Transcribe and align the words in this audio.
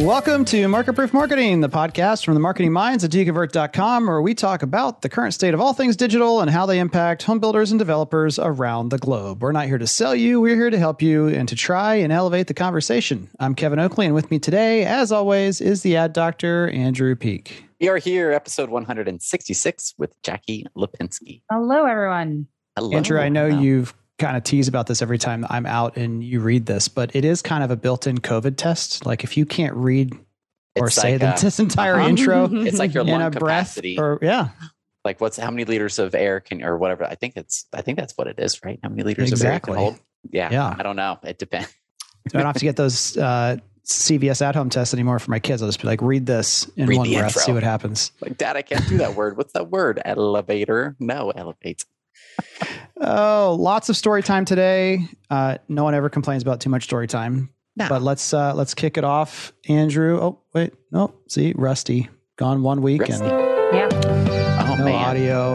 Welcome 0.00 0.46
to 0.46 0.66
Market 0.66 0.94
Proof 0.94 1.12
Marketing, 1.12 1.60
the 1.60 1.68
podcast 1.68 2.24
from 2.24 2.32
the 2.32 2.40
marketing 2.40 2.72
minds 2.72 3.04
at 3.04 3.10
doconvert.com, 3.10 4.06
where 4.06 4.22
we 4.22 4.34
talk 4.34 4.62
about 4.62 5.02
the 5.02 5.10
current 5.10 5.34
state 5.34 5.52
of 5.52 5.60
all 5.60 5.74
things 5.74 5.94
digital 5.94 6.40
and 6.40 6.50
how 6.50 6.64
they 6.64 6.78
impact 6.78 7.22
home 7.22 7.38
builders 7.38 7.70
and 7.70 7.78
developers 7.78 8.38
around 8.38 8.88
the 8.88 8.96
globe. 8.96 9.42
We're 9.42 9.52
not 9.52 9.66
here 9.66 9.76
to 9.76 9.86
sell 9.86 10.14
you, 10.14 10.40
we're 10.40 10.56
here 10.56 10.70
to 10.70 10.78
help 10.78 11.02
you 11.02 11.28
and 11.28 11.46
to 11.50 11.54
try 11.54 11.96
and 11.96 12.14
elevate 12.14 12.46
the 12.46 12.54
conversation. 12.54 13.28
I'm 13.38 13.54
Kevin 13.54 13.78
Oakley, 13.78 14.06
and 14.06 14.14
with 14.14 14.30
me 14.30 14.38
today, 14.38 14.86
as 14.86 15.12
always, 15.12 15.60
is 15.60 15.82
the 15.82 15.96
ad 15.96 16.14
doctor, 16.14 16.70
Andrew 16.70 17.14
Peak. 17.14 17.66
We 17.78 17.88
are 17.88 17.98
here, 17.98 18.32
episode 18.32 18.70
166 18.70 19.94
with 19.98 20.14
Jackie 20.22 20.64
Lipinski. 20.74 21.42
Hello, 21.50 21.84
everyone. 21.84 22.46
Hello. 22.74 22.96
Andrew, 22.96 23.20
I 23.20 23.28
know 23.28 23.50
Hello. 23.50 23.60
you've 23.60 23.94
kind 24.20 24.36
of 24.36 24.44
tease 24.44 24.68
about 24.68 24.86
this 24.86 25.02
every 25.02 25.18
time 25.18 25.44
I'm 25.50 25.66
out 25.66 25.96
and 25.96 26.22
you 26.22 26.40
read 26.40 26.66
this, 26.66 26.86
but 26.88 27.16
it 27.16 27.24
is 27.24 27.42
kind 27.42 27.64
of 27.64 27.70
a 27.72 27.76
built-in 27.76 28.18
COVID 28.18 28.56
test. 28.56 29.04
Like 29.04 29.24
if 29.24 29.36
you 29.36 29.44
can't 29.46 29.74
read 29.74 30.12
or 30.78 30.86
It's 30.86 30.94
say 30.96 31.12
like, 31.12 31.20
the, 31.20 31.28
uh, 31.28 31.38
this 31.38 31.58
entire 31.58 31.96
uh-huh. 31.98 32.08
intro 32.10 32.48
It's 32.62 32.78
like 32.78 32.94
your 32.94 33.02
in 33.02 33.10
lung 33.10 33.22
a 33.22 33.30
breath, 33.30 33.74
capacity. 33.74 33.98
or 33.98 34.18
yeah, 34.22 34.50
like 35.04 35.20
what's 35.20 35.36
how 35.36 35.50
many 35.50 35.64
liters 35.64 35.98
of 35.98 36.14
air 36.14 36.38
can 36.40 36.62
or 36.62 36.76
whatever? 36.78 37.04
I 37.04 37.16
think 37.16 37.32
it's 37.36 37.66
I 37.72 37.82
think 37.82 37.98
that's 37.98 38.16
what 38.16 38.28
it 38.28 38.38
is, 38.38 38.60
right? 38.64 38.78
How 38.82 38.88
many 38.90 39.02
liters 39.02 39.32
Exactly. 39.32 39.72
of 39.72 39.78
air 39.78 39.84
can 39.84 39.92
hold? 39.94 40.00
Yeah, 40.30 40.50
Yeah. 40.52 40.76
I 40.78 40.82
don't 40.82 40.96
know. 40.96 41.18
It 41.24 41.38
depends. 41.38 41.74
I 42.32 42.36
don't 42.38 42.46
have 42.46 42.56
to 42.56 42.64
get 42.64 42.76
those 42.76 43.16
uh, 43.16 43.56
CVS 43.86 44.42
at 44.42 44.54
home 44.54 44.68
tests 44.68 44.92
anymore 44.94 45.18
for 45.18 45.30
my 45.30 45.38
kids. 45.38 45.62
I'll 45.62 45.68
just 45.68 45.80
be 45.80 45.88
like, 45.88 46.02
read 46.02 46.26
this 46.26 46.70
in 46.76 46.86
Read 46.86 46.98
one 46.98 47.10
breath, 47.10 47.24
intro. 47.28 47.40
see 47.42 47.52
what 47.52 47.62
happens. 47.62 48.12
Like, 48.20 48.36
Dad, 48.36 48.56
I 48.56 48.62
can't 48.62 48.86
do 48.88 48.98
that 48.98 49.14
word. 49.14 49.36
What's 49.38 49.54
that 49.54 49.70
word? 49.70 50.00
Elevator? 50.04 50.94
No, 51.00 51.30
elevate. 51.30 51.84
Oh, 53.00 53.56
lots 53.58 53.88
of 53.88 53.96
story 53.96 54.22
time 54.22 54.44
today. 54.44 55.06
Uh, 55.30 55.56
no 55.68 55.84
one 55.84 55.94
ever 55.94 56.10
complains 56.10 56.42
about 56.42 56.60
too 56.60 56.68
much 56.70 56.82
story 56.84 57.06
time, 57.06 57.48
No. 57.76 57.88
but 57.88 58.02
let's 58.02 58.34
uh, 58.34 58.54
let's 58.54 58.74
kick 58.74 58.98
it 58.98 59.04
off. 59.04 59.52
Andrew, 59.68 60.18
oh 60.20 60.42
wait, 60.52 60.74
no, 60.92 61.14
see, 61.28 61.54
Rusty 61.56 62.08
gone 62.36 62.62
one 62.62 62.82
week 62.82 63.00
Rusty. 63.02 63.24
and 63.24 63.74
Yeah. 63.74 63.88
Oh 64.68 64.76
no 64.76 64.84
man. 64.84 64.94
audio. 64.94 65.54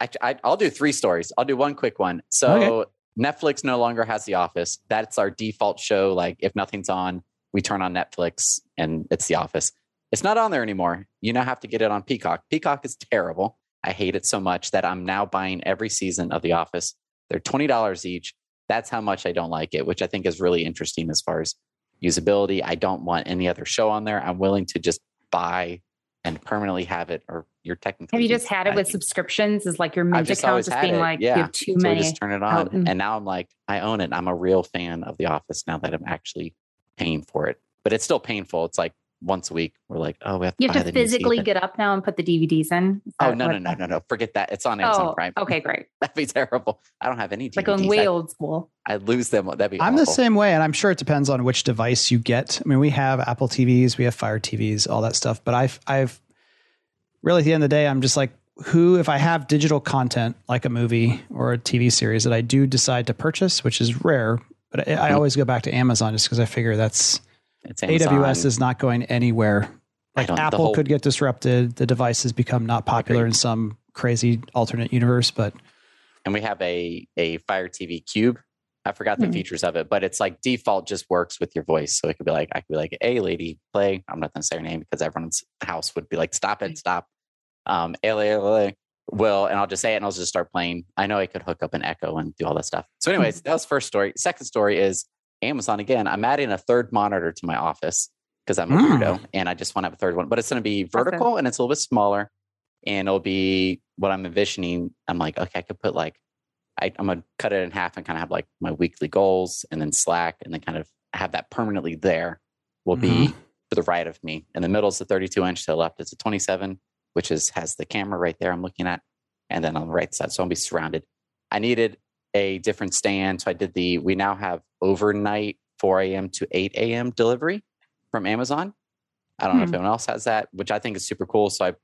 I, 0.00 0.08
I, 0.20 0.36
I'll 0.44 0.56
do 0.56 0.68
three 0.70 0.92
stories. 0.92 1.32
I'll 1.38 1.44
do 1.44 1.56
one 1.56 1.74
quick 1.74 1.98
one. 1.98 2.22
So 2.30 2.86
Netflix 3.18 3.64
no 3.64 3.78
longer 3.78 4.04
has 4.04 4.24
The 4.24 4.34
Office. 4.34 4.78
That's 4.88 5.16
our 5.18 5.30
default 5.30 5.80
show. 5.80 6.12
Like 6.14 6.36
if 6.40 6.54
nothing's 6.54 6.88
on, 6.88 7.22
we 7.52 7.62
turn 7.62 7.80
on 7.80 7.94
Netflix 7.94 8.60
and 8.76 9.06
it's 9.10 9.26
The 9.26 9.36
Office. 9.36 9.72
It's 10.12 10.22
not 10.22 10.36
on 10.36 10.50
there 10.50 10.62
anymore. 10.62 11.06
You 11.22 11.32
now 11.32 11.44
have 11.44 11.60
to 11.60 11.66
get 11.68 11.80
it 11.80 11.90
on 11.90 12.02
Peacock. 12.02 12.42
Peacock 12.50 12.84
is 12.84 12.96
terrible. 12.96 13.58
I 13.86 13.92
hate 13.92 14.16
it 14.16 14.26
so 14.26 14.40
much 14.40 14.72
that 14.72 14.84
I'm 14.84 15.04
now 15.06 15.24
buying 15.24 15.62
every 15.64 15.88
season 15.88 16.32
of 16.32 16.42
The 16.42 16.52
Office. 16.52 16.94
They're 17.30 17.40
twenty 17.40 17.66
dollars 17.66 18.04
each. 18.04 18.34
That's 18.68 18.90
how 18.90 19.00
much 19.00 19.26
I 19.26 19.32
don't 19.32 19.50
like 19.50 19.74
it, 19.74 19.86
which 19.86 20.02
I 20.02 20.08
think 20.08 20.26
is 20.26 20.40
really 20.40 20.64
interesting 20.64 21.08
as 21.08 21.20
far 21.20 21.40
as 21.40 21.54
usability. 22.02 22.60
I 22.64 22.74
don't 22.74 23.02
want 23.04 23.28
any 23.28 23.48
other 23.48 23.64
show 23.64 23.90
on 23.90 24.04
there. 24.04 24.20
I'm 24.20 24.38
willing 24.38 24.66
to 24.66 24.78
just 24.80 25.00
buy 25.30 25.80
and 26.24 26.42
permanently 26.42 26.82
have 26.84 27.10
it. 27.10 27.22
Or 27.28 27.46
you're 27.62 27.76
technically 27.76 28.16
Have 28.16 28.22
you 28.22 28.28
just 28.28 28.48
had 28.48 28.66
it 28.66 28.74
with 28.74 28.88
subscriptions? 28.88 29.66
Is 29.66 29.78
like 29.78 29.94
your 29.94 30.04
mint 30.04 30.28
account 30.28 30.44
always 30.50 30.66
just 30.66 30.80
being 30.80 30.96
it, 30.96 30.98
like 30.98 31.20
yeah. 31.20 31.36
you 31.36 31.42
have 31.42 31.52
too 31.52 31.74
So 31.78 31.88
many? 31.88 32.00
just 32.00 32.16
turn 32.16 32.32
it 32.32 32.42
oh, 32.42 32.46
on. 32.46 32.54
out 32.54 32.72
and- 32.72 32.88
And 32.88 32.98
now 32.98 33.16
I'm 33.16 33.24
like, 33.24 33.48
I 33.68 33.80
own 33.80 34.00
it. 34.00 34.10
I'm 34.12 34.26
a 34.26 34.34
real 34.34 34.64
fan 34.64 35.04
of 35.04 35.16
The 35.16 35.26
Office 35.26 35.62
now 35.68 35.78
that 35.78 35.94
I'm 35.94 36.02
actually 36.06 36.54
paying 36.96 37.22
for 37.22 37.46
it. 37.46 37.60
But 37.84 37.92
it's 37.92 38.04
still 38.04 38.18
painful. 38.20 38.64
It's 38.64 38.78
like 38.78 38.92
once 39.22 39.50
a 39.50 39.54
week, 39.54 39.74
we're 39.88 39.98
like, 39.98 40.16
oh, 40.22 40.38
we 40.38 40.46
have 40.46 40.56
to, 40.56 40.62
You 40.62 40.68
buy 40.68 40.74
have 40.74 40.86
to 40.86 40.92
the 40.92 41.00
physically 41.00 41.42
get 41.42 41.56
up 41.62 41.78
now 41.78 41.94
and 41.94 42.04
put 42.04 42.16
the 42.16 42.22
DVDs 42.22 42.70
in. 42.70 43.00
Oh, 43.20 43.32
no, 43.32 43.46
no, 43.50 43.58
no, 43.58 43.72
no, 43.74 43.86
no. 43.86 44.02
Forget 44.08 44.34
that. 44.34 44.52
It's 44.52 44.66
on 44.66 44.78
Amazon 44.80 45.08
Oh, 45.08 45.14
Prime. 45.14 45.32
okay, 45.38 45.60
great. 45.60 45.86
That'd 46.00 46.14
be 46.14 46.26
terrible. 46.26 46.80
I 47.00 47.06
don't 47.08 47.18
have 47.18 47.32
any 47.32 47.48
DVDs. 47.48 47.56
Like 47.56 47.66
going 47.66 47.86
way 47.88 48.00
I, 48.00 48.06
old 48.06 48.30
school. 48.30 48.70
I 48.86 48.96
lose 48.96 49.30
them. 49.30 49.46
That'd 49.46 49.70
be 49.70 49.80
I'm 49.80 49.94
awful. 49.94 50.04
the 50.04 50.12
same 50.12 50.34
way, 50.34 50.52
and 50.52 50.62
I'm 50.62 50.72
sure 50.72 50.90
it 50.90 50.98
depends 50.98 51.30
on 51.30 51.44
which 51.44 51.64
device 51.64 52.10
you 52.10 52.18
get. 52.18 52.60
I 52.64 52.68
mean, 52.68 52.78
we 52.78 52.90
have 52.90 53.20
Apple 53.20 53.48
TVs, 53.48 53.96
we 53.96 54.04
have 54.04 54.14
Fire 54.14 54.38
TVs, 54.38 54.88
all 54.88 55.00
that 55.02 55.16
stuff. 55.16 55.42
But 55.42 55.54
I've, 55.54 55.80
I've 55.86 56.20
really 57.22 57.40
at 57.40 57.44
the 57.44 57.52
end 57.54 57.64
of 57.64 57.70
the 57.70 57.74
day, 57.74 57.86
I'm 57.88 58.02
just 58.02 58.16
like, 58.16 58.32
who, 58.66 58.98
if 58.98 59.08
I 59.08 59.16
have 59.18 59.48
digital 59.48 59.80
content 59.80 60.36
like 60.48 60.64
a 60.64 60.70
movie 60.70 61.20
or 61.30 61.52
a 61.52 61.58
TV 61.58 61.92
series 61.92 62.24
that 62.24 62.32
I 62.32 62.40
do 62.40 62.66
decide 62.66 63.06
to 63.08 63.14
purchase, 63.14 63.62
which 63.64 63.80
is 63.80 64.02
rare, 64.04 64.38
but 64.70 64.88
I, 64.88 64.92
I 64.92 65.10
Mhm. 65.10 65.14
always 65.14 65.36
go 65.36 65.44
back 65.44 65.62
to 65.64 65.74
Amazon 65.74 66.12
just 66.14 66.26
because 66.26 66.40
I 66.40 66.44
figure 66.46 66.74
that's 66.76 67.20
It's 67.68 67.82
Amazon. 67.82 68.14
AWS 68.22 68.44
is 68.44 68.58
not 68.58 68.78
going 68.78 69.02
anywhere. 69.04 69.68
Like 70.16 70.30
Apple 70.30 70.58
whole- 70.66 70.74
could 70.74 70.88
get 70.88 71.02
disrupted, 71.02 71.76
the 71.76 71.86
devices 71.86 72.32
become 72.32 72.64
not 72.64 72.86
popular 72.86 73.26
in 73.26 73.32
some 73.32 73.76
crazy 73.92 74.40
alternate 74.54 74.92
universe, 74.92 75.30
but 75.30 75.52
and 76.24 76.32
we 76.32 76.40
have 76.40 76.60
a 76.62 77.06
a 77.16 77.38
Fire 77.38 77.68
TV 77.68 78.00
Cube. 78.00 78.38
I 78.84 78.92
forgot 78.92 79.18
the 79.18 79.26
Hmm. 79.26 79.32
features 79.32 79.64
of 79.64 79.74
it, 79.76 79.88
but 79.88 80.04
it's 80.04 80.20
like 80.20 80.40
default 80.40 80.86
just 80.86 81.06
works 81.10 81.40
with 81.40 81.54
your 81.54 81.64
voice. 81.64 81.98
So 81.98 82.08
it 82.08 82.16
could 82.16 82.24
be 82.26 82.32
like 82.32 82.48
I 82.52 82.60
could 82.60 82.68
be 82.68 82.76
like, 82.76 82.96
"Hey, 83.00 83.20
lady, 83.20 83.58
play." 83.72 84.04
I'm 84.08 84.20
not 84.20 84.32
going 84.32 84.42
to 84.42 84.46
say 84.46 84.56
her 84.56 84.62
name 84.62 84.80
because 84.80 85.02
everyone's 85.02 85.42
house 85.62 85.94
would 85.96 86.08
be 86.08 86.16
like, 86.16 86.34
"Stop 86.34 86.62
it, 86.62 86.78
stop." 86.78 87.06
Um. 87.66 87.94
Will 89.12 89.46
and 89.46 89.56
I'll 89.58 89.68
just 89.68 89.82
say 89.82 89.92
it 89.92 89.96
and 89.96 90.04
I'll 90.04 90.10
just 90.10 90.26
start 90.26 90.50
playing. 90.50 90.84
I 90.96 91.06
know 91.06 91.18
I 91.18 91.26
could 91.26 91.42
hook 91.42 91.62
up 91.62 91.74
an 91.74 91.82
Echo 91.84 92.16
and 92.16 92.34
do 92.36 92.44
all 92.44 92.54
that 92.54 92.64
stuff. 92.64 92.86
So, 92.98 93.12
anyways, 93.12 93.40
that 93.42 93.52
was 93.52 93.64
first 93.64 93.86
story. 93.86 94.12
Second 94.16 94.46
story 94.46 94.78
is 94.80 95.04
Amazon 95.42 95.80
again. 95.80 96.06
I'm 96.06 96.24
adding 96.24 96.50
a 96.50 96.58
third 96.58 96.92
monitor 96.92 97.32
to 97.32 97.46
my 97.46 97.56
office 97.56 98.10
because 98.44 98.58
I'm 98.58 98.72
a 98.72 98.78
Hmm. 98.78 99.02
weirdo 99.02 99.20
and 99.34 99.48
I 99.48 99.54
just 99.54 99.74
want 99.74 99.84
to 99.84 99.86
have 99.86 99.94
a 99.94 99.98
third 99.98 100.16
one, 100.16 100.28
but 100.28 100.38
it's 100.38 100.48
going 100.48 100.60
to 100.60 100.64
be 100.64 100.84
vertical 100.84 101.36
and 101.36 101.46
it's 101.46 101.58
a 101.58 101.62
little 101.62 101.72
bit 101.72 101.78
smaller 101.78 102.30
and 102.86 103.08
it'll 103.08 103.20
be 103.20 103.80
what 103.96 104.12
I'm 104.12 104.24
envisioning. 104.24 104.94
I'm 105.08 105.18
like, 105.18 105.38
okay, 105.38 105.58
I 105.58 105.62
could 105.62 105.80
put 105.80 105.94
like, 105.94 106.16
I, 106.80 106.92
I'm 106.98 107.06
gonna 107.06 107.24
cut 107.38 107.52
it 107.54 107.62
in 107.62 107.70
half 107.70 107.96
and 107.96 108.04
kind 108.04 108.18
of 108.18 108.20
have 108.20 108.30
like 108.30 108.46
my 108.60 108.70
weekly 108.72 109.08
goals 109.08 109.64
and 109.70 109.80
then 109.80 109.92
Slack 109.92 110.36
and 110.44 110.52
then 110.52 110.60
kind 110.60 110.76
of 110.76 110.86
have 111.14 111.32
that 111.32 111.50
permanently 111.50 111.94
there. 111.94 112.40
Will 112.84 112.96
be 112.96 113.28
to 113.70 113.74
the 113.74 113.82
right 113.82 114.06
of 114.06 114.22
me. 114.22 114.46
In 114.54 114.62
the 114.62 114.68
middle 114.68 114.88
is 114.88 114.98
the 114.98 115.04
32 115.04 115.44
inch. 115.44 115.64
To 115.64 115.72
the 115.72 115.76
left 115.76 116.00
is 116.00 116.12
a 116.12 116.16
27, 116.16 116.78
which 117.14 117.32
is 117.32 117.48
has 117.50 117.74
the 117.74 117.84
camera 117.84 118.18
right 118.18 118.36
there 118.38 118.52
I'm 118.52 118.62
looking 118.62 118.86
at, 118.86 119.00
and 119.50 119.64
then 119.64 119.76
on 119.76 119.88
the 119.88 119.92
right 119.92 120.14
side, 120.14 120.30
so 120.30 120.42
I'll 120.42 120.48
be 120.48 120.54
surrounded. 120.54 121.02
I 121.50 121.58
needed 121.58 121.96
a 122.34 122.58
different 122.58 122.94
stand, 122.94 123.40
so 123.40 123.50
I 123.50 123.54
did 123.54 123.74
the. 123.74 123.98
We 123.98 124.14
now 124.14 124.36
have 124.36 124.60
overnight 124.80 125.58
4 125.78 126.00
a.m. 126.02 126.28
to 126.30 126.46
8 126.50 126.72
a.m. 126.76 127.10
delivery 127.10 127.62
from 128.10 128.26
Amazon. 128.26 128.74
I 129.38 129.46
don't 129.46 129.58
know 129.58 129.62
if 129.64 129.68
Hmm. 129.70 129.76
anyone 129.76 129.90
else 129.90 130.06
has 130.06 130.24
that, 130.24 130.48
which 130.52 130.70
I 130.70 130.78
think 130.78 130.96
is 130.96 131.06
super 131.06 131.26
cool. 131.26 131.50
So 131.50 131.66
I 131.66 131.74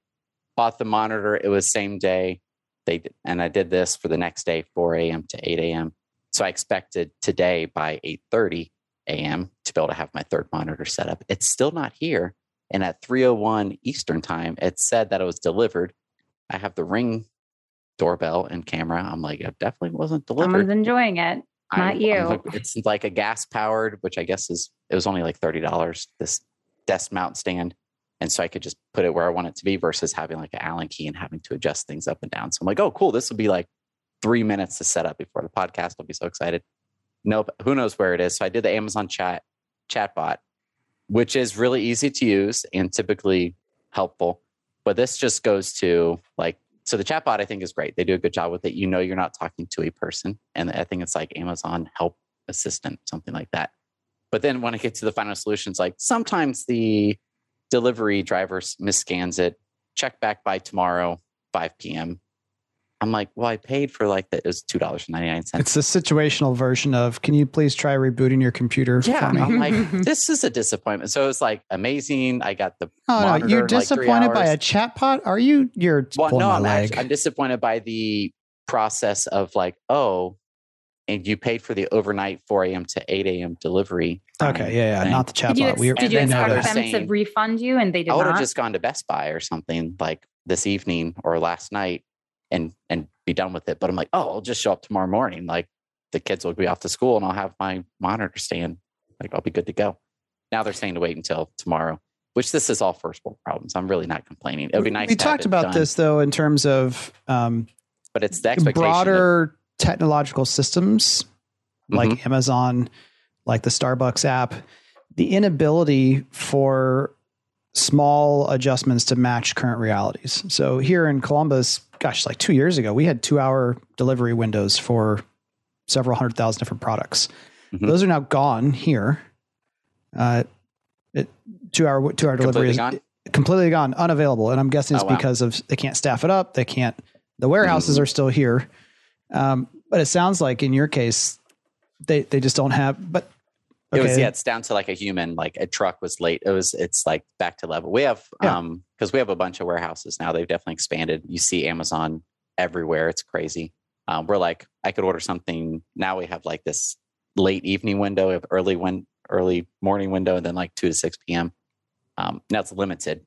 bought 0.57 0.79
the 0.79 0.85
monitor. 0.85 1.37
It 1.37 1.49
was 1.49 1.71
same 1.71 1.99
day. 1.99 2.41
They 2.87 3.03
and 3.25 3.41
I 3.41 3.49
did 3.49 3.71
this 3.71 3.97
for 3.97 4.09
the 4.09 4.17
next 4.17 4.45
day, 4.45 4.65
4 4.75 4.95
a.m. 4.97 5.25
to 5.29 5.39
8 5.51 5.59
a.m. 5.59 5.93
So 6.33 6.45
I 6.45 6.49
expected 6.49 7.11
today 7.21 7.67
by 7.67 8.01
8:30 8.05 8.71
a.m. 9.09 9.51
to 9.65 9.73
be 9.75 9.81
able 9.81 9.89
to 9.89 9.95
have 9.95 10.09
my 10.15 10.23
third 10.23 10.49
monitor 10.53 10.85
set 10.85 11.09
up. 11.09 11.23
It's 11.29 11.49
still 11.49 11.71
not 11.71 11.93
here. 11.93 12.35
And 12.73 12.83
at 12.83 13.03
3:01 13.03 13.79
Eastern 13.83 14.23
time, 14.23 14.57
it 14.63 14.81
said 14.81 15.11
that 15.11 15.21
it 15.21 15.25
was 15.25 15.39
delivered. 15.39 15.93
I 16.51 16.57
have 16.59 16.75
the 16.75 16.85
ring 16.85 17.27
doorbell 17.99 18.47
and 18.47 18.65
camera. 18.65 19.03
I'm 19.03 19.21
like, 19.23 19.41
it 19.41 19.59
definitely 19.61 19.97
wasn't 19.97 20.27
delivered. 20.27 20.53
Someone's 20.53 20.71
enjoying 20.71 21.19
it. 21.19 21.43
Not 21.77 21.87
I'm- 21.89 21.97
I'm 21.97 22.01
you. 22.01 22.43
it's 22.53 22.77
like 22.85 23.05
a 23.05 23.11
gas 23.11 23.45
powered, 23.47 23.99
which 24.01 24.19
I 24.19 24.25
guess 24.25 24.51
is 24.51 24.71
it 24.91 24.95
was 24.95 25.07
only 25.07 25.23
like 25.23 25.39
thirty 25.39 25.61
dollars. 25.61 26.09
This 26.19 26.41
desk 26.87 27.13
mount 27.13 27.37
stand, 27.37 27.75
and 28.21 28.31
so 28.31 28.43
I 28.43 28.49
could 28.49 28.63
just 28.63 28.77
put 28.95 29.05
it 29.05 29.15
where 29.15 29.27
I 29.27 29.31
want 29.31 29.47
it 29.49 29.57
to 29.57 29.65
be 29.65 29.77
versus 29.77 30.13
having 30.13 30.39
like 30.39 30.51
an 30.53 30.61
Allen 30.63 30.89
key 30.89 31.07
and 31.07 31.17
having 31.17 31.41
to 31.41 31.55
adjust 31.55 31.87
things 31.87 32.07
up 32.09 32.19
and 32.23 32.31
down. 32.31 32.53
So 32.53 32.59
I'm 32.63 32.67
like, 32.67 32.81
oh, 32.81 32.91
cool. 32.91 33.13
This 33.13 33.31
will 33.31 33.37
be 33.37 33.49
like 33.49 33.67
three 34.23 34.43
minutes 34.43 34.79
to 34.79 34.85
set 34.85 35.07
up 35.07 35.19
before 35.19 35.43
the 35.43 35.49
podcast. 35.49 35.95
I'll 35.99 36.07
be 36.07 36.13
so 36.15 36.27
excited. 36.27 36.63
Nope. 37.25 37.51
Who 37.65 37.75
knows 37.75 37.99
where 37.99 38.15
it 38.15 38.21
is? 38.21 38.37
So 38.37 38.45
I 38.45 38.49
did 38.49 38.65
the 38.65 38.71
Amazon 38.71 39.09
chat 39.09 39.43
chatbot, 39.89 40.37
which 41.09 41.37
is 41.37 41.57
really 41.57 41.83
easy 41.83 42.11
to 42.11 42.25
use 42.27 42.65
and 42.73 42.93
typically 42.93 43.55
helpful. 43.91 44.41
But 44.85 44.97
this 44.97 45.17
just 45.17 45.43
goes 45.43 45.73
to 45.75 46.19
like 46.37 46.59
so 46.85 46.97
the 46.97 47.05
chatbot 47.05 47.41
I 47.41 47.45
think 47.45 47.63
is 47.63 47.73
great. 47.73 47.97
They 47.97 48.05
do 48.05 48.15
a 48.15 48.19
good 48.19 48.33
job 48.33 48.51
with 48.51 48.65
it. 48.65 48.75
You 48.75 48.87
know 48.87 48.99
you're 48.99 49.17
not 49.17 49.35
talking 49.39 49.67
to 49.69 49.83
a 49.83 49.91
person. 49.91 50.39
And 50.55 50.71
I 50.71 50.85
think 50.85 51.03
it's 51.03 51.15
like 51.15 51.33
Amazon 51.37 51.91
help 51.95 52.17
assistant, 52.49 53.01
something 53.07 53.33
like 53.33 53.51
that. 53.53 53.71
But 54.31 54.43
then 54.43 54.61
when 54.63 54.75
I 54.75 54.79
get 54.79 54.95
to 54.97 55.05
the 55.05 55.13
final 55.13 55.35
solutions, 55.35 55.79
like 55.79 55.95
sometimes 55.99 56.65
the 56.67 57.17
delivery 57.71 58.23
driver 58.23 58.61
misscans 58.61 59.39
it, 59.39 59.61
check 59.95 60.21
back 60.21 60.43
by 60.43 60.59
tomorrow, 60.59 61.19
5 61.53 61.79
p.m. 61.79 62.21
I'm 63.03 63.11
like, 63.13 63.29
well, 63.35 63.49
I 63.49 63.57
paid 63.57 63.91
for 63.91 64.07
like 64.07 64.31
that. 64.31 64.39
It 64.39 64.47
was 64.47 64.63
two 64.63 64.79
dollars 64.79 65.05
and 65.09 65.13
ninety 65.15 65.29
nine 65.29 65.45
cents. 65.45 65.77
it's 65.77 65.93
the 65.93 66.01
situational 66.01 66.57
version 66.57 66.95
of 66.95 67.21
can 67.21 67.35
you 67.35 67.45
please 67.47 67.75
try 67.75 67.95
rebooting 67.97 68.41
your 68.41 68.53
computer 68.53 69.03
Yeah, 69.05 69.29
for 69.29 69.35
me? 69.35 69.41
I'm 69.43 69.59
like, 69.59 69.91
this 70.05 70.31
is 70.31 70.45
a 70.45 70.51
disappointment. 70.51 71.11
So 71.11 71.29
it's 71.29 71.41
like 71.41 71.63
amazing. 71.71 72.43
I 72.43 72.55
got 72.55 72.79
the 72.79 72.91
Oh 73.09 73.39
no, 73.39 73.47
you're 73.47 73.61
in, 73.61 73.67
like, 73.67 73.81
disappointed 73.81 74.33
by 74.33 74.45
a 74.47 74.51
hours. 74.51 74.59
chatbot? 74.61 75.21
Are 75.27 75.39
you? 75.39 75.69
You're 75.75 76.09
Well, 76.17 76.39
no, 76.39 76.51
I'm 76.51 76.65
actually, 76.65 76.99
I'm 76.99 77.09
disappointed 77.09 77.61
by 77.61 77.81
the 77.81 78.33
process 78.69 79.27
of 79.27 79.55
like, 79.57 79.75
oh, 79.89 80.37
and 81.09 81.27
you 81.27 81.37
paid 81.37 81.61
for 81.63 81.75
the 81.75 81.89
overnight 81.91 82.41
4 82.47 82.65
a.m. 82.67 82.85
to 82.85 83.05
8 83.09 83.27
a.m. 83.27 83.57
delivery. 83.61 84.23
okay, 84.41 84.75
yeah, 84.77 84.83
yeah, 84.93 85.03
thing. 85.03 85.11
not 85.11 85.27
the 85.27 85.33
Did 85.33 85.59
you, 85.59 85.65
chatbot. 85.67 85.71
ex- 85.73 85.81
We 85.81 85.93
did 85.95 86.13
you 86.13 86.19
And 86.21 86.31
then 86.31 86.39
now 86.39 86.45
expect 86.55 86.65
they're 86.65 86.75
them 86.75 86.85
to 86.85 86.91
saying- 86.99 87.09
refund 87.09 87.61
you 87.61 87.79
and 87.79 87.93
they 87.93 88.05
did 88.05 88.13
I 88.13 88.15
would 88.17 88.27
have 88.27 88.39
just 88.39 88.55
gone 88.55 88.73
to 88.75 88.79
Best 88.79 89.09
Buy 89.09 89.29
or 89.31 89.41
something 89.41 89.97
like 89.99 90.25
this 90.47 90.67
evening 90.69 91.15
or 91.25 91.39
last 91.41 91.73
night 91.73 92.05
and 92.53 92.73
and 92.89 93.09
be 93.27 93.33
done 93.33 93.53
with 93.53 93.69
it. 93.69 93.81
But 93.81 93.91
I'm 93.91 93.97
like, 93.97 94.11
oh, 94.13 94.29
I'll 94.35 94.41
just 94.41 94.61
show 94.61 94.73
up 94.73 94.83
tomorrow 94.83 95.09
morning. 95.09 95.47
Like 95.47 95.67
the 96.13 96.21
kids 96.21 96.45
will 96.45 96.53
be 96.53 96.69
off 96.69 96.81
to 96.81 96.89
school 96.89 97.17
and 97.17 97.25
I'll 97.25 97.33
have 97.33 97.55
my 97.59 97.85
monitor 97.99 98.37
stand. 98.37 98.77
Like 99.21 99.35
I'll 99.35 99.41
be 99.41 99.51
good 99.51 99.67
to 99.67 99.73
go. 99.73 99.99
now 100.53 100.63
they're 100.63 100.73
saying 100.73 100.95
to 100.95 101.01
wait 101.01 101.17
until 101.17 101.51
tomorrow. 101.57 101.99
Which 102.35 102.51
this 102.51 102.71
is 102.71 102.81
all 102.81 102.95
first 102.95 103.21
world 103.25 103.39
problems. 103.45 103.75
I'm 103.75 103.89
really 103.89 104.07
not 104.07 104.25
complaining. 104.25 104.71
It 104.73 104.77
would 104.77 104.85
be 104.85 104.91
nice. 104.91 105.09
We 105.09 105.17
to 105.17 105.23
talked 105.25 105.45
about 105.45 105.65
done, 105.65 105.75
this 105.75 105.95
though 105.95 106.21
in 106.21 106.31
terms 106.31 106.65
of 106.65 107.13
um, 107.29 107.67
but 108.15 108.25
it's 108.25 108.41
the 108.41 108.51
expectation. 108.51 108.81
broader 108.81 109.57
technological 109.79 110.45
systems 110.45 111.25
like 111.91 112.11
Mm-hmm. 112.11 112.29
Amazon, 112.29 112.89
like 113.45 113.63
the 113.63 113.71
Starbucks 113.71 114.25
app, 114.25 114.55
the 115.15 115.37
inability 115.37 116.25
for 116.31 117.15
small 117.75 118.49
adjustments 118.51 119.05
to 119.07 119.17
match 119.17 119.55
current 119.55 119.79
realities. 119.79 120.45
So 120.49 120.79
here 120.79 121.07
in 121.07 121.21
Columbus, 121.21 121.81
gosh, 122.03 122.27
like 122.27 122.37
two 122.39 122.53
years 122.53 122.79
ago, 122.79 122.93
we 122.93 123.05
had 123.05 123.23
two 123.23 123.39
hour 123.39 123.77
delivery 123.97 124.35
windows 124.35 124.77
for 124.77 125.21
several 125.87 126.17
hundred 126.17 126.35
thousand 126.37 126.59
different 126.59 126.81
products. 126.81 127.29
Mhm. 127.73 127.87
Those 127.87 128.03
are 128.03 128.07
now 128.09 128.21
gone 128.21 128.73
here. 128.73 129.21
Uh, 130.17 130.43
it, 131.15 131.29
two 131.71 131.87
hour 131.87 132.13
two 132.13 132.29
hour 132.29 132.37
delivery 132.37 132.69
completely 132.69 132.71
is 132.71 132.77
gone. 132.77 133.01
completely 133.33 133.71
gone, 133.71 133.95
unavailable. 133.95 134.51
And 134.51 134.59
I'm 134.61 134.69
guessing 134.69 134.97
it's 134.97 135.05
Oh, 135.05 135.07
wow. 135.07 135.17
because 135.17 135.41
of 135.43 135.67
they 135.69 135.77
can't 135.77 135.97
staff 135.97 136.25
it 136.25 136.31
up. 136.31 136.55
They 136.55 136.65
can't. 136.65 136.99
The 137.39 137.49
warehouses 137.49 137.95
Mm-hmm. 137.97 138.03
are 138.03 138.07
still 138.07 138.29
here, 138.29 138.69
um, 139.33 139.69
but 139.89 140.01
it 140.01 140.07
sounds 140.07 140.41
like 140.41 140.63
in 140.63 140.73
your 140.73 140.89
case, 140.89 141.39
they 142.07 142.23
they 142.23 142.41
just 142.41 142.57
don't 142.57 142.73
have. 142.73 142.97
But 143.13 143.31
It 143.93 144.01
was 144.01 144.17
yeah, 144.19 144.29
it's 144.29 144.43
down 144.43 144.63
to 144.63 144.75
like 144.75 144.89
a 144.89 144.95
human, 144.95 145.35
like 145.35 145.57
a 145.61 145.67
truck 145.67 145.99
was 146.01 146.21
late. 146.21 146.43
It 146.47 146.51
was 146.51 146.73
it's 146.75 147.05
like 147.07 147.25
back 147.39 147.59
to 147.59 147.67
level. 147.67 147.91
We 147.93 148.03
have 148.03 148.23
Yeah. 148.43 148.57
um 148.59 148.85
because 148.99 149.13
we 149.13 149.19
have 149.19 149.29
a 149.29 149.37
bunch 149.37 149.61
of 149.61 149.67
warehouses 149.67 150.19
now. 150.21 150.33
They've 150.33 150.47
definitely 150.47 150.75
expanded. 150.75 151.23
You 151.27 151.39
see 151.39 151.67
Amazon 151.67 152.23
everywhere. 152.59 153.09
It's 153.09 153.23
crazy. 153.23 153.73
Um, 154.09 154.27
we're 154.27 154.39
like 154.39 154.67
I 154.83 154.93
could 154.93 155.05
order 155.05 155.21
something 155.21 155.83
now. 155.95 156.19
We 156.19 156.27
have 156.27 156.45
like 156.45 156.65
this 156.65 156.97
late 157.37 157.65
evening 157.65 157.99
window, 157.99 158.29
we 158.29 158.33
have 158.35 158.45
early 158.51 158.77
win 158.77 159.07
early 159.31 159.67
morning 159.81 160.11
window, 160.11 160.37
and 160.37 160.45
then 160.47 160.55
like 160.55 160.75
two 160.75 160.89
to 160.89 160.95
six 160.95 161.17
p.m. 161.27 161.53
Um, 162.19 162.43
now 162.51 162.61
it's 162.61 162.73
limited, 162.73 163.25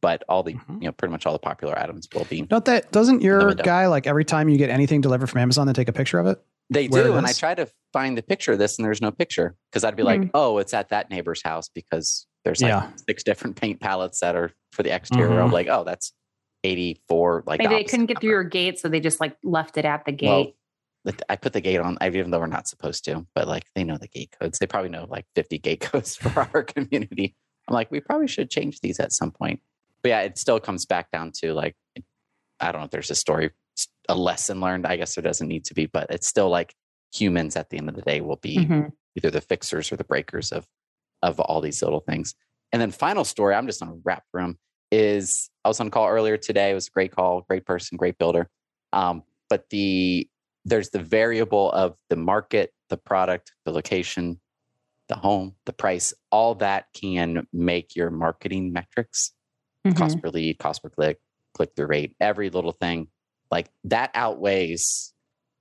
but 0.00 0.22
all 0.28 0.42
the 0.42 0.54
Mhm. 0.54 0.80
you 0.80 0.86
know 0.88 0.92
pretty 0.92 1.12
much 1.12 1.26
all 1.26 1.32
the 1.32 1.38
popular 1.38 1.78
items 1.78 2.08
will 2.14 2.24
be. 2.24 2.42
Don't 2.42 2.64
that 2.66 2.92
doesn't 2.92 3.22
your 3.22 3.54
guy 3.54 3.86
like 3.88 4.06
every 4.06 4.24
time 4.24 4.48
you 4.48 4.56
get 4.58 4.70
anything 4.70 5.00
delivered 5.00 5.28
from 5.28 5.40
Amazon, 5.40 5.66
they 5.66 5.72
take 5.72 5.88
a 5.88 5.92
picture 5.92 6.18
of 6.18 6.26
it? 6.26 6.42
They 6.72 6.88
do, 6.88 7.14
and 7.16 7.26
I 7.26 7.32
try 7.32 7.54
to 7.54 7.68
find 7.92 8.16
the 8.16 8.22
picture 8.22 8.52
of 8.52 8.58
this, 8.58 8.78
and 8.78 8.84
there's 8.86 9.02
no 9.02 9.10
picture 9.10 9.56
because 9.70 9.84
I'd 9.84 9.96
be 9.96 10.02
like, 10.02 10.20
Hmm. 10.22 10.28
"Oh, 10.34 10.58
it's 10.58 10.74
at 10.74 10.88
that 10.90 11.10
neighbor's 11.10 11.42
house," 11.42 11.68
because 11.74 12.26
there's 12.44 12.60
like 12.62 12.70
Yeah. 12.70 12.90
six 13.08 13.22
different 13.22 13.56
paint 13.56 13.80
palettes 13.80 14.20
that 14.20 14.34
are 14.36 14.50
for 14.72 14.82
the 14.82 14.94
exterior. 14.94 15.28
Mhm. 15.38 15.44
I'm 15.44 15.50
like, 15.52 15.68
"Oh, 15.68 15.84
that's 15.84 16.12
84." 16.64 17.44
Like 17.46 17.60
the 17.60 17.68
they 17.68 17.84
couldn't 17.84 18.06
get 18.06 18.20
through 18.20 18.30
your 18.30 18.44
gate, 18.44 18.78
so 18.78 18.88
they 18.88 19.00
just 19.00 19.20
like 19.20 19.36
left 19.42 19.76
it 19.78 19.84
at 19.84 20.04
the 20.04 20.12
gate. 20.12 20.54
the- 21.04 21.16
I 21.28 21.34
put 21.34 21.52
the 21.52 21.60
gate 21.60 21.80
on, 21.80 21.98
even 22.00 22.30
though 22.30 22.38
we're 22.38 22.46
not 22.46 22.68
supposed 22.68 23.04
to, 23.06 23.26
but 23.34 23.48
like 23.48 23.64
they 23.74 23.82
know 23.82 23.96
the 23.98 24.06
gate 24.06 24.36
codes. 24.40 24.60
They 24.60 24.68
probably 24.68 24.88
know 24.90 25.04
like 25.10 25.26
50 25.34 25.58
gate 25.58 25.80
codes 25.92 26.14
for 26.14 26.48
our 26.54 26.62
community. 26.62 27.34
I'm 27.68 27.74
like, 27.74 27.90
we 27.90 27.98
probably 27.98 28.28
should 28.28 28.50
change 28.50 28.78
these 28.80 29.00
at 29.00 29.12
some 29.12 29.32
point. 29.32 29.60
But 30.02 30.10
yeah, 30.10 30.20
it 30.20 30.38
still 30.38 30.60
comes 30.60 30.86
back 30.86 31.10
down 31.10 31.32
to 31.42 31.54
like, 31.54 31.74
I 32.60 32.70
don't 32.70 32.80
know 32.82 32.84
if 32.84 32.90
there's 32.92 33.10
a 33.10 33.16
story, 33.16 33.50
a 34.08 34.14
lesson 34.14 34.60
learned. 34.60 34.86
I 34.86 34.96
guess 34.96 35.14
there 35.14 35.22
doesn't 35.22 35.48
need 35.48 35.64
to 35.66 35.74
be, 35.74 35.86
but 35.86 36.08
it's 36.10 36.26
still 36.26 36.48
like 36.48 36.74
humans 37.14 37.56
at 37.56 37.70
the 37.70 37.78
end 37.78 37.88
of 37.88 37.94
the 37.94 38.02
day 38.02 38.20
will 38.20 38.36
be 38.36 38.56
Mhm. 38.58 38.92
either 39.16 39.30
the 39.30 39.40
fixers 39.40 39.92
or 39.92 39.96
the 39.96 40.04
breakers 40.04 40.52
of 40.52 40.66
of 41.22 41.38
all 41.38 41.60
these 41.60 41.80
little 41.82 42.00
things. 42.00 42.34
And 42.72 42.82
then 42.82 42.90
final 42.90 43.22
story, 43.24 43.54
I'm 43.54 43.66
just 43.66 43.80
on 43.80 43.88
a 43.88 43.94
wrap 44.02 44.24
room 44.32 44.58
is 44.90 45.50
I 45.64 45.68
was 45.68 45.78
on 45.78 45.88
call 45.90 46.08
earlier 46.08 46.36
today. 46.36 46.72
It 46.72 46.74
was 46.74 46.88
a 46.88 46.90
great 46.90 47.12
call, 47.12 47.42
great 47.42 47.64
person, 47.64 47.96
great 47.96 48.18
builder. 48.18 48.50
Um, 48.92 49.22
but 49.48 49.68
the 49.70 50.28
there's 50.64 50.90
the 50.90 50.98
variable 51.02 51.70
of 51.72 51.96
the 52.08 52.16
market, 52.16 52.72
the 52.88 52.96
product, 52.96 53.52
the 53.64 53.70
location, 53.72 54.40
the 55.08 55.16
home, 55.16 55.54
the 55.66 55.72
price, 55.72 56.12
all 56.30 56.54
that 56.56 56.86
can 56.94 57.46
make 57.52 57.94
your 57.94 58.10
marketing 58.10 58.72
metrics, 58.72 59.32
Mhm. 59.86 59.96
cost 59.96 60.20
per 60.20 60.28
lead, 60.28 60.58
cost 60.58 60.82
per 60.82 60.88
click, 60.88 61.20
click 61.54 61.74
through 61.76 61.86
rate, 61.86 62.16
every 62.20 62.48
little 62.50 62.72
thing. 62.72 63.08
Like 63.52 63.70
that 63.84 64.10
outweighs 64.14 65.12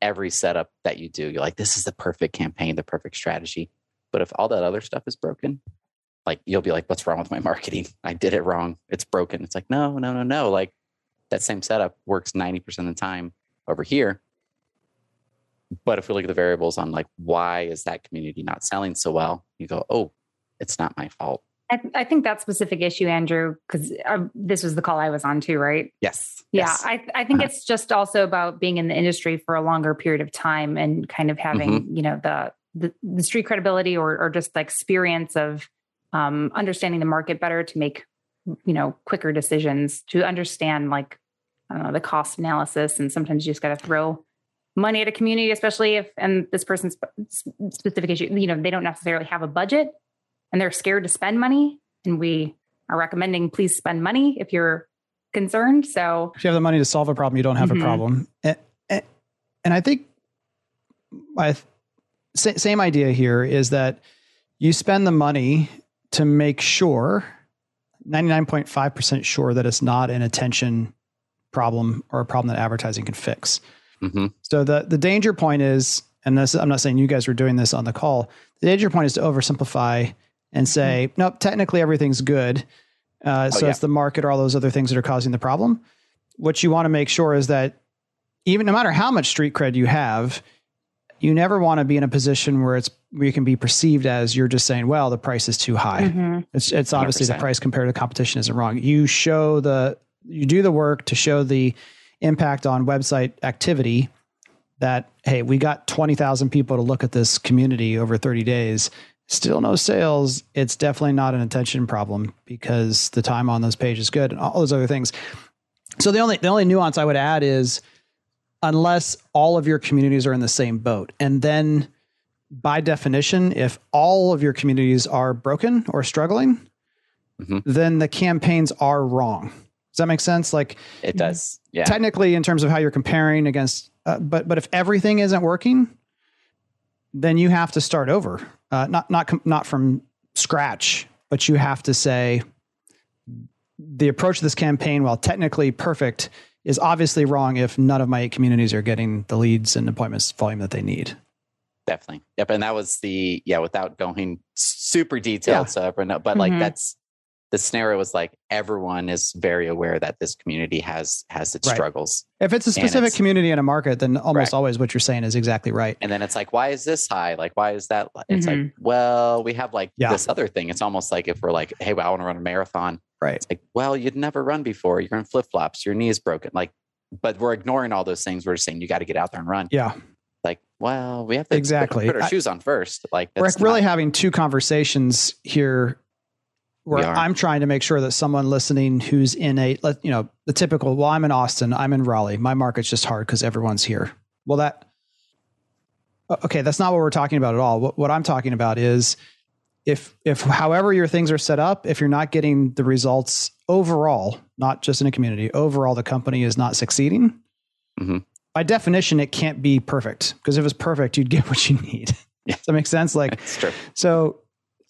every 0.02 0.30
setup 0.30 0.70
that 0.86 0.98
you 0.98 1.10
do. 1.10 1.30
You're 1.30 1.42
like, 1.42 1.58
this 1.58 1.76
is 1.76 1.84
the 1.84 1.92
perfect 1.92 2.34
campaign, 2.34 2.78
the 2.78 2.84
perfect 2.84 3.18
strategy. 3.18 3.70
But 4.14 4.22
if 4.22 4.32
all 4.36 4.48
that 4.48 4.64
other 4.64 4.80
stuff 4.80 5.04
is 5.08 5.18
broken, 5.18 5.62
like 6.26 6.40
you'll 6.46 6.62
be 6.62 6.72
like, 6.72 6.90
what's 6.90 7.06
wrong 7.06 7.20
with 7.20 7.30
my 7.30 7.40
marketing? 7.52 7.88
I 8.02 8.14
did 8.14 8.34
it 8.34 8.44
wrong. 8.44 8.78
It's 8.88 9.04
broken. 9.04 9.44
It's 9.44 9.56
like, 9.56 9.70
no, 9.70 9.98
no, 10.00 10.14
no, 10.14 10.24
no. 10.24 10.50
Like 10.50 10.72
that 11.32 11.44
same 11.44 11.62
setup 11.62 11.98
works 12.06 12.32
90% 12.32 12.80
of 12.80 12.86
the 12.86 12.94
time 12.94 13.34
over 13.68 13.84
here. 13.84 14.22
But 15.84 16.00
if 16.00 16.08
we 16.08 16.16
look 16.16 16.24
at 16.24 16.30
the 16.30 16.34
variables 16.34 16.78
on 16.78 16.92
like, 16.92 17.08
why 17.18 17.64
is 17.64 17.84
that 17.84 18.06
community 18.06 18.42
not 18.42 18.64
selling 18.64 18.96
so 18.96 19.12
well? 19.12 19.46
You 19.60 19.68
go, 19.68 19.86
oh, 19.90 20.14
it's 20.62 20.80
not 20.80 20.96
my 20.96 21.10
fault. 21.10 21.44
I, 21.72 21.80
I 21.96 22.04
think 22.04 22.26
that 22.26 22.42
specific 22.42 22.82
issue, 22.82 23.08
Andrew, 23.08 23.56
because 23.68 23.94
uh, 24.06 24.26
this 24.36 24.62
was 24.64 24.76
the 24.76 24.82
call 24.82 25.00
I 25.00 25.10
was 25.10 25.24
on 25.24 25.40
too, 25.42 25.58
right? 25.58 25.94
Yes. 26.02 26.44
Yeah, 26.52 26.66
yes. 26.66 26.84
I, 26.86 27.06
I 27.16 27.24
think 27.24 27.40
Uh-huh. 27.40 27.48
it's 27.50 27.66
just 27.66 27.92
also 27.92 28.24
about 28.24 28.60
being 28.60 28.78
in 28.78 28.90
the 28.90 28.96
industry 28.96 29.38
for 29.46 29.56
a 29.56 29.62
longer 29.62 29.96
period 29.96 30.22
of 30.22 30.32
time 30.32 30.78
and 30.78 31.08
kind 31.08 31.32
of 31.32 31.40
having, 31.40 31.72
Mm-hmm. 31.84 31.96
you 31.96 32.02
know, 32.02 32.20
the, 32.22 32.54
the 32.76 32.94
the 33.04 33.24
street 33.24 33.44
credibility 33.44 33.98
or 33.98 34.18
or 34.18 34.30
just 34.30 34.54
the 34.54 34.60
experience 34.60 35.36
of 35.36 35.68
um, 36.14 36.52
understanding 36.56 37.00
the 37.00 37.06
market 37.06 37.40
better 37.40 37.64
to 37.64 37.78
make, 37.78 38.06
you 38.46 38.74
know, 38.74 38.96
quicker 39.06 39.32
decisions 39.34 40.02
to 40.10 40.24
understand 40.24 40.90
like 40.90 41.18
I 41.70 41.76
don't 41.76 41.84
know 41.84 41.92
the 41.94 42.00
cost 42.02 42.38
analysis 42.38 43.00
and 43.00 43.12
sometimes 43.12 43.46
you 43.46 43.52
just 43.52 43.62
got 43.62 43.78
to 43.78 43.86
throw 43.86 44.24
money 44.76 45.02
at 45.02 45.08
a 45.08 45.12
community, 45.12 45.52
especially 45.52 45.96
if 45.98 46.10
and 46.18 46.48
this 46.52 46.64
person's 46.64 46.96
sp- 47.28 47.52
specific 47.72 48.10
issue, 48.10 48.28
you 48.32 48.48
know, 48.48 48.62
they 48.62 48.70
don't 48.70 48.84
necessarily 48.84 49.26
have 49.26 49.42
a 49.42 49.48
budget 49.48 49.90
and 50.52 50.60
they're 50.62 50.72
scared 50.72 51.04
to 51.04 51.10
spend 51.10 51.40
money, 51.40 51.80
and 52.06 52.20
we 52.20 52.56
are 52.90 52.98
recommending 52.98 53.50
please 53.50 53.76
spend 53.78 54.04
money 54.04 54.38
if 54.40 54.52
you're 54.54 54.88
concerned. 55.34 55.86
So 55.86 56.34
If 56.36 56.44
you 56.44 56.50
have 56.50 56.56
the 56.56 56.62
money 56.62 56.78
to 56.78 56.86
solve 56.86 57.08
a 57.10 57.16
problem, 57.16 57.38
you 57.38 57.44
don't 57.44 57.56
have 57.56 57.70
Mhm. 57.70 57.78
a 57.78 57.84
problem. 57.84 58.28
And, 58.44 58.58
and, 58.90 59.04
and 59.64 59.74
I 59.74 59.80
think 59.82 60.08
my 61.36 61.56
sa- 62.36 62.58
same 62.58 62.82
idea 62.82 63.12
here 63.12 63.44
is 63.44 63.70
that 63.70 64.00
you 64.60 64.74
spend 64.74 65.08
the 65.08 65.12
money 65.12 65.70
to 66.12 66.26
make 66.26 66.60
sure, 66.60 67.24
99.5% 68.08 69.24
sure 69.26 69.54
that 69.54 69.66
it's 69.66 69.82
not 69.82 70.10
an 70.10 70.22
attention 70.22 70.94
problem 71.54 72.04
or 72.10 72.20
a 72.22 72.26
problem 72.26 72.54
that 72.54 72.62
advertising 72.62 73.06
can 73.06 73.14
fix. 73.14 73.62
hmm 74.02 74.28
So 74.42 74.64
the 74.64 74.86
the 74.88 74.98
danger 74.98 75.34
point 75.34 75.62
is, 75.62 76.04
and 76.26 76.38
this 76.38 76.56
I'm 76.56 76.70
not 76.70 76.82
saying 76.82 76.98
you 76.98 77.08
guys 77.08 77.28
were 77.28 77.34
doing 77.34 77.56
this 77.56 77.74
on 77.74 77.86
the 77.86 77.94
call. 77.94 78.30
The 78.62 78.68
danger 78.68 78.90
point 78.90 79.06
is 79.06 79.14
to 79.14 79.22
oversimplify 79.22 80.14
and 80.54 80.68
say, 80.68 81.12
nope, 81.18 81.40
technically 81.40 81.82
everything's 81.82 82.22
good. 82.22 82.64
Uh, 83.24 83.52
so 83.52 83.66
yeah. 83.66 83.70
it's 83.70 83.80
the 83.80 83.88
market 83.88 84.26
or 84.26 84.32
all 84.32 84.38
those 84.38 84.56
other 84.56 84.72
things 84.72 84.90
that 84.90 84.98
are 84.98 85.04
causing 85.04 85.32
the 85.32 85.38
problem. 85.38 85.82
What 86.38 86.64
you 86.64 86.72
want 86.72 86.86
to 86.86 86.90
make 86.90 87.10
sure 87.10 87.34
is 87.34 87.48
that 87.48 87.82
even 88.46 88.66
no 88.66 88.72
matter 88.72 88.92
how 88.92 89.12
much 89.12 89.28
street 89.28 89.54
cred 89.54 89.76
you 89.76 89.86
have, 89.86 90.42
you 91.20 91.34
never 91.34 91.60
want 91.60 91.78
to 91.78 91.86
be 91.86 91.98
in 91.98 92.04
a 92.04 92.08
position 92.08 92.64
where 92.64 92.76
it's 92.76 92.90
where 93.12 93.28
you 93.28 93.34
can 93.34 93.44
be 93.44 93.56
perceived 93.56 94.06
as 94.06 94.36
you're 94.36 94.48
just 94.48 94.66
saying, 94.66 94.88
well, 94.88 95.10
the 95.10 95.18
price 95.18 95.48
is 95.48 95.58
too 95.58 95.76
high. 95.76 96.04
mhm. 96.04 96.46
It's 96.54 96.72
it's 96.72 96.94
obviously 96.94 97.28
the 97.28 97.34
100%. 97.34 97.40
price 97.40 97.60
compared 97.60 97.88
to 97.88 97.94
the 97.94 98.00
competition 98.00 98.40
isn't 98.40 98.56
wrong. 98.56 98.80
You 98.80 99.06
show 99.06 99.60
the 99.60 99.98
you 100.26 100.46
do 100.46 100.62
the 100.64 100.72
work 100.72 101.06
to 101.06 101.16
show 101.16 101.44
the 101.44 101.76
impact 102.22 102.66
on 102.66 102.86
website 102.86 103.34
activity 103.44 104.10
that 104.80 105.10
hey, 105.24 105.44
we 105.44 105.60
got 105.60 105.88
20,000 105.88 106.50
people 106.50 106.78
to 106.78 106.82
look 106.82 107.04
at 107.04 107.12
this 107.12 107.38
community 107.38 108.00
over 108.00 108.18
30 108.18 108.44
days. 108.44 108.90
Still 109.32 109.62
no 109.62 109.78
sales. 109.78 110.44
It's 110.54 110.76
definitely 110.76 111.14
not 111.14 111.34
an 111.34 111.40
attention 111.40 111.88
problem 111.88 112.34
because 112.44 113.10
the 113.12 113.22
time 113.22 113.50
on 113.50 113.62
those 113.62 113.78
pages 113.78 114.04
is 114.04 114.10
good 114.10 114.32
and 114.32 114.40
all 114.42 114.60
those 114.60 114.74
other 114.74 114.88
things. 114.88 115.14
So 116.00 116.12
the 116.12 116.20
only 116.20 116.36
the 116.36 116.50
only 116.50 116.66
nuance 116.66 116.98
I 116.98 117.06
would 117.06 117.16
add 117.16 117.42
is 117.42 117.80
unless 118.62 119.16
all 119.32 119.58
of 119.58 119.68
your 119.68 119.80
communities 119.80 120.28
are 120.28 120.34
in 120.34 120.42
the 120.42 120.50
same 120.50 120.80
boat. 120.80 121.14
And 121.18 121.42
then 121.42 121.88
by 122.52 122.82
definition, 122.82 123.54
if 123.54 123.80
all 123.94 124.34
of 124.34 124.44
your 124.44 124.52
communities 124.52 125.08
are 125.08 125.34
broken 125.34 125.86
or 125.88 126.04
struggling, 126.04 126.60
Mhm. 127.42 127.64
then 127.66 128.00
the 128.00 128.10
campaigns 128.10 128.74
are 128.74 129.06
wrong. 129.08 129.48
Does 129.94 129.98
that 130.00 130.08
make 130.08 130.20
sense? 130.20 130.52
Like 130.52 130.76
It 131.04 131.16
does. 131.16 131.58
Yeah. 131.72 131.86
technically, 131.86 132.36
in 132.36 132.44
terms 132.44 132.64
of 132.64 132.70
how 132.70 132.80
you're 132.80 132.92
comparing 132.92 133.48
against, 133.48 133.92
uh, 134.06 134.20
but 134.20 134.50
but 134.50 134.58
if 134.58 134.68
everything 134.74 135.20
isn't 135.20 135.42
working, 135.42 135.88
then 137.14 137.38
you 137.38 137.50
have 137.50 137.72
to 137.74 137.82
start 137.82 138.10
over. 138.10 138.40
Uh, 138.72 138.88
not 138.88 139.10
not 139.10 139.46
not 139.46 139.66
from 139.66 140.02
scratch, 140.36 141.08
but 141.30 141.48
you 141.48 141.56
have 141.56 141.84
to 141.84 141.94
say 141.94 142.42
the 143.78 144.08
approach 144.08 144.38
to 144.40 144.44
this 144.46 144.56
campaign, 144.56 145.04
while 145.04 145.18
technically 145.18 145.72
perfect, 145.72 146.30
is 146.64 146.78
obviously 146.80 147.26
wrong 147.26 147.58
if 147.58 147.78
none 147.78 148.00
of 148.02 148.08
my 148.10 148.22
eight 148.22 148.32
communities 148.32 148.74
are 148.74 148.82
getting 148.82 149.24
the 149.28 149.38
leads 149.38 149.76
and 149.76 149.90
appointments 149.90 150.32
volume 150.32 150.60
that 150.60 150.70
they 150.72 150.82
need. 150.82 151.18
Definitely. 151.88 152.22
Yep. 152.38 152.50
And 152.52 152.64
that 152.64 152.76
was 152.76 153.00
the, 153.00 153.42
yeah, 153.44 153.58
without 153.58 153.98
going 153.98 154.40
super 154.54 155.20
detailed. 155.20 155.66
Yeah. 155.66 155.72
So, 155.72 155.82
everyone 155.82 156.10
know- 156.10 156.20
but 156.20 156.38
like 156.38 156.54
Mhm. 156.54 156.60
that's, 156.60 156.96
the 157.52 157.58
scenario 157.58 157.98
was 157.98 158.14
like 158.14 158.32
everyone 158.50 159.10
is 159.10 159.34
very 159.36 159.68
aware 159.68 160.00
that 160.00 160.16
this 160.20 160.36
community 160.36 160.80
has 160.80 161.26
has 161.30 161.54
its 161.54 161.68
Right. 161.68 161.76
struggles 161.76 162.26
If 162.40 162.54
it's 162.54 162.66
a 162.68 162.72
specific 162.72 163.08
it's- 163.08 163.18
community 163.18 163.52
in 163.52 163.60
a 163.60 163.64
market, 163.64 164.00
then 164.00 164.16
almost 164.18 164.34
Correct. 164.36 164.54
always 164.54 164.80
what 164.80 164.94
you're 164.94 165.00
saying 165.02 165.24
is 165.26 165.36
exactly 165.36 165.72
right. 165.72 165.98
and 166.02 166.12
then 166.12 166.22
it's 166.22 166.36
like 166.36 166.54
why 166.54 166.70
is 166.70 166.84
this 166.86 167.08
high 167.08 167.36
like 167.36 167.52
why 167.56 167.72
is 167.74 167.88
that 167.88 168.10
it's 168.30 168.48
like 168.48 168.58
Mhm. 168.58 168.72
well 168.80 169.44
we 169.44 169.54
have 169.54 169.74
like 169.74 169.92
Yeah. 169.98 170.12
this 170.12 170.28
other 170.30 170.48
thing 170.48 170.70
it's 170.70 170.82
almost 170.82 171.12
like 171.12 171.28
if 171.28 171.42
we're 171.42 171.52
like 171.52 171.74
hey 171.80 171.94
well, 171.94 172.08
i 172.08 172.10
want 172.10 172.22
to 172.22 172.26
run 172.26 172.38
a 172.38 172.42
marathon 172.42 173.00
Right. 173.22 173.36
it's 173.36 173.48
like 173.50 173.62
well 173.74 173.96
you'd 173.98 174.16
never 174.16 174.44
run 174.44 174.64
before 174.64 175.00
you're 175.02 175.20
in 175.20 175.26
flip-flops 175.26 175.86
your 175.86 175.94
knee 175.94 176.10
is 176.10 176.20
broken 176.20 176.52
like 176.54 176.72
but 177.22 177.38
we're 177.40 177.54
ignoring 177.54 177.92
all 177.92 178.04
those 178.06 178.24
things 178.24 178.46
we're 178.46 178.54
just 178.56 178.66
saying 178.66 178.82
you 178.82 178.88
got 178.88 179.00
to 179.00 179.06
get 179.06 179.18
out 179.18 179.32
there 179.32 179.40
and 179.42 179.50
run 179.50 179.68
Yeah. 179.72 179.94
like 180.44 180.60
well 180.80 181.26
we 181.28 181.36
have 181.36 181.48
to 181.50 181.56
Exactly. 181.58 182.06
put 182.08 182.16
our 182.16 182.24
I- 182.24 182.28
shoes 182.30 182.48
on 182.48 182.60
first 182.62 183.06
like 183.12 183.30
We're 183.36 183.50
really 183.60 183.82
not- 183.82 183.90
having 183.90 184.12
two 184.12 184.32
conversations 184.32 185.36
here 185.44 185.98
where 186.84 187.06
I'm 187.06 187.34
trying 187.34 187.60
to 187.62 187.68
make 187.68 187.84
sure 187.84 188.02
that 188.02 188.12
someone 188.12 188.50
listening 188.50 189.00
who's 189.00 189.36
in 189.36 189.60
a, 189.60 189.78
let- 189.84 190.04
you 190.04 190.12
know, 190.12 190.30
the 190.46 190.54
typical, 190.54 190.96
well, 190.96 191.10
I'm 191.10 191.24
in 191.26 191.32
Austin, 191.32 191.74
I'm 191.74 191.94
in 191.94 192.04
Raleigh, 192.04 192.38
my 192.38 192.54
market's 192.54 192.90
just 192.90 193.06
hard 193.06 193.28
because 193.28 193.44
everyone's 193.44 193.84
here. 193.84 194.12
Well, 194.46 194.58
that, 194.58 194.86
okay, 196.46 196.62
that's 196.62 196.80
not 196.80 196.92
what 196.92 197.00
we're 197.00 197.10
talking 197.10 197.38
about 197.38 197.54
at 197.54 197.60
all. 197.60 197.80
What, 197.80 197.98
what 198.00 198.10
I'm 198.12 198.24
talking 198.24 198.54
about 198.54 198.78
is 198.78 199.18
if, 199.86 200.16
if 200.26 200.42
however 200.42 200.94
your 200.94 201.08
things 201.08 201.32
are 201.32 201.38
set 201.38 201.60
up, 201.60 201.86
if 201.86 202.00
you're 202.00 202.10
not 202.10 202.32
getting 202.32 202.72
the 202.74 202.84
results 202.84 203.52
overall, 203.68 204.40
not 204.58 204.82
just 204.82 205.02
in 205.02 205.08
a 205.08 205.12
community, 205.12 205.52
overall, 205.52 205.96
the 205.96 206.04
company 206.04 206.44
is 206.44 206.58
not 206.58 206.76
succeeding. 206.76 207.40
Mhm. 208.00 208.26
By 208.54 208.64
definition, 208.64 209.20
it 209.20 209.32
can't 209.32 209.62
be 209.62 209.80
perfect 209.80 210.34
because 210.38 210.58
if 210.58 210.66
it's 210.66 210.74
perfect, 210.74 211.18
you'd 211.18 211.30
get 211.30 211.46
what 211.50 211.70
you 211.70 211.78
need. 211.78 212.12
Yeah. 212.46 212.56
Does 212.56 212.66
that 212.66 212.74
make 212.74 212.88
sense? 212.88 213.16
Like, 213.16 213.40
so 213.94 214.40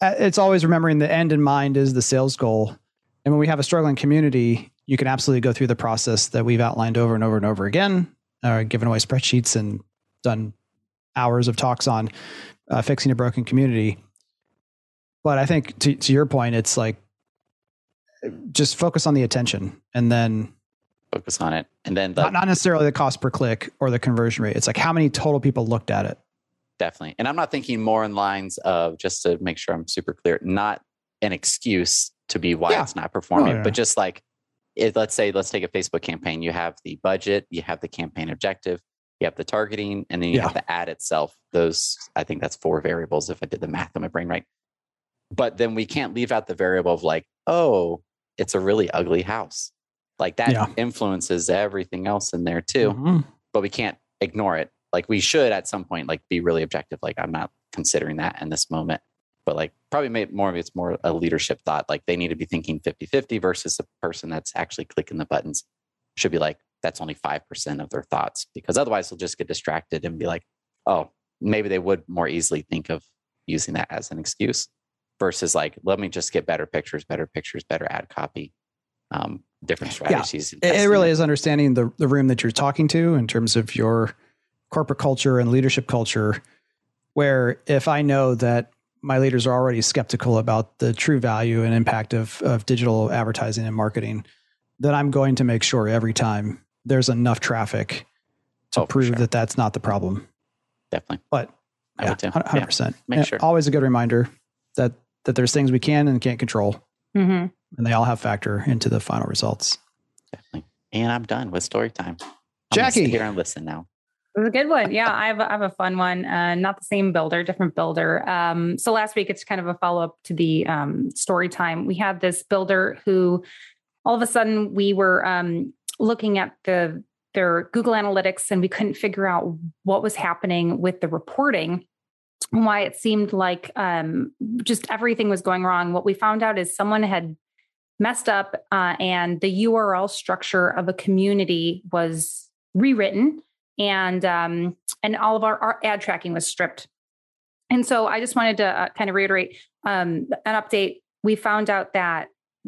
it's 0.01 0.38
always 0.38 0.63
remembering 0.63 1.00
the 1.00 1.12
end 1.12 1.31
in 1.31 1.41
mind 1.41 1.77
is 1.77 1.93
the 1.93 2.01
sales 2.01 2.36
goal. 2.36 2.75
And 3.24 3.34
when 3.34 3.39
we 3.39 3.48
have 3.48 3.60
a 3.60 3.63
struggling 3.63 3.96
community, 3.96 4.72
you 4.88 4.98
can 4.98 5.08
absolutely 5.08 5.41
go 5.41 5.53
through 5.53 5.67
the 5.67 5.75
process 5.75 6.29
that 6.29 6.43
we've 6.43 6.60
outlined 6.60 6.98
over 6.98 7.13
and 7.15 7.24
over 7.24 7.38
and 7.38 7.46
over 7.46 7.65
again, 7.65 8.13
uh, 8.43 8.63
given 8.63 8.88
away 8.88 8.98
spreadsheets 8.98 9.55
and 9.55 9.81
done 10.24 10.53
hours 11.15 11.48
of 11.48 11.55
talks 11.55 11.88
on 11.88 12.10
uh, 12.70 12.81
fixing 12.81 13.12
a 13.12 13.15
broken 13.15 13.43
community. 13.43 14.00
But 15.24 15.38
I 15.38 15.46
think 15.46 15.77
to, 15.79 15.96
to 15.96 16.13
your 16.13 16.25
point, 16.25 16.55
it's 16.55 16.77
like 16.77 16.98
just 18.51 18.75
focus 18.75 19.05
on 19.05 19.13
the 19.13 19.24
attention 19.24 19.81
and 19.93 20.12
then 20.12 20.53
focus 21.12 21.41
on 21.41 21.53
it 21.53 21.67
and 21.86 21.96
then 21.98 22.13
the, 22.13 22.24
not, 22.24 22.34
not 22.34 22.48
necessarily 22.48 22.86
the 22.86 22.91
cost 22.91 23.20
per 23.22 23.29
click 23.29 23.72
or 23.79 23.89
the 23.89 24.00
conversion 24.00 24.43
rate. 24.43 24.55
It's 24.55 24.67
like 24.67 24.77
how 24.77 24.93
many 24.93 25.10
total 25.10 25.39
people 25.39 25.65
looked 25.67 25.91
at 25.91 26.05
it. 26.05 26.17
Definitely 26.82 27.14
and 27.20 27.28
i'm 27.28 27.36
not 27.36 27.52
thinking 27.52 27.80
more 27.82 28.04
in 28.04 28.16
lines 28.16 28.58
of 28.60 28.98
just 28.98 29.22
to 29.22 29.38
make 29.40 29.58
sure 29.58 29.76
i'm 29.76 29.88
super 29.88 30.14
clear 30.14 30.40
not 30.42 30.82
an 31.22 31.32
excuse 31.32 32.12
to 32.30 32.40
be 32.40 32.56
why 32.56 32.72
Yeah. 32.72 32.82
it's 32.82 32.96
not 32.96 33.14
performing 33.14 33.52
No, 33.54 33.58
no, 33.58 33.64
but 33.64 33.74
just 33.76 33.98
like 33.98 34.22
it, 34.76 34.96
let's 34.96 35.14
say 35.14 35.32
let's 35.32 35.52
take 35.52 35.64
a 35.64 35.68
facebook 35.68 36.02
campaign 36.02 36.42
you 36.42 36.52
have 36.52 36.74
the 36.84 37.00
budget 37.04 37.46
you 37.52 37.62
have 37.62 37.80
the 37.82 37.88
campaign 37.88 38.30
objective 38.30 38.82
you 39.20 39.26
have 39.26 39.36
the 39.36 39.44
targeting 39.44 40.06
and 40.10 40.22
then 40.24 40.30
you 40.32 40.38
Yeah. 40.38 40.44
have 40.48 40.54
the 40.56 40.72
ad 40.72 40.90
itself 40.90 41.36
those 41.52 41.98
i 42.16 42.24
think 42.24 42.42
that's 42.42 42.56
four 42.56 42.82
variables 42.82 43.30
if 43.30 43.38
i 43.44 43.46
did 43.46 43.62
the 43.62 43.68
math 43.68 43.92
in 43.96 44.02
my 44.02 44.08
brain 44.08 44.28
right 44.28 44.44
but 45.30 45.58
then 45.58 45.76
we 45.76 45.86
can't 45.86 46.14
leave 46.16 46.32
out 46.32 46.48
the 46.48 46.56
variable 46.56 46.94
of 46.94 47.04
like 47.04 47.26
oh 47.46 48.02
it's 48.40 48.56
a 48.56 48.60
really 48.60 48.90
ugly 48.92 49.22
house 49.22 49.72
like 50.18 50.38
that 50.38 50.52
Yeah. 50.52 50.66
influences 50.78 51.48
everything 51.50 52.08
else 52.08 52.34
in 52.34 52.44
there 52.44 52.62
too 52.62 52.92
Mhm. 52.94 53.24
but 53.54 53.62
we 53.62 53.70
can't 53.70 53.98
ignore 54.22 54.56
it. 54.58 54.70
Like 54.93 55.07
we 55.07 55.19
should 55.19 55.51
at 55.51 55.67
some 55.67 55.86
point, 55.86 56.07
like 56.07 56.21
be 56.29 56.39
really 56.39 56.63
objective. 56.63 57.00
Like 57.01 57.15
I'm 57.17 57.31
not 57.31 57.51
considering 57.74 58.17
that 58.17 58.41
in 58.41 58.50
this 58.50 58.69
moment, 58.69 59.01
but 59.45 59.55
like 59.55 59.74
probably 59.89 60.10
made 60.10 60.33
more 60.33 60.50
of 60.50 60.55
it's 60.55 60.75
more 60.75 60.98
a 61.03 61.13
leadership 61.13 61.62
thought. 61.65 61.86
Like 61.89 62.03
they 62.05 62.17
need 62.17 62.29
to 62.29 62.36
be 62.36 62.45
thinking 62.45 62.79
50 62.79 63.05
50 63.05 63.38
versus 63.39 63.79
a 63.79 63.86
person 64.05 64.29
that's 64.29 64.51
actually 64.55 64.86
clicking 64.86 65.17
the 65.17 65.25
buttons 65.25 65.63
should 66.17 66.31
be 66.31 66.38
like, 66.38 66.57
that's 66.83 67.00
only 67.00 67.15
5% 67.15 67.81
of 67.81 67.89
their 67.89 68.03
thoughts 68.03 68.48
because 68.53 68.77
otherwise 68.77 69.10
they'll 69.10 69.17
just 69.17 69.38
get 69.38 69.48
distracted 69.48 70.03
and 70.03 70.17
be 70.17 70.25
like, 70.25 70.43
oh, 70.86 71.12
maybe 71.39 71.69
they 71.69 71.79
would 71.79 72.03
more 72.07 72.27
easily 72.27 72.62
think 72.62 72.89
of 72.89 73.03
using 73.48 73.75
that 73.75 73.88
as 73.89 74.12
an 74.12 74.19
excuse 74.19 74.67
versus 75.19 75.53
like, 75.53 75.77
let 75.83 76.00
me 76.00 76.10
just 76.10 76.31
get 76.31 76.45
better 76.45 76.65
pictures, 76.65 77.03
better 77.03 77.27
pictures, 77.27 77.63
better 77.63 77.88
ad 77.89 78.10
copy, 78.10 78.51
um, 79.12 79.43
different 79.63 79.93
strategies. 79.93 80.53
It, 80.53 80.60
it 80.63 80.89
really 80.89 81.10
is 81.10 81.21
understanding 81.21 81.75
the, 81.75 81.91
the 81.98 82.07
room 82.07 82.27
that 82.27 82.41
you're 82.43 82.51
talking 82.51 82.88
to 82.89 83.15
in 83.15 83.27
terms 83.27 83.55
of 83.55 83.75
your 83.75 84.15
corporate 84.72 85.00
culture 85.00 85.40
and 85.40 85.51
leadership 85.51 85.88
culture. 85.88 86.42
Where 87.13 87.62
if 87.68 87.88
I 87.88 88.01
know 88.01 88.36
that 88.36 88.72
my 89.01 89.18
leaders 89.20 89.46
are 89.46 89.54
already 89.54 89.82
skeptical 89.82 90.38
about 90.38 90.78
the 90.80 90.94
true 90.94 91.20
value 91.20 91.63
and 91.63 91.74
impact 91.74 92.13
of, 92.13 92.42
of 92.42 92.66
digital 92.66 93.12
advertising 93.12 93.66
and 93.66 93.75
marketing, 93.75 94.25
then 94.80 94.94
I'm 94.96 95.12
going 95.12 95.36
to 95.36 95.44
make 95.44 95.63
sure 95.63 95.88
every 95.88 96.13
time 96.13 96.63
there's 96.86 97.10
enough 97.10 97.40
traffic 97.42 98.06
to 98.72 98.82
Oh, 98.82 98.86
prove 98.88 99.08
sure. 99.08 99.16
that 99.18 99.32
that's 99.32 99.58
not 99.58 99.74
the 99.74 99.80
problem. 99.82 100.28
Definitely. 100.90 101.24
But 101.30 101.50
I 102.00 102.04
yeah, 102.04 102.10
would 102.12 102.20
too. 102.20 102.30
hundred 102.30 102.56
Yeah. 102.56 102.66
percent. 102.66 102.96
Make 103.08 103.25
sure. 103.25 103.40
Always 103.42 103.68
a 103.68 103.72
good 103.72 103.84
reminder 103.84 104.30
that 104.78 104.94
that 105.25 105.36
there's 105.36 105.51
things 105.51 105.72
we 105.72 105.80
can 105.80 106.08
and 106.08 106.20
can't 106.22 106.40
control, 106.40 106.82
hmm 107.13 107.46
and 107.78 107.86
they 107.88 107.92
all 107.94 108.06
have 108.06 108.20
factor 108.20 108.63
into 108.66 108.90
the 108.90 109.00
final 109.00 109.28
results. 109.28 109.78
Definitely. 110.32 110.66
And 110.94 111.12
I'm 111.12 111.24
done 111.24 111.51
with 111.51 111.63
story 111.63 111.90
time. 111.92 112.18
I'm 112.22 112.28
gonna 112.78 112.92
sit 112.92 113.01
Jackie. 113.01 113.12
here 113.12 113.24
and 113.24 113.36
listen 113.38 113.63
now. 113.66 113.88
Was 114.36 114.48
a 114.48 114.52
good 114.52 114.70
one. 114.70 114.92
Yeah, 114.92 115.12
I 115.14 115.28
have, 115.28 115.40
a- 115.40 115.50
I 115.50 115.52
have 115.52 115.62
a 115.62 115.70
fun 115.72 115.98
one. 115.98 116.24
Uh, 116.24 116.56
not 116.56 116.80
the 116.80 116.86
same 116.86 117.12
builder, 117.12 117.44
different 117.44 117.76
builder. 117.76 118.28
Um, 118.30 118.78
so 118.78 118.94
last 118.94 119.16
week, 119.16 119.30
it's 119.30 119.44
kind 119.44 119.60
of 119.60 119.68
a 119.68 119.74
follow 119.74 120.02
up 120.02 120.18
to 120.26 120.34
the 120.34 120.66
um, 120.68 121.12
story 121.12 121.50
time. 121.50 121.86
We 121.86 121.96
had 121.96 122.22
this 122.22 122.42
builder 122.44 122.98
who, 123.04 123.44
all 124.06 124.16
of 124.16 124.22
a 124.22 124.28
sudden, 124.28 124.74
we 124.74 124.94
were 124.94 125.26
um, 125.26 125.74
looking 126.00 126.38
at 126.38 126.54
the 126.64 127.04
their 127.34 127.70
Google 127.72 127.94
Analytics, 127.94 128.52
and 128.52 128.62
we 128.62 128.68
couldn't 128.68 128.96
figure 128.96 129.26
out 129.26 129.58
what 129.84 130.04
was 130.04 130.16
happening 130.16 130.82
with 130.82 131.00
the 131.02 131.08
reporting. 131.08 131.86
and 132.52 132.66
Why 132.66 132.82
it 132.82 132.96
seemed 132.98 133.32
like 133.34 133.72
um, 133.78 134.34
just 134.64 134.90
everything 134.92 135.30
was 135.30 135.42
going 135.42 135.64
wrong. 135.64 135.94
What 135.94 136.04
we 136.06 136.14
found 136.14 136.44
out 136.44 136.58
is 136.60 136.76
someone 136.76 137.04
had 137.04 137.36
messed 138.00 138.28
up, 138.30 138.56
uh, 138.72 138.96
and 139.00 139.40
the 139.42 139.66
URL 139.66 140.10
structure 140.10 140.70
of 140.70 140.88
a 140.90 140.94
community 140.94 141.84
was 141.92 142.50
rewritten 142.74 143.42
and 143.80 144.24
um, 144.25 144.78
and 145.04 145.16
all 145.16 145.36
of 145.36 145.44
our, 145.44 145.58
our 145.58 145.80
ad 145.84 146.01
tracking 146.01 146.34
was 146.34 146.48
stripped. 146.48 146.88
And 147.70 147.86
so 147.86 148.06
I 148.06 148.20
just 148.20 148.36
wanted 148.36 148.58
to 148.58 148.66
uh, 148.66 148.90
kind 148.90 149.10
of 149.10 149.16
reiterate 149.16 149.58
um, 149.86 150.28
an 150.46 150.62
update. 150.62 150.98
We 151.24 151.36
found 151.36 151.70
out 151.70 151.94
that 151.94 152.28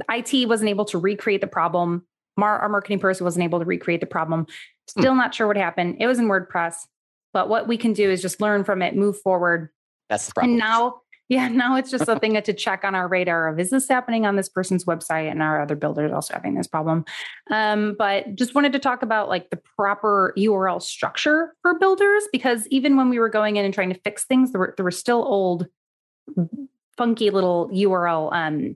IT 0.09 0.47
wasn't 0.47 0.69
able 0.69 0.85
to 0.85 0.97
recreate 0.97 1.41
the 1.41 1.47
problem. 1.47 2.05
Mar- 2.37 2.59
our 2.59 2.69
marketing 2.69 2.99
person 2.99 3.23
wasn't 3.25 3.43
able 3.43 3.59
to 3.59 3.65
recreate 3.65 3.99
the 3.99 4.07
problem. 4.07 4.47
Still 4.87 5.15
not 5.15 5.35
sure 5.35 5.47
what 5.47 5.57
happened. 5.57 5.97
It 5.99 6.07
was 6.07 6.19
in 6.19 6.27
WordPress, 6.27 6.75
but 7.33 7.49
what 7.49 7.67
we 7.67 7.77
can 7.77 7.93
do 7.93 8.09
is 8.09 8.21
just 8.21 8.41
learn 8.41 8.63
from 8.63 8.81
it, 8.81 8.95
move 8.95 9.19
forward, 9.21 9.69
That's 10.09 10.27
the 10.27 10.33
problem. 10.33 10.51
and 10.51 10.59
now, 10.59 10.95
yeah, 11.29 11.47
now 11.47 11.77
it's 11.77 11.89
just 11.91 12.07
a 12.07 12.19
thing 12.19 12.41
to 12.41 12.53
check 12.53 12.83
on 12.83 12.95
our 12.95 13.07
radar 13.07 13.47
of 13.47 13.59
is 13.59 13.69
this 13.69 13.87
happening 13.87 14.25
on 14.25 14.35
this 14.35 14.49
person's 14.49 14.85
website 14.85 15.31
and 15.31 15.41
our 15.41 15.61
other 15.61 15.75
builders 15.75 16.11
also 16.11 16.33
having 16.33 16.55
this 16.55 16.67
problem. 16.67 17.05
Um, 17.49 17.95
but 17.97 18.35
just 18.35 18.55
wanted 18.55 18.73
to 18.73 18.79
talk 18.79 19.01
about 19.03 19.29
like 19.29 19.49
the 19.49 19.57
proper 19.77 20.33
URL 20.37 20.81
structure 20.81 21.53
for 21.61 21.77
builders 21.79 22.23
because 22.31 22.67
even 22.67 22.97
when 22.97 23.09
we 23.09 23.19
were 23.19 23.29
going 23.29 23.55
in 23.55 23.65
and 23.65 23.73
trying 23.73 23.93
to 23.93 23.99
fix 23.99 24.25
things, 24.25 24.51
there 24.51 24.59
were 24.59 24.73
there 24.77 24.83
were 24.83 24.91
still 24.91 25.23
old, 25.23 25.67
funky 26.97 27.29
little 27.29 27.69
URL 27.69 28.31
um 28.33 28.75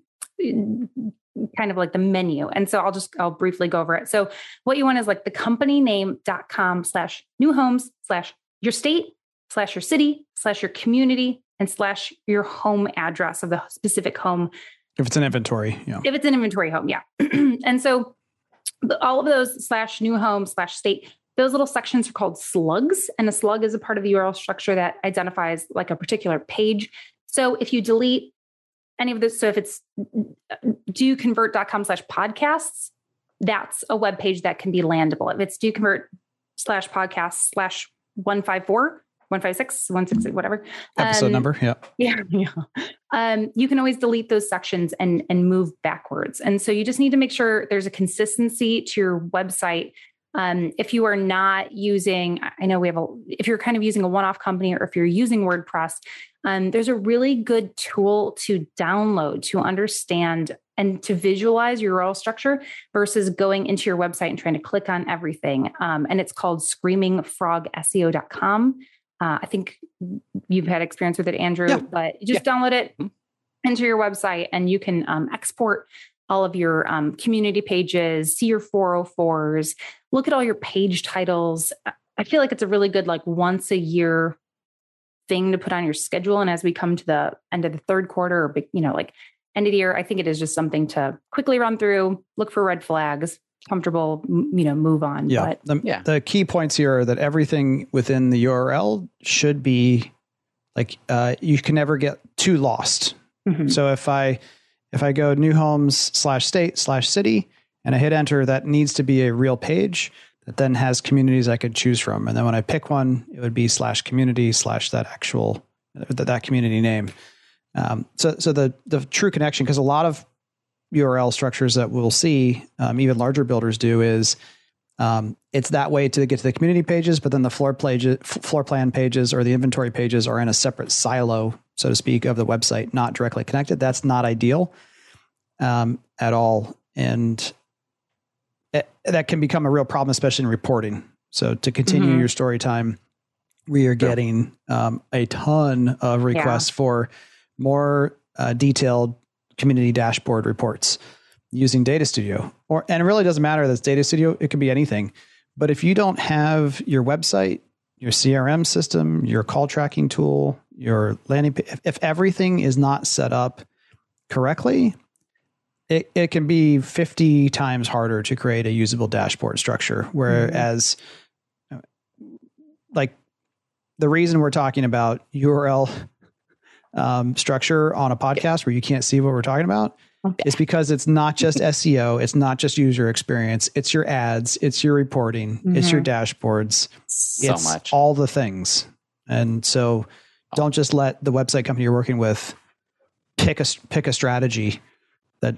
kind 1.56 1.72
of 1.72 1.78
like 1.78 1.94
the 1.94 2.00
menu. 2.00 2.48
And 2.50 2.70
so 2.70 2.80
I'll 2.80 2.92
just 2.92 3.16
I'll 3.20 3.32
briefly 3.32 3.68
go 3.68 3.82
over 3.82 3.96
it. 3.96 4.08
So 4.10 4.30
what 4.64 4.78
you 4.78 4.86
want 4.86 5.00
is 5.00 5.08
like 5.08 5.24
the 5.24 5.32
company 5.32 5.80
name.com 5.80 6.84
slash 6.84 7.26
new 7.40 7.54
homes 7.54 7.92
slash 8.04 8.34
your 8.62 8.72
state 8.72 9.06
slash 9.50 9.76
your 9.76 9.82
city 9.82 10.26
slash 10.36 10.62
your 10.62 10.70
community 10.70 11.44
and 11.60 11.70
slash 11.70 12.14
your 12.26 12.44
home 12.44 12.88
address 12.96 13.44
of 13.44 13.50
the 13.50 13.62
specific 13.70 14.18
home. 14.18 14.50
If 14.98 15.08
it's 15.08 15.18
an 15.18 15.24
inventory, 15.24 15.80
yeah. 15.86 16.02
if 16.04 16.14
it's 16.14 16.26
an 16.26 16.34
inventory 16.34 16.70
home 16.70 16.90
yeah. 16.90 17.02
And 17.64 17.82
so 17.82 18.16
all 19.02 19.20
of 19.20 19.26
those 19.26 19.66
slash 19.68 20.02
new 20.02 20.18
home 20.18 20.46
slash 20.46 20.76
state 20.76 21.12
those 21.36 21.52
little 21.52 21.68
sections 21.68 22.10
are 22.10 22.14
called 22.14 22.40
slugs 22.40 23.12
and 23.20 23.30
a 23.30 23.32
slug 23.32 23.64
is 23.64 23.76
a 23.76 23.80
part 23.80 24.00
of 24.00 24.04
the 24.04 24.14
url 24.14 24.36
structure 24.36 24.74
that 24.74 24.96
identifies 25.06 25.68
like 25.70 25.92
a 25.92 25.96
particular 25.96 26.40
page. 26.40 26.90
So 27.28 27.56
if 27.56 27.74
you 27.74 27.82
delete 27.82 28.34
any 29.00 29.12
of 29.12 29.20
this 29.20 29.40
so 29.40 29.48
if 29.48 29.58
it's 29.58 29.82
do 30.92 31.16
convert.com 31.16 31.84
slash 31.84 32.04
podcasts 32.12 32.90
that's 33.42 33.84
a 33.90 33.96
web 33.96 34.18
page 34.18 34.42
that 34.42 34.60
can 34.60 34.72
be 34.72 34.82
landable. 34.82 35.34
If 35.34 35.40
it's 35.40 35.58
do 35.58 35.72
convert 35.72 36.10
slash 36.56 36.90
podcast 36.90 37.50
slash 37.54 37.90
154 38.16 39.04
156 39.30 39.90
160 39.90 40.32
whatever 40.32 40.64
Episode 40.98 41.28
um, 41.28 41.32
number, 41.32 41.58
yeah. 41.62 41.74
yeah, 41.98 42.16
yeah. 42.30 42.50
Um, 43.14 43.52
you 43.56 43.68
can 43.68 43.80
always 43.80 43.98
delete 43.98 44.30
those 44.30 44.50
sections 44.50 44.94
and 45.00 45.24
and 45.30 45.50
move 45.50 45.72
backwards. 45.82 46.40
And 46.40 46.62
so 46.62 46.72
you 46.72 46.86
just 46.86 47.00
need 47.00 47.12
to 47.12 47.18
make 47.18 47.32
sure 47.32 47.68
there's 47.70 47.86
a 47.86 47.92
consistency 47.92 48.82
to 48.82 49.02
your 49.02 49.20
website. 49.20 49.94
Um, 50.34 50.72
if 50.78 50.94
you 50.94 51.06
are 51.06 51.16
not 51.16 51.72
using, 51.72 52.40
I 52.60 52.68
know 52.68 52.80
we 52.80 52.88
have 52.88 52.98
a, 52.98 53.08
if 53.28 53.48
you're 53.48 53.58
kind 53.58 53.76
of 53.76 53.82
using 53.82 54.04
a 54.04 54.08
one-off 54.08 54.38
company 54.38 54.76
or 54.76 54.84
if 54.84 54.96
you're 54.96 55.06
using 55.06 55.46
WordPress, 55.46 55.94
um, 56.44 56.72
there's 56.72 56.90
a 56.90 56.96
really 56.96 57.36
good 57.36 57.76
tool 57.76 58.34
to 58.44 58.68
download 58.80 59.42
to 59.44 59.60
understand 59.60 60.56
and 60.78 61.02
to 61.04 61.16
visualize 61.16 61.82
your 61.82 61.98
URL 61.98 62.16
structure 62.16 62.62
versus 62.94 63.32
going 63.32 63.66
into 63.66 63.90
your 63.90 63.98
website 63.98 64.30
and 64.30 64.38
trying 64.38 64.54
to 64.54 64.60
click 64.60 64.90
on 64.90 65.10
everything. 65.10 65.72
Um, 65.82 66.06
and 66.10 66.22
it's 66.22 66.32
called 66.32 66.62
screamingfrogseo.com. 66.62 68.80
Uh, 69.20 69.40
I 69.42 69.46
think 69.48 69.78
you've 70.48 70.68
had 70.68 70.82
experience 70.82 71.18
with 71.18 71.28
it, 71.28 71.36
Andrew, 71.36 71.68
Yeah. 71.70 71.78
but 71.80 72.22
just 72.22 72.46
Yeah. 72.46 72.54
download 72.54 72.72
it 72.72 72.96
into 73.64 73.84
your 73.84 73.98
website 73.98 74.48
and 74.52 74.70
you 74.70 74.80
can 74.80 75.08
um, 75.10 75.30
export 75.34 75.88
all 76.30 76.44
of 76.46 76.56
your 76.56 76.88
um, 76.92 77.16
community 77.16 77.62
pages, 77.62 78.38
see 78.38 78.46
your 78.48 78.60
404s, 78.60 79.76
look 80.12 80.28
at 80.28 80.34
all 80.34 80.44
your 80.44 80.56
page 80.56 81.04
titles. 81.04 81.72
I- 81.86 81.94
I 82.20 82.24
feel 82.24 82.42
like 82.42 82.52
it's 82.52 82.64
a 82.64 82.68
really 82.68 82.90
good, 82.90 83.06
like 83.06 83.26
once 83.28 83.70
a 83.70 83.78
year 83.78 84.40
thing 85.30 85.52
to 85.52 85.58
put 85.60 85.72
on 85.72 85.86
your 85.86 85.94
schedule. 85.94 86.42
And 86.42 86.50
as 86.50 86.64
we 86.64 86.72
come 86.74 86.96
to 86.96 87.06
the 87.06 87.38
end 87.52 87.64
of 87.64 87.74
the 87.74 87.78
third 87.88 88.08
quarter 88.08 88.38
or, 88.46 88.56
you 88.74 88.82
know, 88.82 88.92
like 88.94 89.14
end 89.56 89.68
of 89.68 89.72
the 89.72 89.78
year, 89.78 89.96
I 89.96 90.02
think 90.02 90.20
it 90.20 90.28
is 90.28 90.40
just 90.40 90.56
something 90.56 90.88
to 90.88 91.20
quickly 91.32 91.60
run 91.60 91.78
through, 91.78 92.24
look 92.36 92.52
for 92.52 92.64
red 92.64 92.84
flags, 92.84 93.40
comfortable, 93.70 94.24
you 94.28 94.64
know, 94.64 94.76
move 94.76 95.04
on. 95.04 95.30
Yeah. 95.30 95.46
But 95.46 95.62
The, 95.66 95.82
Yeah. 95.84 96.02
the 96.04 96.22
key 96.22 96.46
points 96.46 96.76
here 96.76 97.00
are 97.00 97.06
that 97.06 97.18
everything 97.18 97.88
within 97.92 98.30
the 98.30 98.46
URL 98.46 99.08
should 99.22 99.62
be 99.64 100.12
like 100.76 100.98
uh, 101.10 101.36
you 101.42 101.58
can 101.58 101.76
never 101.76 101.98
get 101.98 102.20
too 102.38 102.58
lost. 102.58 103.16
mhm. 103.48 103.72
So 103.72 103.92
if 103.92 104.08
I 104.08 104.40
if 104.94 105.04
I 105.04 105.12
go 105.12 105.34
new 105.34 105.54
homes 105.54 105.98
slash 106.18 106.46
state 106.46 106.78
slash 106.78 107.10
city 107.10 107.50
and 107.84 107.94
I 107.94 107.98
hit 107.98 108.14
enter, 108.14 108.46
that 108.46 108.66
needs 108.66 108.94
to 108.94 109.04
be 109.04 109.24
a 109.24 109.34
real 109.34 109.58
page 109.58 110.12
that 110.46 110.56
then 110.58 110.76
has 110.76 111.02
communities 111.02 111.50
I 111.50 111.58
could 111.58 111.76
choose 111.76 112.00
from. 112.00 112.28
And 112.28 112.38
then 112.38 112.46
when 112.46 112.56
I 112.56 112.62
pick 112.62 112.90
one, 112.90 113.26
it 113.34 113.42
would 113.42 113.54
be 113.54 113.68
slash 113.68 114.02
community 114.04 114.52
slash 114.54 114.92
that 114.92 115.06
actual 115.08 115.66
that, 115.96 116.28
that 116.28 116.44
community 116.44 116.80
name. 116.80 117.10
Um, 117.76 118.06
so 118.16 118.36
so 118.40 118.54
the 118.54 118.74
the 118.86 119.04
true 119.06 119.30
connection 119.32 119.66
because 119.66 119.78
a 119.78 119.82
lot 119.82 120.06
of 120.06 120.26
URL 120.94 121.34
structures 121.34 121.76
that 121.76 121.92
we'll 121.92 122.12
see, 122.12 122.66
um, 122.80 123.00
even 123.00 123.18
larger 123.18 123.44
builders 123.44 123.78
do, 123.78 124.02
is 124.02 124.36
um, 125.00 125.36
it's 125.54 125.70
that 125.70 125.92
way 125.92 126.10
to 126.10 126.26
get 126.26 126.38
to 126.38 126.44
the 126.44 126.54
community 126.54 126.82
pages, 126.84 127.20
but 127.20 127.32
then 127.32 127.42
the 127.42 127.50
floor 127.50 127.74
pages, 127.74 128.18
floor 128.24 128.64
plan 128.64 128.92
pages, 128.92 129.34
or 129.34 129.44
the 129.44 129.54
inventory 129.54 129.92
pages 129.92 130.28
are 130.28 130.40
in 130.40 130.50
a 130.50 130.54
separate 130.54 130.92
silo, 130.92 131.60
so 131.76 131.90
to 131.90 131.96
speak, 131.96 132.26
of 132.26 132.36
the 132.36 132.46
website, 132.46 132.94
not 132.94 133.14
directly 133.14 133.44
connected. 133.44 133.80
That's 133.80 134.04
not 134.04 134.26
ideal 134.26 134.74
um, 135.60 136.00
at 136.20 136.34
all, 136.34 136.76
and 136.96 137.54
it, 138.74 138.90
that 139.06 139.28
can 139.28 139.40
become 139.40 139.66
a 139.66 139.70
real 139.70 139.86
problem, 139.86 140.10
especially 140.10 140.44
in 140.44 140.50
reporting. 140.50 141.04
So 141.32 141.54
to 141.56 141.72
continue 141.72 142.16
Mhm. 142.16 142.20
your 142.20 142.28
story 142.28 142.58
time, 142.58 142.98
we 143.68 143.88
are 143.88 143.96
getting 143.96 144.54
um, 144.70 145.02
a 145.12 145.26
ton 145.26 145.98
of 146.02 146.24
requests 146.24 146.70
for 146.70 147.10
more 147.58 148.18
uh, 148.38 148.54
detailed 148.54 149.16
community 149.58 149.92
dashboard 149.92 150.46
reports 150.46 150.98
using 151.52 151.84
Data 151.84 152.06
Studio. 152.06 152.54
Or 152.68 152.86
and 152.90 153.02
it 153.02 153.06
really 153.06 153.24
doesn't 153.24 153.42
matter 153.42 153.68
that's 153.68 153.82
Data 153.82 154.04
Studio, 154.04 154.38
it 154.40 154.50
could 154.50 154.60
be 154.60 154.72
anything. 154.72 155.12
But 155.56 155.72
if 155.72 155.84
you 155.84 155.94
don't 155.94 156.20
have 156.20 156.82
your 156.86 157.04
website, 157.04 157.62
your 157.98 158.12
CRM 158.12 158.66
system, 158.66 159.26
your 159.26 159.44
call 159.44 159.68
tracking 159.68 160.08
tool, 160.08 160.60
your 160.76 161.18
landing 161.28 161.54
page, 161.54 161.68
if, 161.70 161.82
if 161.84 162.00
everything 162.02 162.60
is 162.60 162.78
not 162.78 163.08
set 163.08 163.34
up 163.34 163.62
correctly, 164.30 164.96
it, 165.90 166.12
it 166.14 166.28
can 166.28 166.48
be 166.48 166.80
50 166.80 167.50
times 167.50 167.88
harder 167.88 168.22
to 168.24 168.36
create 168.36 168.68
a 168.68 168.72
usable 168.72 169.08
dashboard 169.08 169.58
structure. 169.58 170.04
Whereas, 170.12 170.98
mm-hmm. 171.74 171.80
like, 172.94 173.16
the 173.98 174.10
reason 174.10 174.42
we're 174.42 174.52
talking 174.52 174.84
about 174.84 175.24
URL 175.34 175.90
um, 176.94 177.36
structure 177.36 177.96
on 177.96 178.12
a 178.12 178.18
podcast 178.18 178.66
where 178.66 178.74
you 178.74 178.82
can't 178.82 179.04
see 179.04 179.22
what 179.22 179.32
we're 179.34 179.42
talking 179.42 179.66
about 179.66 179.98
is 180.46 180.56
because 180.56 180.92
it's 180.92 181.08
not 181.08 181.36
just 181.36 181.58
SEO, 181.62 182.22
it's 182.22 182.36
not 182.36 182.58
just 182.58 182.78
user 182.78 183.10
experience, 183.10 183.70
it's 183.76 183.94
your 183.94 184.08
ads, 184.08 184.58
it's 184.62 184.84
your 184.84 184.94
reporting, 184.94 185.62
it's 185.66 185.92
your 185.92 186.02
dashboards, 186.02 186.88
so 187.08 187.54
it's 187.54 187.64
much. 187.64 187.94
all 187.94 188.14
the 188.14 188.28
things. 188.28 188.88
And 189.28 189.64
so 189.66 190.06
don't 190.56 190.74
just 190.74 190.94
let 190.94 191.24
the 191.24 191.32
website 191.32 191.66
company 191.66 191.84
you're 191.84 191.94
working 191.94 192.18
with 192.18 192.56
pick 193.38 193.60
a 193.60 193.66
pick 193.90 194.08
a 194.08 194.14
strategy 194.14 194.82
that 195.42 195.56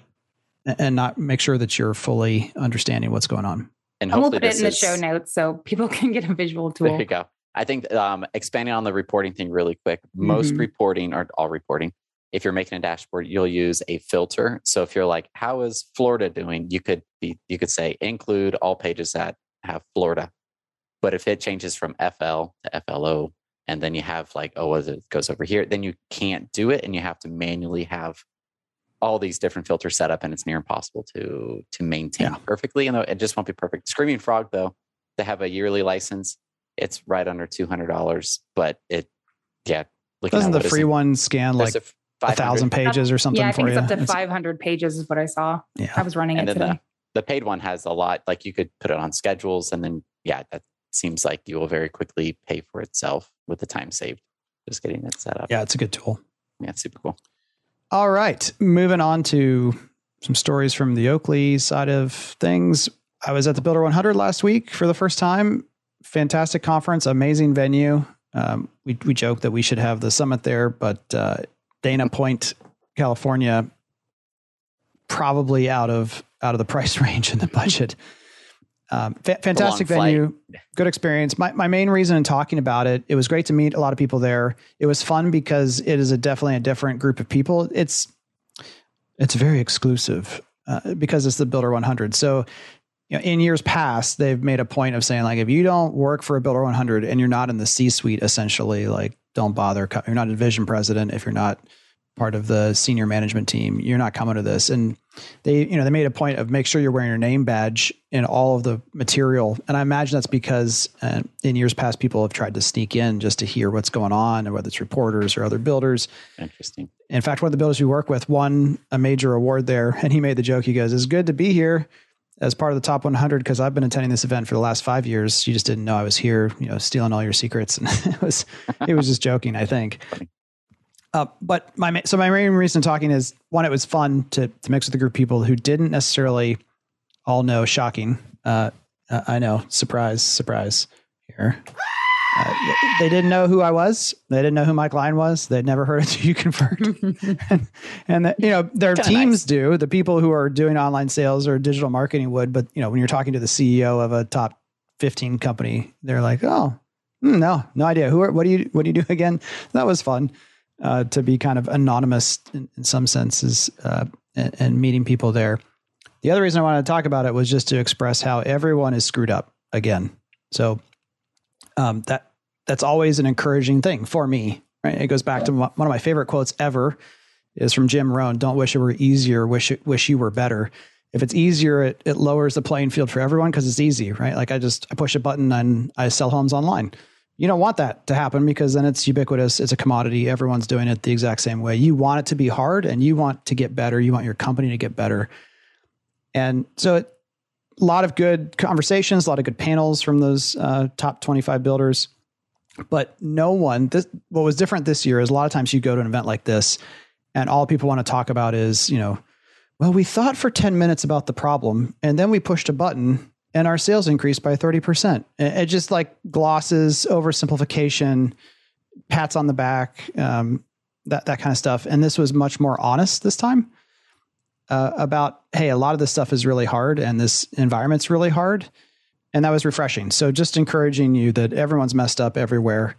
and 0.65 0.95
not 0.95 1.17
make 1.17 1.39
sure 1.39 1.57
that 1.57 1.77
you're 1.79 1.93
fully 1.93 2.51
understanding 2.55 3.11
what's 3.11 3.27
going 3.27 3.45
on. 3.45 3.69
and 4.01 4.11
and 4.11 4.11
we'll 4.11 4.23
hopefully 4.23 4.39
put 4.39 4.45
it 4.45 4.49
this 4.49 4.59
in 4.59 4.65
the 4.65 4.71
show 4.71 4.95
notes 4.95 5.33
so 5.33 5.55
people 5.65 5.87
can 5.99 6.11
get 6.11 6.29
a 6.29 6.33
visual 6.33 6.71
tool. 6.71 6.89
There 6.89 6.99
you 6.99 7.05
go. 7.05 7.27
I 7.59 7.65
think 7.65 7.91
um, 7.93 8.25
expanding 8.33 8.73
on 8.73 8.85
the 8.85 8.93
reporting 8.93 9.33
thing 9.33 9.51
really 9.51 9.77
quick. 9.83 9.99
Most 10.15 10.53
Mhm. 10.53 10.59
reporting 10.59 11.13
or 11.13 11.27
all 11.37 11.49
reporting, 11.49 11.91
if 12.31 12.43
you're 12.45 12.53
making 12.53 12.77
a 12.77 12.81
dashboard, 12.81 13.27
you'll 13.27 13.47
use 13.47 13.83
a 13.89 13.97
filter. 13.99 14.61
So 14.63 14.81
if 14.81 14.95
you're 14.95 15.05
like, 15.05 15.29
"How 15.33 15.61
is 15.61 15.89
Florida 15.93 16.29
doing?" 16.29 16.67
You 16.69 16.79
could 16.79 17.03
be, 17.19 17.37
you 17.49 17.57
could 17.59 17.69
say 17.69 17.97
include 17.99 18.55
all 18.55 18.77
pages 18.77 19.11
that 19.11 19.35
have 19.63 19.83
Florida. 19.93 20.31
But 21.01 21.13
if 21.13 21.27
it 21.27 21.41
changes 21.41 21.75
from 21.75 21.95
FL 21.99 22.55
to 22.63 22.75
FLO, 22.87 23.33
and 23.67 23.81
then 23.83 23.93
you 23.93 24.01
have 24.03 24.31
like, 24.35 24.53
oh, 24.55 24.69
well, 24.69 24.87
it 24.87 25.03
goes 25.09 25.29
over 25.29 25.43
here, 25.43 25.65
then 25.65 25.83
you 25.83 25.93
can't 26.09 26.49
do 26.53 26.69
it, 26.69 26.83
and 26.85 26.95
you 26.95 27.01
have 27.01 27.19
to 27.19 27.27
manually 27.27 27.83
have 27.85 28.23
all 29.01 29.19
these 29.19 29.37
different 29.39 29.67
filters 29.67 29.97
set 29.97 30.11
up, 30.11 30.23
and 30.23 30.33
it's 30.33 30.45
near 30.45 30.57
impossible 30.57 31.03
to 31.15 31.61
to 31.73 31.83
maintain 31.83 32.27
Yeah. 32.31 32.37
perfectly. 32.45 32.87
And 32.87 32.95
it 32.97 33.15
just 33.19 33.35
won't 33.35 33.47
be 33.47 33.53
perfect. 33.53 33.89
Screaming 33.89 34.19
Frog, 34.19 34.49
though, 34.51 34.75
to 35.17 35.23
have 35.25 35.41
a 35.41 35.49
yearly 35.49 35.83
license, 35.83 36.37
it's 36.81 37.07
right 37.07 37.27
under 37.27 37.45
two 37.47 37.67
hundred 37.67 37.87
dollars. 37.87 38.39
But 38.55 38.79
it, 38.89 39.07
yeah, 39.65 39.83
looking 40.21 40.37
Doesn't 40.37 40.55
at 40.55 40.63
the 40.63 40.69
free 40.69 40.81
it? 40.81 40.85
one 40.85 41.15
scan 41.15 41.55
like 41.57 41.73
There's 41.73 41.83
a 41.83 41.93
500 42.21 42.35
thousand 42.35 42.69
pages 42.71 43.11
or 43.11 43.17
something 43.17 43.39
yeah, 43.41 43.49
I 43.49 43.51
for 43.51 43.57
think 43.57 43.69
you? 43.69 43.79
it's 43.79 43.91
up 43.91 43.99
to 43.99 44.05
500 44.05 44.59
pages 44.59 44.97
is 44.97 45.07
what 45.07 45.17
I 45.19 45.25
saw. 45.25 45.61
Yeah, 45.75 45.93
I 45.95 46.01
was 46.03 46.15
running 46.15 46.37
and 46.37 46.49
it 46.49 46.57
then 46.57 46.67
today. 46.67 46.79
the, 47.13 47.21
the 47.21 47.23
paid 47.23 47.43
one 47.43 47.59
has 47.61 47.85
a 47.85 47.91
lot 47.93 48.23
like 48.27 48.43
you 48.45 48.53
could 48.53 48.69
put 48.79 48.91
it 48.91 48.97
on 48.97 49.11
schedules 49.13 49.71
and 49.71 49.83
then 49.83 50.03
yeah 50.23 50.43
that 50.51 50.63
seems 50.91 51.23
like 51.23 51.41
you 51.45 51.57
will 51.59 51.67
very 51.67 51.87
quickly 51.87 52.37
pay 52.47 52.61
for 52.71 52.81
itself 52.81 53.31
with 53.47 53.59
the 53.59 53.65
time 53.65 53.89
saved 53.91 54.21
just 54.67 54.81
getting 54.83 55.03
it 55.05 55.19
set 55.19 55.39
up 55.39 55.47
Yeah, 55.49 55.61
it's 55.61 55.75
a 55.75 55.77
good 55.77 55.91
tool. 55.93 56.19
yeah 56.59 56.71
it's 56.71 56.81
super 56.81 56.99
cool 56.99 57.17
All 57.91 58.09
right, 58.09 58.51
moving 58.59 58.99
on 59.01 59.23
to 59.23 59.73
some 60.21 60.35
stories 60.35 60.73
from 60.73 60.95
the 60.95 61.07
Oakley 61.09 61.57
side 61.57 61.87
of 61.89 62.11
things. 62.11 62.89
I 63.25 63.31
was 63.31 63.47
at 63.47 63.55
the 63.55 63.61
Builder 63.61 63.81
100 63.81 64.15
last 64.15 64.43
week 64.43 64.69
for 64.71 64.85
the 64.87 64.93
first 64.93 65.17
time. 65.19 65.63
Fantastic 66.03 66.63
conference, 66.63 67.05
amazing 67.05 67.53
venue. 67.53 68.05
Um, 68.33 68.69
we 68.85 68.97
we 69.05 69.13
joked 69.13 69.41
that 69.41 69.51
we 69.51 69.61
should 69.61 69.79
have 69.79 69.99
the 69.99 70.11
summit 70.11 70.43
there, 70.43 70.69
but 70.69 71.03
uh, 71.13 71.37
Dana 71.81 72.09
Point, 72.09 72.53
California, 72.95 73.69
probably 75.07 75.69
out 75.69 75.89
of 75.89 76.23
out 76.41 76.55
of 76.55 76.59
the 76.59 76.65
price 76.65 77.01
range 77.01 77.31
in 77.33 77.39
the 77.39 77.47
budget. 77.47 77.95
Um, 78.91 79.13
fa- 79.23 79.37
fantastic 79.43 79.87
flight. 79.87 80.15
venue, 80.15 80.33
good 80.75 80.87
experience. 80.87 81.37
My 81.37 81.51
my 81.51 81.67
main 81.67 81.89
reason 81.89 82.17
in 82.17 82.23
talking 82.23 82.59
about 82.59 82.87
it, 82.87 83.03
it 83.07 83.15
was 83.15 83.27
great 83.27 83.47
to 83.47 83.53
meet 83.53 83.73
a 83.73 83.79
lot 83.79 83.93
of 83.93 83.99
people 83.99 84.19
there. 84.19 84.55
It 84.79 84.85
was 84.85 85.03
fun 85.03 85.31
because 85.31 85.79
it 85.79 85.99
is 85.99 86.11
a 86.11 86.17
definitely 86.17 86.55
a 86.55 86.59
different 86.59 86.99
group 86.99 87.19
of 87.19 87.29
people. 87.29 87.69
It's 87.71 88.07
it's 89.19 89.35
very 89.35 89.59
exclusive 89.59 90.41
uh, 90.65 90.93
because 90.95 91.25
it's 91.25 91.37
the 91.37 91.45
Builder 91.45 91.71
100. 91.71 92.15
So, 92.15 92.45
you 93.09 93.17
know, 93.17 93.23
in 93.23 93.39
years 93.39 93.61
past, 93.61 94.17
they've 94.17 94.41
made 94.41 94.59
a 94.59 94.65
point 94.65 94.95
of 94.95 95.03
saying 95.03 95.23
like, 95.23 95.39
if 95.39 95.49
you 95.49 95.63
don't 95.63 95.93
work 95.93 96.21
for 96.21 96.37
a 96.37 96.41
Builder 96.41 96.63
100 96.63 97.03
and 97.03 97.19
you're 97.19 97.27
not 97.29 97.49
in 97.49 97.57
the 97.57 97.65
C-suite, 97.65 98.21
essentially, 98.21 98.87
like, 98.87 99.17
don't 99.33 99.53
bother. 99.53 99.87
You're 100.05 100.15
not 100.15 100.27
a 100.27 100.31
division 100.31 100.65
president 100.65 101.11
if 101.11 101.25
you're 101.25 101.33
not 101.33 101.59
part 102.15 102.35
of 102.35 102.47
the 102.47 102.73
senior 102.73 103.05
management 103.05 103.47
team. 103.47 103.79
You're 103.79 103.97
not 103.97 104.13
coming 104.13 104.35
to 104.35 104.41
this. 104.41 104.69
And 104.69 104.97
they, 105.43 105.65
you 105.65 105.77
know, 105.77 105.83
they 105.83 105.89
made 105.89 106.05
a 106.05 106.11
point 106.11 106.37
of 106.37 106.49
make 106.49 106.67
sure 106.67 106.81
you're 106.81 106.91
wearing 106.91 107.09
your 107.09 107.17
name 107.17 107.45
badge 107.45 107.93
in 108.11 108.25
all 108.25 108.57
of 108.57 108.63
the 108.63 108.81
material. 108.93 109.57
And 109.67 109.77
I 109.77 109.81
imagine 109.81 110.17
that's 110.17 110.27
because 110.27 110.89
uh, 111.01 111.21
in 111.43 111.55
years 111.55 111.73
past, 111.73 111.99
people 111.99 112.21
have 112.23 112.33
tried 112.33 112.53
to 112.55 112.61
sneak 112.61 112.95
in 112.95 113.19
just 113.19 113.39
to 113.39 113.45
hear 113.45 113.71
what's 113.71 113.89
going 113.89 114.11
on, 114.11 114.45
and 114.45 114.53
whether 114.53 114.67
it's 114.67 114.81
reporters 114.81 115.37
or 115.37 115.43
other 115.43 115.57
builders. 115.57 116.07
interesting 116.37 116.89
In 117.09 117.21
fact, 117.21 117.41
one 117.41 117.47
of 117.47 117.51
the 117.53 117.57
builders 117.57 117.79
we 117.79 117.85
work 117.85 118.09
with 118.09 118.27
won 118.27 118.77
a 118.91 118.97
major 118.97 119.33
award 119.33 119.65
there, 119.65 119.97
and 120.01 120.11
he 120.11 120.19
made 120.19 120.37
the 120.37 120.43
joke. 120.43 120.65
He 120.65 120.73
goes, 120.73 120.93
"It's 120.93 121.05
good 121.05 121.27
to 121.27 121.33
be 121.33 121.53
here 121.53 121.87
as 122.41 122.53
part 122.53 122.71
of 122.71 122.75
the 122.75 122.85
top 122.85 123.03
100 123.03 123.39
because 123.39 123.59
I've 123.59 123.73
been 123.73 123.83
attending 123.83 124.09
this 124.09 124.23
event 124.23 124.47
for 124.47 124.55
the 124.55 124.59
last 124.59 124.83
five 124.83 125.05
years. 125.05 125.45
You 125.45 125.53
just 125.53 125.65
didn't 125.65 125.85
know 125.85 125.95
I 125.95 126.03
was 126.03 126.17
here, 126.17 126.51
you 126.59 126.67
know, 126.67 126.77
stealing 126.77 127.13
all 127.13 127.23
your 127.23 127.33
secrets." 127.33 127.79
And 128.05 128.15
it 128.15 128.21
was, 128.21 128.45
it 128.87 128.93
was 128.95 129.07
just 129.07 129.21
joking, 129.21 129.55
I 129.55 129.65
think. 129.65 129.99
Uh, 131.13 131.25
but 131.41 131.75
my 131.77 132.01
so 132.05 132.17
my 132.17 132.29
main 132.29 132.51
reason 132.51 132.81
talking 132.81 133.11
is 133.11 133.33
one, 133.49 133.65
it 133.65 133.71
was 133.71 133.85
fun 133.85 134.25
to 134.31 134.47
to 134.47 134.71
mix 134.71 134.87
with 134.87 134.95
a 134.95 134.97
group 134.97 135.11
of 135.11 135.15
people 135.15 135.43
who 135.43 135.55
didn't 135.55 135.91
necessarily 135.91 136.57
all 137.25 137.43
know. 137.43 137.65
Shocking, 137.65 138.19
uh, 138.45 138.69
uh, 139.09 139.21
I 139.27 139.39
know. 139.39 139.63
Surprise, 139.69 140.21
surprise. 140.21 140.87
Here. 141.27 141.63
Uh, 142.39 142.53
they 142.99 143.09
didn't 143.09 143.29
know 143.29 143.47
who 143.47 143.61
I 143.61 143.71
was. 143.71 144.13
They 144.29 144.37
didn't 144.37 144.53
know 144.53 144.65
who 144.65 144.73
Mike 144.73 144.93
Lyon 144.93 145.15
was. 145.15 145.47
They'd 145.47 145.65
never 145.65 145.85
heard 145.85 146.03
of 146.03 146.09
Do 146.21 146.33
Convert. 146.33 146.79
and, 147.49 147.67
and 148.07 148.25
the, 148.25 148.35
you 148.37 148.49
know, 148.49 148.69
their 148.73 148.95
Kinda 148.95 149.09
teams 149.09 149.41
nice. 149.41 149.45
do. 149.45 149.77
The 149.77 149.87
people 149.87 150.19
who 150.19 150.31
are 150.31 150.49
doing 150.49 150.77
online 150.77 151.09
sales 151.09 151.47
or 151.47 151.59
digital 151.59 151.89
marketing 151.89 152.31
would. 152.31 152.53
But, 152.53 152.67
you 152.73 152.81
know, 152.81 152.89
when 152.89 152.99
you're 152.99 153.07
talking 153.07 153.33
to 153.33 153.39
the 153.39 153.45
CEO 153.45 154.03
of 154.03 154.11
a 154.11 154.23
top 154.25 154.59
15 154.99 155.39
company, 155.39 155.93
they're 156.03 156.21
like, 156.21 156.43
oh, 156.43 156.79
hmm, 157.21 157.39
no, 157.39 157.63
no 157.75 157.85
idea. 157.85 158.09
Who 158.09 158.21
are, 158.21 158.31
what 158.31 158.45
do 158.45 158.51
you, 158.51 158.69
what 158.71 158.83
do 158.83 158.89
you 158.89 158.93
do 158.93 159.05
again? 159.09 159.41
That 159.73 159.85
was 159.85 160.01
fun 160.01 160.31
uh, 160.81 161.05
to 161.05 161.23
be 161.23 161.37
kind 161.37 161.59
of 161.59 161.67
anonymous 161.67 162.39
in, 162.53 162.69
in 162.77 162.83
some 162.83 163.07
senses. 163.07 163.69
Uh, 163.83 164.05
and, 164.35 164.55
and 164.59 164.81
meeting 164.81 165.05
people 165.05 165.31
there. 165.31 165.59
The 166.21 166.31
other 166.31 166.41
reason 166.41 166.59
I 166.59 166.63
wanted 166.63 166.85
to 166.85 166.89
talk 166.89 167.05
about 167.05 167.25
it 167.25 167.33
was 167.33 167.49
just 167.49 167.69
to 167.69 167.79
express 167.79 168.21
how 168.21 168.39
everyone 168.39 168.93
is 168.93 169.05
screwed 169.05 169.29
up 169.29 169.53
again. 169.71 170.11
So 170.51 170.79
um, 171.77 172.01
that 172.07 172.28
that's 172.69 172.83
always 172.83 173.17
an 173.17 173.25
encouraging 173.25 173.81
thing 173.81 174.05
for 174.05 174.27
me. 174.27 174.61
Right? 174.83 175.01
It 175.01 175.07
goes 175.07 175.23
back 175.23 175.45
to 175.45 175.51
one 175.51 175.71
of 175.75 175.87
my 175.89 175.97
favorite 175.97 176.27
quotes 176.27 176.53
ever 176.59 176.97
is 177.55 177.73
from 177.73 177.87
Jim 177.87 178.13
Rohn. 178.13 178.37
Don't 178.37 178.55
wish 178.55 178.75
it 178.75 178.79
were 178.79 178.91
easier. 178.91 179.47
Wish 179.47 179.71
it, 179.71 179.85
wish 179.87 180.07
you 180.07 180.19
were 180.19 180.29
better. 180.29 180.69
If 181.11 181.23
it's 181.23 181.33
easier, 181.33 181.81
it, 181.81 182.01
it 182.05 182.15
lowers 182.15 182.53
the 182.53 182.61
playing 182.61 182.91
field 182.91 183.09
for 183.09 183.21
everyone 183.21 183.49
because 183.49 183.67
it's 183.67 183.79
easy, 183.79 184.11
right? 184.11 184.35
Like 184.35 184.51
I 184.51 184.59
just 184.59 184.85
I 184.91 184.95
push 184.95 185.15
a 185.15 185.19
button 185.19 185.51
and 185.51 185.91
I 185.97 186.09
sell 186.09 186.29
homes 186.29 186.53
online. 186.53 186.93
You 187.37 187.47
don't 187.47 187.59
want 187.59 187.77
that 187.77 188.05
to 188.07 188.13
happen 188.13 188.45
because 188.45 188.75
then 188.75 188.85
it's 188.85 189.07
ubiquitous. 189.07 189.59
It's 189.59 189.71
a 189.71 189.77
commodity. 189.77 190.29
Everyone's 190.29 190.67
doing 190.67 190.87
it 190.87 191.01
the 191.01 191.11
exact 191.11 191.41
same 191.41 191.61
way. 191.61 191.75
You 191.75 191.95
want 191.95 192.19
it 192.19 192.25
to 192.27 192.35
be 192.35 192.49
hard 192.49 192.85
and 192.85 193.01
you 193.01 193.15
want 193.15 193.47
to 193.47 193.55
get 193.55 193.73
better. 193.73 193.99
You 193.99 194.13
want 194.13 194.25
your 194.25 194.35
company 194.35 194.69
to 194.69 194.77
get 194.77 194.95
better. 194.95 195.27
And 196.35 196.65
so 196.77 196.97
it, 196.97 197.11
a 197.81 197.85
lot 197.85 198.03
of 198.03 198.15
good 198.15 198.57
conversations, 198.59 199.25
a 199.25 199.29
lot 199.31 199.39
of 199.39 199.45
good 199.45 199.57
panels 199.57 200.03
from 200.03 200.19
those 200.19 200.55
uh, 200.55 200.89
top 200.97 201.21
25 201.21 201.63
builders. 201.63 202.09
But 202.89 203.21
no 203.21 203.51
one, 203.51 203.87
this, 203.87 204.07
what 204.29 204.41
was 204.41 204.55
different 204.55 204.85
this 204.85 205.05
year 205.05 205.19
is 205.19 205.29
a 205.29 205.33
lot 205.33 205.45
of 205.45 205.51
times 205.51 205.73
you 205.73 205.79
go 205.79 205.95
to 205.95 206.01
an 206.01 206.07
event 206.07 206.25
like 206.25 206.43
this 206.43 206.77
and 207.35 207.49
all 207.49 207.67
people 207.67 207.87
want 207.87 208.05
to 208.05 208.09
talk 208.09 208.29
about 208.29 208.55
is, 208.55 208.89
you 208.89 208.97
know, 208.97 209.19
well, 209.79 209.93
we 209.93 210.03
thought 210.03 210.35
for 210.35 210.49
10 210.49 210.77
minutes 210.77 211.03
about 211.03 211.25
the 211.25 211.33
problem 211.33 211.95
and 212.03 212.19
then 212.19 212.29
we 212.29 212.39
pushed 212.39 212.69
a 212.69 212.73
button 212.73 213.31
and 213.53 213.67
our 213.67 213.77
sales 213.77 214.07
increased 214.07 214.43
by 214.43 214.55
30%. 214.55 215.23
It 215.37 215.65
just 215.65 215.91
like 215.91 216.15
glosses, 216.29 217.07
oversimplification, 217.09 218.33
pats 219.07 219.35
on 219.35 219.47
the 219.47 219.53
back, 219.53 220.09
um, 220.17 220.63
that, 221.05 221.25
that 221.25 221.39
kind 221.39 221.51
of 221.51 221.57
stuff. 221.57 221.85
And 221.85 222.03
this 222.03 222.17
was 222.17 222.33
much 222.33 222.59
more 222.59 222.79
honest 222.79 223.23
this 223.23 223.35
time 223.35 223.71
uh, 224.69 224.91
about, 224.97 225.41
hey, 225.53 225.69
a 225.69 225.77
lot 225.77 225.93
of 225.93 225.99
this 225.99 226.11
stuff 226.11 226.31
is 226.31 226.45
really 226.45 226.65
hard 226.65 226.99
and 226.99 227.19
this 227.19 227.43
environment's 227.53 228.09
really 228.09 228.29
hard. 228.29 228.69
And 229.33 229.45
that 229.45 229.51
was 229.51 229.65
refreshing. 229.65 230.11
So 230.11 230.31
just 230.31 230.57
encouraging 230.57 231.15
you 231.15 231.31
that 231.33 231.53
everyone's 231.53 231.93
messed 231.93 232.19
up 232.19 232.35
everywhere 232.35 232.95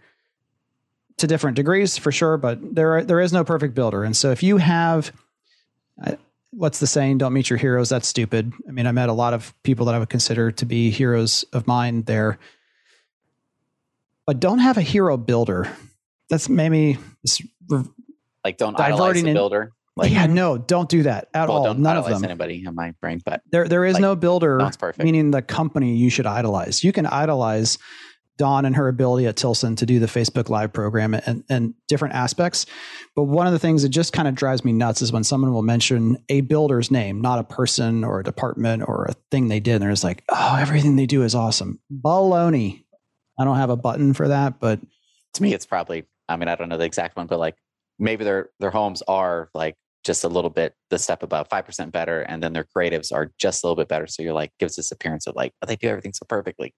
to 1.16 1.26
different 1.26 1.56
degrees 1.56 1.98
for 1.98 2.12
sure, 2.12 2.36
but 2.36 2.74
there 2.74 2.96
are, 2.96 3.04
there 3.04 3.20
is 3.20 3.32
no 3.32 3.44
perfect 3.44 3.74
builder. 3.74 4.04
And 4.04 4.16
so 4.16 4.30
if 4.30 4.42
you 4.42 4.56
have, 4.58 5.12
what's 6.50 6.78
the 6.78 6.86
saying? 6.86 7.18
Don't 7.18 7.32
meet 7.32 7.50
your 7.50 7.58
heroes. 7.58 7.88
That's 7.88 8.08
stupid. 8.08 8.52
I 8.68 8.70
mean, 8.70 8.86
I 8.86 8.92
met 8.92 9.08
a 9.08 9.12
lot 9.12 9.34
of 9.34 9.52
people 9.62 9.86
that 9.86 9.94
I 9.94 9.98
would 9.98 10.08
consider 10.08 10.50
to 10.52 10.64
be 10.64 10.90
heroes 10.90 11.44
of 11.52 11.66
mine 11.66 12.02
there, 12.02 12.38
but 14.26 14.40
don't 14.40 14.60
have 14.60 14.78
a 14.78 14.82
hero 14.82 15.16
builder. 15.16 15.70
That's 16.28 16.48
maybe 16.48 16.98
like 18.44 18.56
don't 18.56 18.78
idolize 18.78 19.22
the 19.22 19.32
builder. 19.32 19.72
Like, 20.00 20.12
yeah, 20.12 20.26
no, 20.26 20.58
don't 20.58 20.88
do 20.88 21.02
that 21.04 21.28
at 21.34 21.48
well, 21.48 21.58
all. 21.58 21.64
Don't 21.64 21.80
None 21.80 21.96
of 21.96 22.06
them. 22.06 22.24
Anybody 22.24 22.64
in 22.66 22.74
my 22.74 22.92
brain, 23.00 23.20
but 23.24 23.42
there, 23.52 23.68
there 23.68 23.84
is 23.84 23.94
like, 23.94 24.02
no 24.02 24.16
builder. 24.16 24.58
That's 24.58 24.76
perfect. 24.76 25.04
Meaning 25.04 25.30
the 25.30 25.42
company 25.42 25.94
you 25.94 26.10
should 26.10 26.26
idolize. 26.26 26.82
You 26.82 26.92
can 26.92 27.06
idolize 27.06 27.78
Dawn 28.38 28.64
and 28.64 28.74
her 28.76 28.88
ability 28.88 29.26
at 29.26 29.36
Tilson 29.36 29.76
to 29.76 29.84
do 29.84 29.98
the 29.98 30.06
Facebook 30.06 30.48
Live 30.48 30.72
program 30.72 31.12
and, 31.12 31.44
and 31.50 31.74
different 31.88 32.14
aspects. 32.14 32.64
But 33.14 33.24
one 33.24 33.46
of 33.46 33.52
the 33.52 33.58
things 33.58 33.82
that 33.82 33.90
just 33.90 34.14
kind 34.14 34.26
of 34.26 34.34
drives 34.34 34.64
me 34.64 34.72
nuts 34.72 35.02
is 35.02 35.12
when 35.12 35.24
someone 35.24 35.52
will 35.52 35.60
mention 35.60 36.16
a 36.30 36.40
builder's 36.40 36.90
name, 36.90 37.20
not 37.20 37.38
a 37.38 37.44
person 37.44 38.02
or 38.02 38.20
a 38.20 38.24
department 38.24 38.82
or 38.88 39.04
a 39.04 39.14
thing 39.30 39.48
they 39.48 39.60
did. 39.60 39.74
And 39.74 39.82
they're 39.82 39.90
just 39.90 40.04
like, 40.04 40.24
oh, 40.30 40.56
everything 40.58 40.96
they 40.96 41.04
do 41.04 41.22
is 41.22 41.34
awesome. 41.34 41.80
Baloney. 41.92 42.84
I 43.38 43.44
don't 43.44 43.56
have 43.56 43.70
a 43.70 43.76
button 43.76 44.14
for 44.14 44.28
that, 44.28 44.60
but 44.60 44.80
to 45.34 45.42
me, 45.42 45.54
it's 45.54 45.66
probably, 45.66 46.04
I 46.28 46.36
mean, 46.36 46.48
I 46.48 46.56
don't 46.56 46.68
know 46.68 46.76
the 46.76 46.84
exact 46.84 47.16
one, 47.16 47.26
but 47.26 47.38
like 47.38 47.56
maybe 47.98 48.24
their 48.24 48.50
their 48.58 48.70
homes 48.70 49.02
are 49.06 49.50
like 49.54 49.76
just 50.04 50.24
a 50.24 50.28
little 50.28 50.50
bit 50.50 50.74
the 50.88 50.98
step 50.98 51.22
above, 51.22 51.48
five 51.48 51.66
percent 51.66 51.92
better, 51.92 52.22
and 52.22 52.42
then 52.42 52.52
their 52.52 52.64
creatives 52.64 53.12
are 53.12 53.32
just 53.38 53.62
a 53.62 53.66
little 53.66 53.76
bit 53.76 53.88
better. 53.88 54.06
So 54.06 54.22
you're 54.22 54.32
like 54.32 54.52
gives 54.58 54.76
this 54.76 54.90
appearance 54.92 55.26
of 55.26 55.36
like, 55.36 55.52
oh, 55.62 55.66
they 55.66 55.76
do 55.76 55.88
everything 55.88 56.12
so 56.12 56.24
perfectly. 56.28 56.74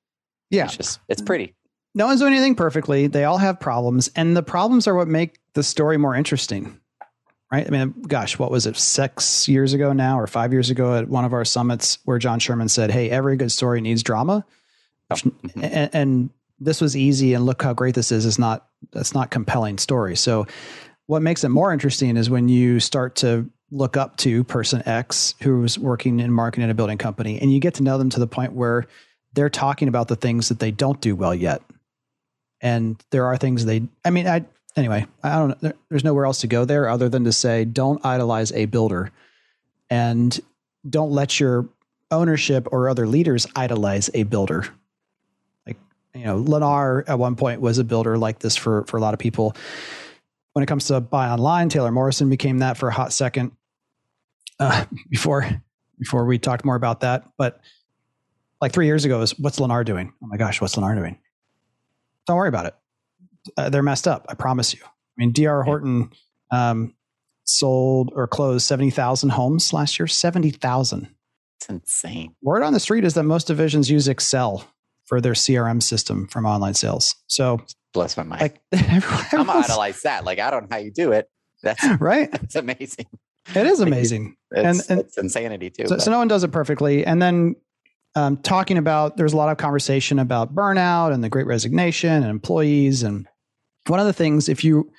Yeah. 0.51 0.65
It's 0.65 0.77
just, 0.77 1.01
it's 1.09 1.23
pretty. 1.23 1.55
No 1.95 2.07
one's 2.07 2.21
doing 2.21 2.33
anything 2.33 2.55
perfectly. 2.55 3.07
They 3.07 3.25
all 3.25 3.39
have 3.39 3.61
problems. 3.61 4.11
And 4.17 4.37
the 4.37 4.43
problems 4.43 4.87
are 4.87 4.95
what 4.95 5.09
make 5.09 5.39
the 5.55 5.63
story 5.63 5.97
more 5.97 6.15
interesting. 6.15 6.79
Right. 7.51 7.67
I 7.67 7.71
mean, 7.71 7.95
gosh, 8.09 8.39
what 8.39 8.51
was 8.51 8.67
it, 8.67 8.77
six 8.79 9.47
years 9.47 9.75
ago 9.75 9.93
now 9.93 10.19
or 10.19 10.27
five 10.27 10.53
years 10.55 10.71
ago 10.71 10.97
at 10.97 11.09
one 11.09 11.27
of 11.27 11.35
our 11.35 11.45
summits 11.45 11.99
where 12.05 12.19
John 12.19 12.39
Sherman 12.39 12.69
said, 12.69 12.91
Hey, 12.91 13.11
every 13.11 13.37
good 13.37 13.53
story 13.53 13.83
needs 13.83 14.03
drama. 14.03 14.47
Oh. 15.11 15.15
Mm-hmm. 15.15 15.65
And, 15.65 15.91
and 15.93 16.31
this 16.59 16.81
was 16.81 16.97
easy. 16.97 17.35
And 17.35 17.45
look 17.45 17.63
how 17.63 17.75
great 17.75 17.95
this 17.95 18.11
is. 18.11 18.25
It's 18.25 18.39
not, 18.39 18.69
that's 18.93 19.13
not 19.13 19.31
compelling 19.31 19.77
story. 19.77 20.17
So 20.17 20.47
what 21.07 21.23
makes 21.23 21.45
it 21.45 21.49
more 21.49 21.73
interesting 21.73 22.17
is 22.17 22.31
when 22.31 22.49
you 22.49 22.81
start 22.81 23.17
to 23.17 23.51
look 23.71 23.97
up 23.97 24.17
to 24.19 24.45
person 24.45 24.83
X 24.87 25.35
who's 25.43 25.79
working 25.79 26.21
in 26.21 26.31
marketing 26.31 26.65
at 26.65 26.71
a 26.71 26.75
building 26.75 26.99
company 26.99 27.41
and 27.41 27.53
you 27.53 27.59
get 27.59 27.75
to 27.75 27.83
know 27.83 27.99
them 27.99 28.11
to 28.11 28.21
the 28.21 28.27
point 28.27 28.53
where 28.53 28.87
they're 29.33 29.51
talking 29.51 29.89
about 29.89 30.09
the 30.09 30.17
things 30.17 30.51
that 30.51 30.59
they 30.59 30.71
don't 30.71 31.01
do 31.01 31.17
well 31.17 31.35
yet. 31.35 31.63
And 32.61 33.03
there 33.11 33.27
are 33.27 33.37
things 33.37 33.65
they, 33.65 33.83
I 34.05 34.11
mean, 34.11 34.29
I, 34.29 34.45
anyway, 34.77 35.07
I 35.23 35.37
don't 35.37 35.49
know. 35.49 35.57
There, 35.61 35.75
there's 35.89 36.05
nowhere 36.05 36.27
else 36.27 36.43
to 36.43 36.47
go 36.47 36.65
there 36.65 36.89
other 36.89 37.09
than 37.09 37.25
to 37.25 37.33
say, 37.33 37.65
don't 37.65 38.05
idolize 38.05 38.53
a 38.53 38.67
builder 38.67 39.11
and 39.89 40.39
don't 40.89 41.11
let 41.11 41.41
your 41.41 41.67
ownership 42.11 42.69
or 42.71 42.89
other 42.89 43.07
leaders 43.07 43.47
idolize 43.57 44.11
a 44.13 44.25
builder. 44.25 44.67
Like, 45.67 45.79
you 46.15 46.25
know, 46.25 46.43
Lennar 46.43 47.09
at 47.09 47.19
one 47.19 47.37
point 47.37 47.61
was 47.61 47.79
a 47.79 47.85
builder 47.85 48.19
like 48.19 48.39
this 48.41 48.55
for, 48.55 48.85
for 48.85 48.99
a 48.99 49.01
lot 49.01 49.15
of 49.15 49.21
people. 49.21 49.57
When 50.53 50.63
it 50.63 50.67
comes 50.67 50.87
to 50.87 51.01
buy 51.01 51.29
online, 51.29 51.69
Taylor 51.69 51.91
Morrison 51.91 52.29
became 52.29 52.59
that 52.59 52.77
for 52.77 52.89
a 52.89 52.93
hot 52.93 53.13
second 53.13 53.53
uh, 54.61 54.85
before, 55.11 55.49
before 55.99 56.27
we 56.27 56.39
talked 56.39 56.65
more 56.65 56.77
about 56.77 57.01
that. 57.01 57.25
But 57.39 57.61
like 58.61 58.73
three 58.73 58.87
years 58.87 59.05
ago 59.05 59.21
is 59.23 59.39
what's 59.39 59.59
Lennar 59.59 59.85
doing? 59.85 60.13
Oh 60.23 60.27
my 60.27 60.37
gosh, 60.37 60.61
what's 60.61 60.77
Lennar 60.77 60.97
doing? 60.97 61.19
Don't 62.27 62.37
worry 62.37 62.49
about 62.49 62.67
it. 62.67 62.75
Uh, 63.57 63.71
they're 63.71 63.83
messed 63.83 64.07
up. 64.07 64.27
I 64.29 64.35
promise 64.35 64.73
you. 64.73 64.81
I 64.85 64.89
mean, 65.17 65.33
DR 65.33 65.63
Horton 65.63 66.11
um, 66.51 66.95
sold 67.45 68.13
or 68.15 68.29
closed 68.29 68.67
70,000 68.67 69.31
homes 69.31 69.73
last 69.73 69.99
year. 69.99 70.07
70,000. 70.07 71.09
It's 71.59 71.69
insane. 71.69 72.35
Word 72.43 72.63
on 72.63 72.73
the 72.73 72.81
street 72.81 73.05
is 73.05 73.15
that 73.15 73.25
most 73.25 73.47
divisions 73.47 73.91
use 73.91 74.09
Excel 74.09 74.65
for 75.05 75.21
their 75.21 75.33
CRM 75.33 75.83
system 75.83 76.29
from 76.29 76.47
online 76.47 76.75
sales. 76.75 77.17
So 77.27 77.61
bless 77.93 78.17
my 78.17 78.23
mind. 78.23 78.43
Like 78.43 78.61
everyone, 78.73 79.27
I'm 79.33 79.51
idolize 79.51 80.03
that. 80.03 80.25
Like 80.25 80.39
I 80.39 80.51
don't 80.51 80.63
know 80.71 80.77
how 80.77 80.83
you 80.83 80.91
do 80.91 81.13
it. 81.13 81.29
That's 81.63 81.85
right. 82.01 82.31
That's 82.31 82.57
amazing. 82.57 83.07
It 83.55 83.67
is 83.67 83.81
amazing. 83.81 84.37
It's, 84.53 84.89
and, 84.89 84.99
and 84.99 85.07
it's 85.07 85.19
insanity 85.19 85.71
too. 85.71 85.87
So, 85.89 85.99
so, 85.99 86.11
no 86.11 86.19
one 86.19 86.29
does 86.29 86.45
it 86.45 86.53
perfectly. 86.53 87.05
And 87.05 87.21
then 87.21 87.57
um, 88.15 88.37
talking 88.39 88.79
about 88.79 89.17
there's 89.17 89.33
a 89.33 89.37
lot 89.37 89.51
of 89.51 89.57
conversation 89.57 90.19
about 90.19 90.55
burnout 90.55 91.13
and 91.13 91.25
the 91.25 91.29
great 91.29 91.47
resignation 91.47 92.11
and 92.11 92.27
employees 92.27 93.03
and 93.03 93.27
one 93.87 94.01
of 94.01 94.07
the 94.07 94.13
things 94.13 94.49
if 94.49 94.65
you 94.65 94.93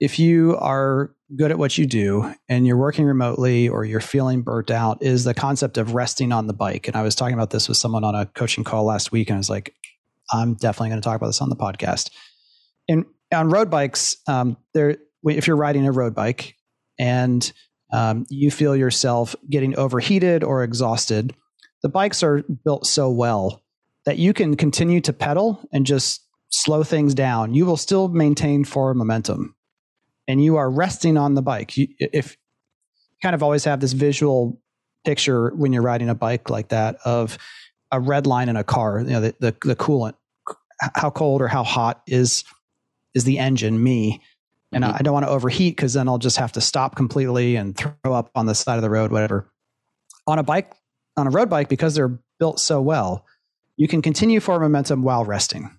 if 0.00 0.18
you 0.18 0.56
are 0.58 1.14
good 1.36 1.50
at 1.50 1.58
what 1.58 1.78
you 1.78 1.86
do 1.86 2.34
and 2.48 2.66
you're 2.66 2.76
working 2.76 3.04
remotely 3.04 3.68
or 3.68 3.84
you're 3.84 4.00
feeling 4.00 4.42
burnt 4.42 4.70
out 4.70 5.02
is 5.02 5.24
the 5.24 5.32
concept 5.32 5.78
of 5.78 5.94
resting 5.94 6.32
on 6.32 6.46
the 6.46 6.52
bike 6.52 6.88
and 6.88 6.96
i 6.96 7.02
was 7.02 7.14
talking 7.14 7.34
about 7.34 7.50
this 7.50 7.68
with 7.68 7.78
someone 7.78 8.04
on 8.04 8.14
a 8.14 8.26
coaching 8.26 8.64
call 8.64 8.84
last 8.84 9.12
week 9.12 9.30
and 9.30 9.36
i 9.36 9.38
was 9.38 9.48
like 9.48 9.74
i'm 10.32 10.54
definitely 10.54 10.88
going 10.88 11.00
to 11.00 11.04
talk 11.04 11.16
about 11.16 11.26
this 11.26 11.40
on 11.40 11.48
the 11.48 11.56
podcast 11.56 12.10
and 12.88 13.04
on 13.32 13.48
road 13.48 13.70
bikes 13.70 14.16
um, 14.26 14.56
there 14.74 14.96
if 15.24 15.46
you're 15.46 15.56
riding 15.56 15.86
a 15.86 15.92
road 15.92 16.14
bike 16.14 16.56
and 16.98 17.52
um, 17.92 18.26
you 18.30 18.50
feel 18.50 18.74
yourself 18.74 19.36
getting 19.50 19.76
overheated 19.76 20.42
or 20.42 20.62
exhausted 20.64 21.34
the 21.82 21.88
bikes 21.88 22.22
are 22.22 22.42
built 22.64 22.86
so 22.86 23.10
well 23.10 23.62
that 24.04 24.18
you 24.18 24.32
can 24.32 24.56
continue 24.56 25.00
to 25.00 25.12
pedal 25.12 25.60
and 25.72 25.86
just 25.86 26.26
slow 26.50 26.82
things 26.82 27.14
down. 27.14 27.54
You 27.54 27.66
will 27.66 27.76
still 27.76 28.08
maintain 28.08 28.64
forward 28.64 28.94
momentum 28.94 29.56
and 30.28 30.42
you 30.42 30.56
are 30.56 30.70
resting 30.70 31.16
on 31.16 31.34
the 31.34 31.42
bike. 31.42 31.76
You, 31.76 31.88
if 31.98 32.36
kind 33.22 33.34
of 33.34 33.42
always 33.42 33.64
have 33.64 33.80
this 33.80 33.92
visual 33.92 34.60
picture 35.04 35.52
when 35.54 35.72
you're 35.72 35.82
riding 35.82 36.08
a 36.08 36.14
bike 36.14 36.50
like 36.50 36.68
that 36.68 36.96
of 37.04 37.38
a 37.90 38.00
red 38.00 38.26
line 38.26 38.48
in 38.48 38.56
a 38.56 38.64
car, 38.64 39.00
you 39.00 39.06
know, 39.06 39.20
the, 39.20 39.34
the, 39.40 39.56
the 39.62 39.76
coolant, 39.76 40.14
how 40.94 41.10
cold 41.10 41.42
or 41.42 41.48
how 41.48 41.62
hot 41.64 42.02
is, 42.06 42.44
is 43.14 43.24
the 43.24 43.38
engine, 43.38 43.82
me. 43.82 44.20
And 44.72 44.84
mm-hmm. 44.84 44.96
I 44.96 45.02
don't 45.02 45.12
want 45.12 45.26
to 45.26 45.30
overheat 45.30 45.76
because 45.76 45.92
then 45.92 46.08
I'll 46.08 46.18
just 46.18 46.38
have 46.38 46.52
to 46.52 46.60
stop 46.60 46.96
completely 46.96 47.56
and 47.56 47.76
throw 47.76 48.14
up 48.14 48.30
on 48.34 48.46
the 48.46 48.54
side 48.54 48.76
of 48.76 48.82
the 48.82 48.90
road, 48.90 49.12
whatever. 49.12 49.50
On 50.26 50.38
a 50.38 50.42
bike 50.42 50.72
on 51.16 51.26
a 51.26 51.30
road 51.30 51.50
bike, 51.50 51.68
because 51.68 51.94
they're 51.94 52.18
built 52.38 52.58
so 52.58 52.80
well, 52.80 53.26
you 53.76 53.86
can 53.86 54.00
continue 54.00 54.40
forward 54.40 54.62
momentum 54.62 55.02
while 55.02 55.24
resting. 55.24 55.78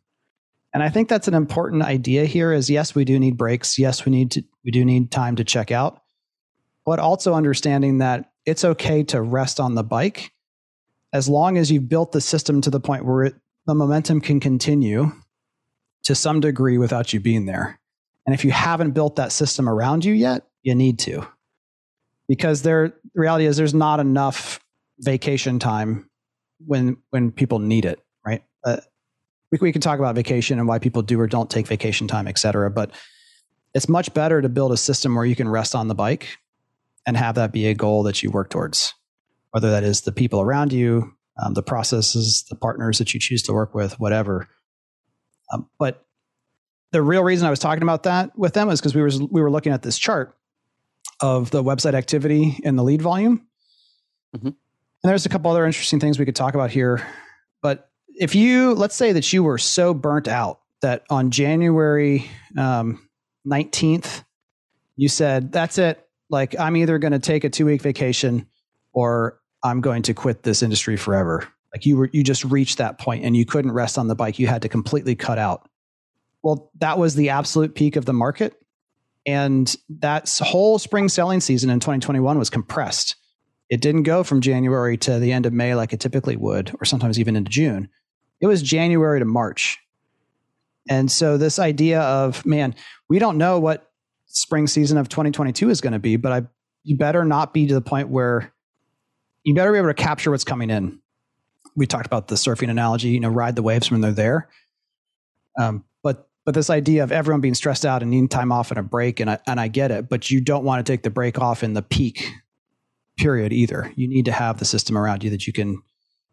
And 0.74 0.82
I 0.82 0.90
think 0.90 1.10
that's 1.10 1.28
an 1.28 1.34
important 1.34 1.84
idea 1.84 2.26
here 2.26 2.52
is 2.52 2.70
yes, 2.70 2.96
we 2.96 3.06
do 3.06 3.20
need 3.20 3.38
breaks. 3.38 3.78
Yes, 3.78 4.06
we 4.06 4.12
need 4.12 4.32
to, 4.32 4.44
we 4.64 4.72
do 4.72 4.84
need 4.84 5.12
time 5.12 5.36
to 5.36 5.44
check 5.44 5.72
out, 5.72 6.02
but 6.86 7.00
also 7.00 7.34
understanding 7.34 8.00
that 8.00 8.32
it's 8.46 8.66
okay 8.66 9.04
to 9.04 9.22
rest 9.22 9.60
on 9.60 9.76
the 9.76 9.84
bike 9.84 10.32
as 11.14 11.30
long 11.30 11.58
as 11.58 11.72
you've 11.72 11.88
built 11.88 12.12
the 12.12 12.22
system 12.22 12.60
to 12.62 12.72
the 12.72 12.80
point 12.80 13.06
where 13.06 13.26
it, 13.26 13.36
the 13.66 13.76
momentum 13.76 14.22
can 14.22 14.40
continue 14.40 15.12
to 16.04 16.16
some 16.16 16.40
degree 16.40 16.78
without 16.78 17.14
you 17.14 17.20
being 17.20 17.46
there. 17.46 17.80
And 18.26 18.34
if 18.34 18.46
you 18.46 18.52
haven't 18.52 18.92
built 18.92 19.18
that 19.18 19.32
system 19.32 19.68
around 19.68 20.06
you 20.06 20.14
yet, 20.14 20.48
you 20.64 20.76
need 20.76 21.00
to 21.00 21.28
because 22.28 22.62
there 22.62 22.90
the 22.90 23.22
reality 23.22 23.46
is 23.46 23.58
there's 23.58 23.74
not 23.74 24.00
enough 24.00 24.60
vacation 25.00 25.60
time 25.60 26.10
when 26.66 26.98
when 27.10 27.32
people 27.32 27.60
need 27.60 27.86
it, 27.86 28.00
right? 28.26 28.44
Uh, 28.64 28.78
we, 29.52 29.58
we 29.62 29.72
can 29.72 29.82
talk 29.82 30.00
about 30.00 30.16
vacation 30.16 30.58
and 30.58 30.68
why 30.68 30.80
people 30.80 31.02
do 31.02 31.20
or 31.20 31.28
don't 31.28 31.50
take 31.50 31.68
vacation 31.68 32.08
time, 32.08 32.28
et 32.28 32.38
cetera. 32.38 32.72
But 32.72 32.92
it's 33.74 33.90
much 33.90 34.14
better 34.14 34.42
to 34.42 34.50
build 34.50 34.72
a 34.72 34.78
system 34.78 35.16
where 35.16 35.26
you 35.26 35.36
can 35.36 35.50
rest 35.50 35.76
on 35.76 35.88
the 35.88 35.96
bike 35.96 36.38
and 37.06 37.18
have 37.18 37.36
that 37.36 37.52
be 37.52 37.68
a 37.68 37.74
goal 37.74 38.04
that 38.04 38.24
you 38.24 38.32
work 38.32 38.50
towards, 38.50 38.94
whether 39.52 39.72
that 39.72 39.84
is 39.84 40.02
the 40.02 40.12
people 40.12 40.40
around 40.40 40.72
you, 40.72 41.14
um, 41.42 41.54
the 41.54 41.64
processes, 41.64 42.46
the 42.50 42.56
partners 42.56 43.00
that 43.00 43.14
you 43.14 43.20
choose 43.20 43.44
to 43.44 43.54
work 43.54 43.74
with, 43.74 44.00
whatever. 44.00 44.48
Um, 45.52 45.68
but 45.80 46.06
the 46.92 47.02
real 47.02 47.24
reason 47.24 47.48
I 47.48 47.50
was 47.50 47.60
talking 47.60 47.84
about 47.84 48.04
that 48.04 48.38
with 48.38 48.54
them 48.54 48.70
is 48.70 48.80
because 48.80 48.96
we 48.96 49.02
were 49.02 49.10
we 49.32 49.42
were 49.42 49.52
looking 49.52 49.74
at 49.74 49.82
this 49.82 49.98
chart 49.98 50.38
of 51.20 51.52
the 51.52 51.64
website 51.64 51.94
activity 51.94 52.60
and 52.64 52.78
the 52.78 52.84
lead 52.84 53.02
volume. 53.02 53.48
Mm-hmm. 54.36 54.48
And 54.48 54.56
there's 55.04 55.26
a 55.26 55.30
couple 55.30 55.52
other 55.52 55.66
interesting 55.66 56.00
things 56.00 56.18
we 56.18 56.26
could 56.26 56.36
talk 56.36 56.54
about 56.54 56.72
here. 56.72 57.06
But 57.62 57.90
if 58.08 58.36
you 58.36 58.74
let's 58.74 58.96
say 58.96 59.12
that 59.14 59.34
you 59.34 59.44
were 59.44 59.58
so 59.58 59.94
burnt 59.94 60.28
out 60.28 60.60
that 60.82 61.04
on 61.10 61.32
January 61.32 62.30
um, 62.58 63.10
19th, 63.48 64.24
you 64.96 65.10
said, 65.10 65.52
That's 65.52 65.78
it. 65.78 66.06
Like, 66.30 66.60
I'm 66.60 66.78
either 66.78 66.98
going 67.00 67.14
to 67.14 67.20
take 67.20 67.44
a 67.44 67.50
two 67.50 67.66
week 67.66 67.82
vacation 67.82 68.48
or 68.94 69.40
I'm 69.64 69.82
going 69.82 70.02
to 70.04 70.14
quit 70.14 70.44
this 70.44 70.62
industry 70.62 70.98
forever. 70.98 71.48
Like 71.74 71.86
you 71.86 71.98
were, 71.98 72.10
you 72.12 72.24
just 72.24 72.44
reached 72.46 72.78
that 72.78 73.00
point 73.00 73.26
and 73.26 73.36
you 73.36 73.46
couldn't 73.46 73.72
rest 73.72 73.98
on 73.98 74.08
the 74.08 74.16
bike. 74.16 74.38
You 74.38 74.48
had 74.48 74.62
to 74.62 74.70
completely 74.70 75.16
cut 75.16 75.40
out. 75.40 75.68
Well, 76.44 76.70
that 76.80 77.00
was 77.00 77.16
the 77.16 77.30
absolute 77.30 77.74
peak 77.74 77.96
of 77.96 78.06
the 78.06 78.14
market. 78.14 78.62
And 79.26 79.74
that 80.00 80.30
whole 80.42 80.78
spring 80.78 81.08
selling 81.08 81.40
season 81.40 81.70
in 81.70 81.80
2021 81.80 82.38
was 82.38 82.50
compressed. 82.50 83.16
It 83.70 83.82
didn't 83.82 84.04
go 84.04 84.24
from 84.24 84.42
January 84.42 84.98
to 84.98 85.20
the 85.20 85.32
end 85.32 85.46
of 85.46 85.54
May 85.54 85.74
like 85.74 85.94
it 85.94 86.02
typically 86.02 86.36
would, 86.36 86.76
or 86.80 86.86
sometimes 86.86 87.18
even 87.18 87.36
into 87.36 87.50
June. 87.50 87.90
It 88.42 88.48
was 88.48 88.62
January 88.62 89.20
to 89.20 89.26
March. 89.26 89.80
And 90.90 91.10
so 91.10 91.38
this 91.38 91.60
idea 91.60 92.02
of, 92.02 92.46
man, 92.46 92.76
we 93.08 93.18
don't 93.20 93.38
know 93.38 93.60
what 93.60 93.90
spring 94.28 94.68
season 94.68 94.98
of 94.98 95.08
2022 95.08 95.70
is 95.70 95.80
going 95.80 95.94
to 95.94 96.00
be, 96.00 96.18
but 96.18 96.32
I 96.32 96.48
you 96.84 96.98
better 96.98 97.24
not 97.24 97.54
be 97.54 97.66
to 97.68 97.74
the 97.74 97.82
point 97.82 98.10
where 98.10 98.53
you 99.44 99.54
better 99.54 99.72
be 99.72 99.78
able 99.78 99.90
to 99.90 99.94
capture 99.94 100.32
what's 100.32 100.44
coming 100.44 100.70
in. 100.70 101.00
We 101.76 101.86
talked 101.88 102.06
about 102.06 102.28
the 102.28 102.36
surfing 102.36 102.70
analogy, 102.70 103.10
you 103.10 103.20
know, 103.20 103.30
ride 103.30 103.56
the 103.56 103.64
waves 103.64 103.90
when 103.90 104.02
they're 104.02 104.12
there. 104.12 104.50
Um, 105.60 105.84
but 106.02 106.28
but 106.46 106.54
this 106.54 106.70
idea 106.70 107.04
of 107.04 107.12
everyone 107.12 107.42
being 107.42 107.54
stressed 107.54 107.86
out 107.86 108.02
and 108.02 108.12
needing 108.12 108.28
time 108.28 108.52
off 108.52 108.72
and 108.72 108.80
a 108.80 108.84
break, 108.84 109.20
and 109.20 109.30
I, 109.30 109.40
and 109.48 109.60
I 109.60 109.68
get 109.68 109.92
it, 109.92 110.10
but 110.10 110.30
you 110.30 110.42
don't 110.42 110.64
want 110.64 110.86
to 110.86 110.92
take 110.92 111.04
the 111.04 111.10
break 111.10 111.40
off 111.40 111.64
in 111.64 111.74
the 111.74 111.82
peak 111.82 112.32
period 113.18 113.54
either. 113.54 113.92
You 113.96 114.08
need 114.08 114.26
to 114.26 114.32
have 114.32 114.60
the 114.60 114.66
system 114.66 114.98
around 114.98 115.24
you 115.24 115.30
that 115.32 115.48
you 115.48 115.54
can 115.54 115.82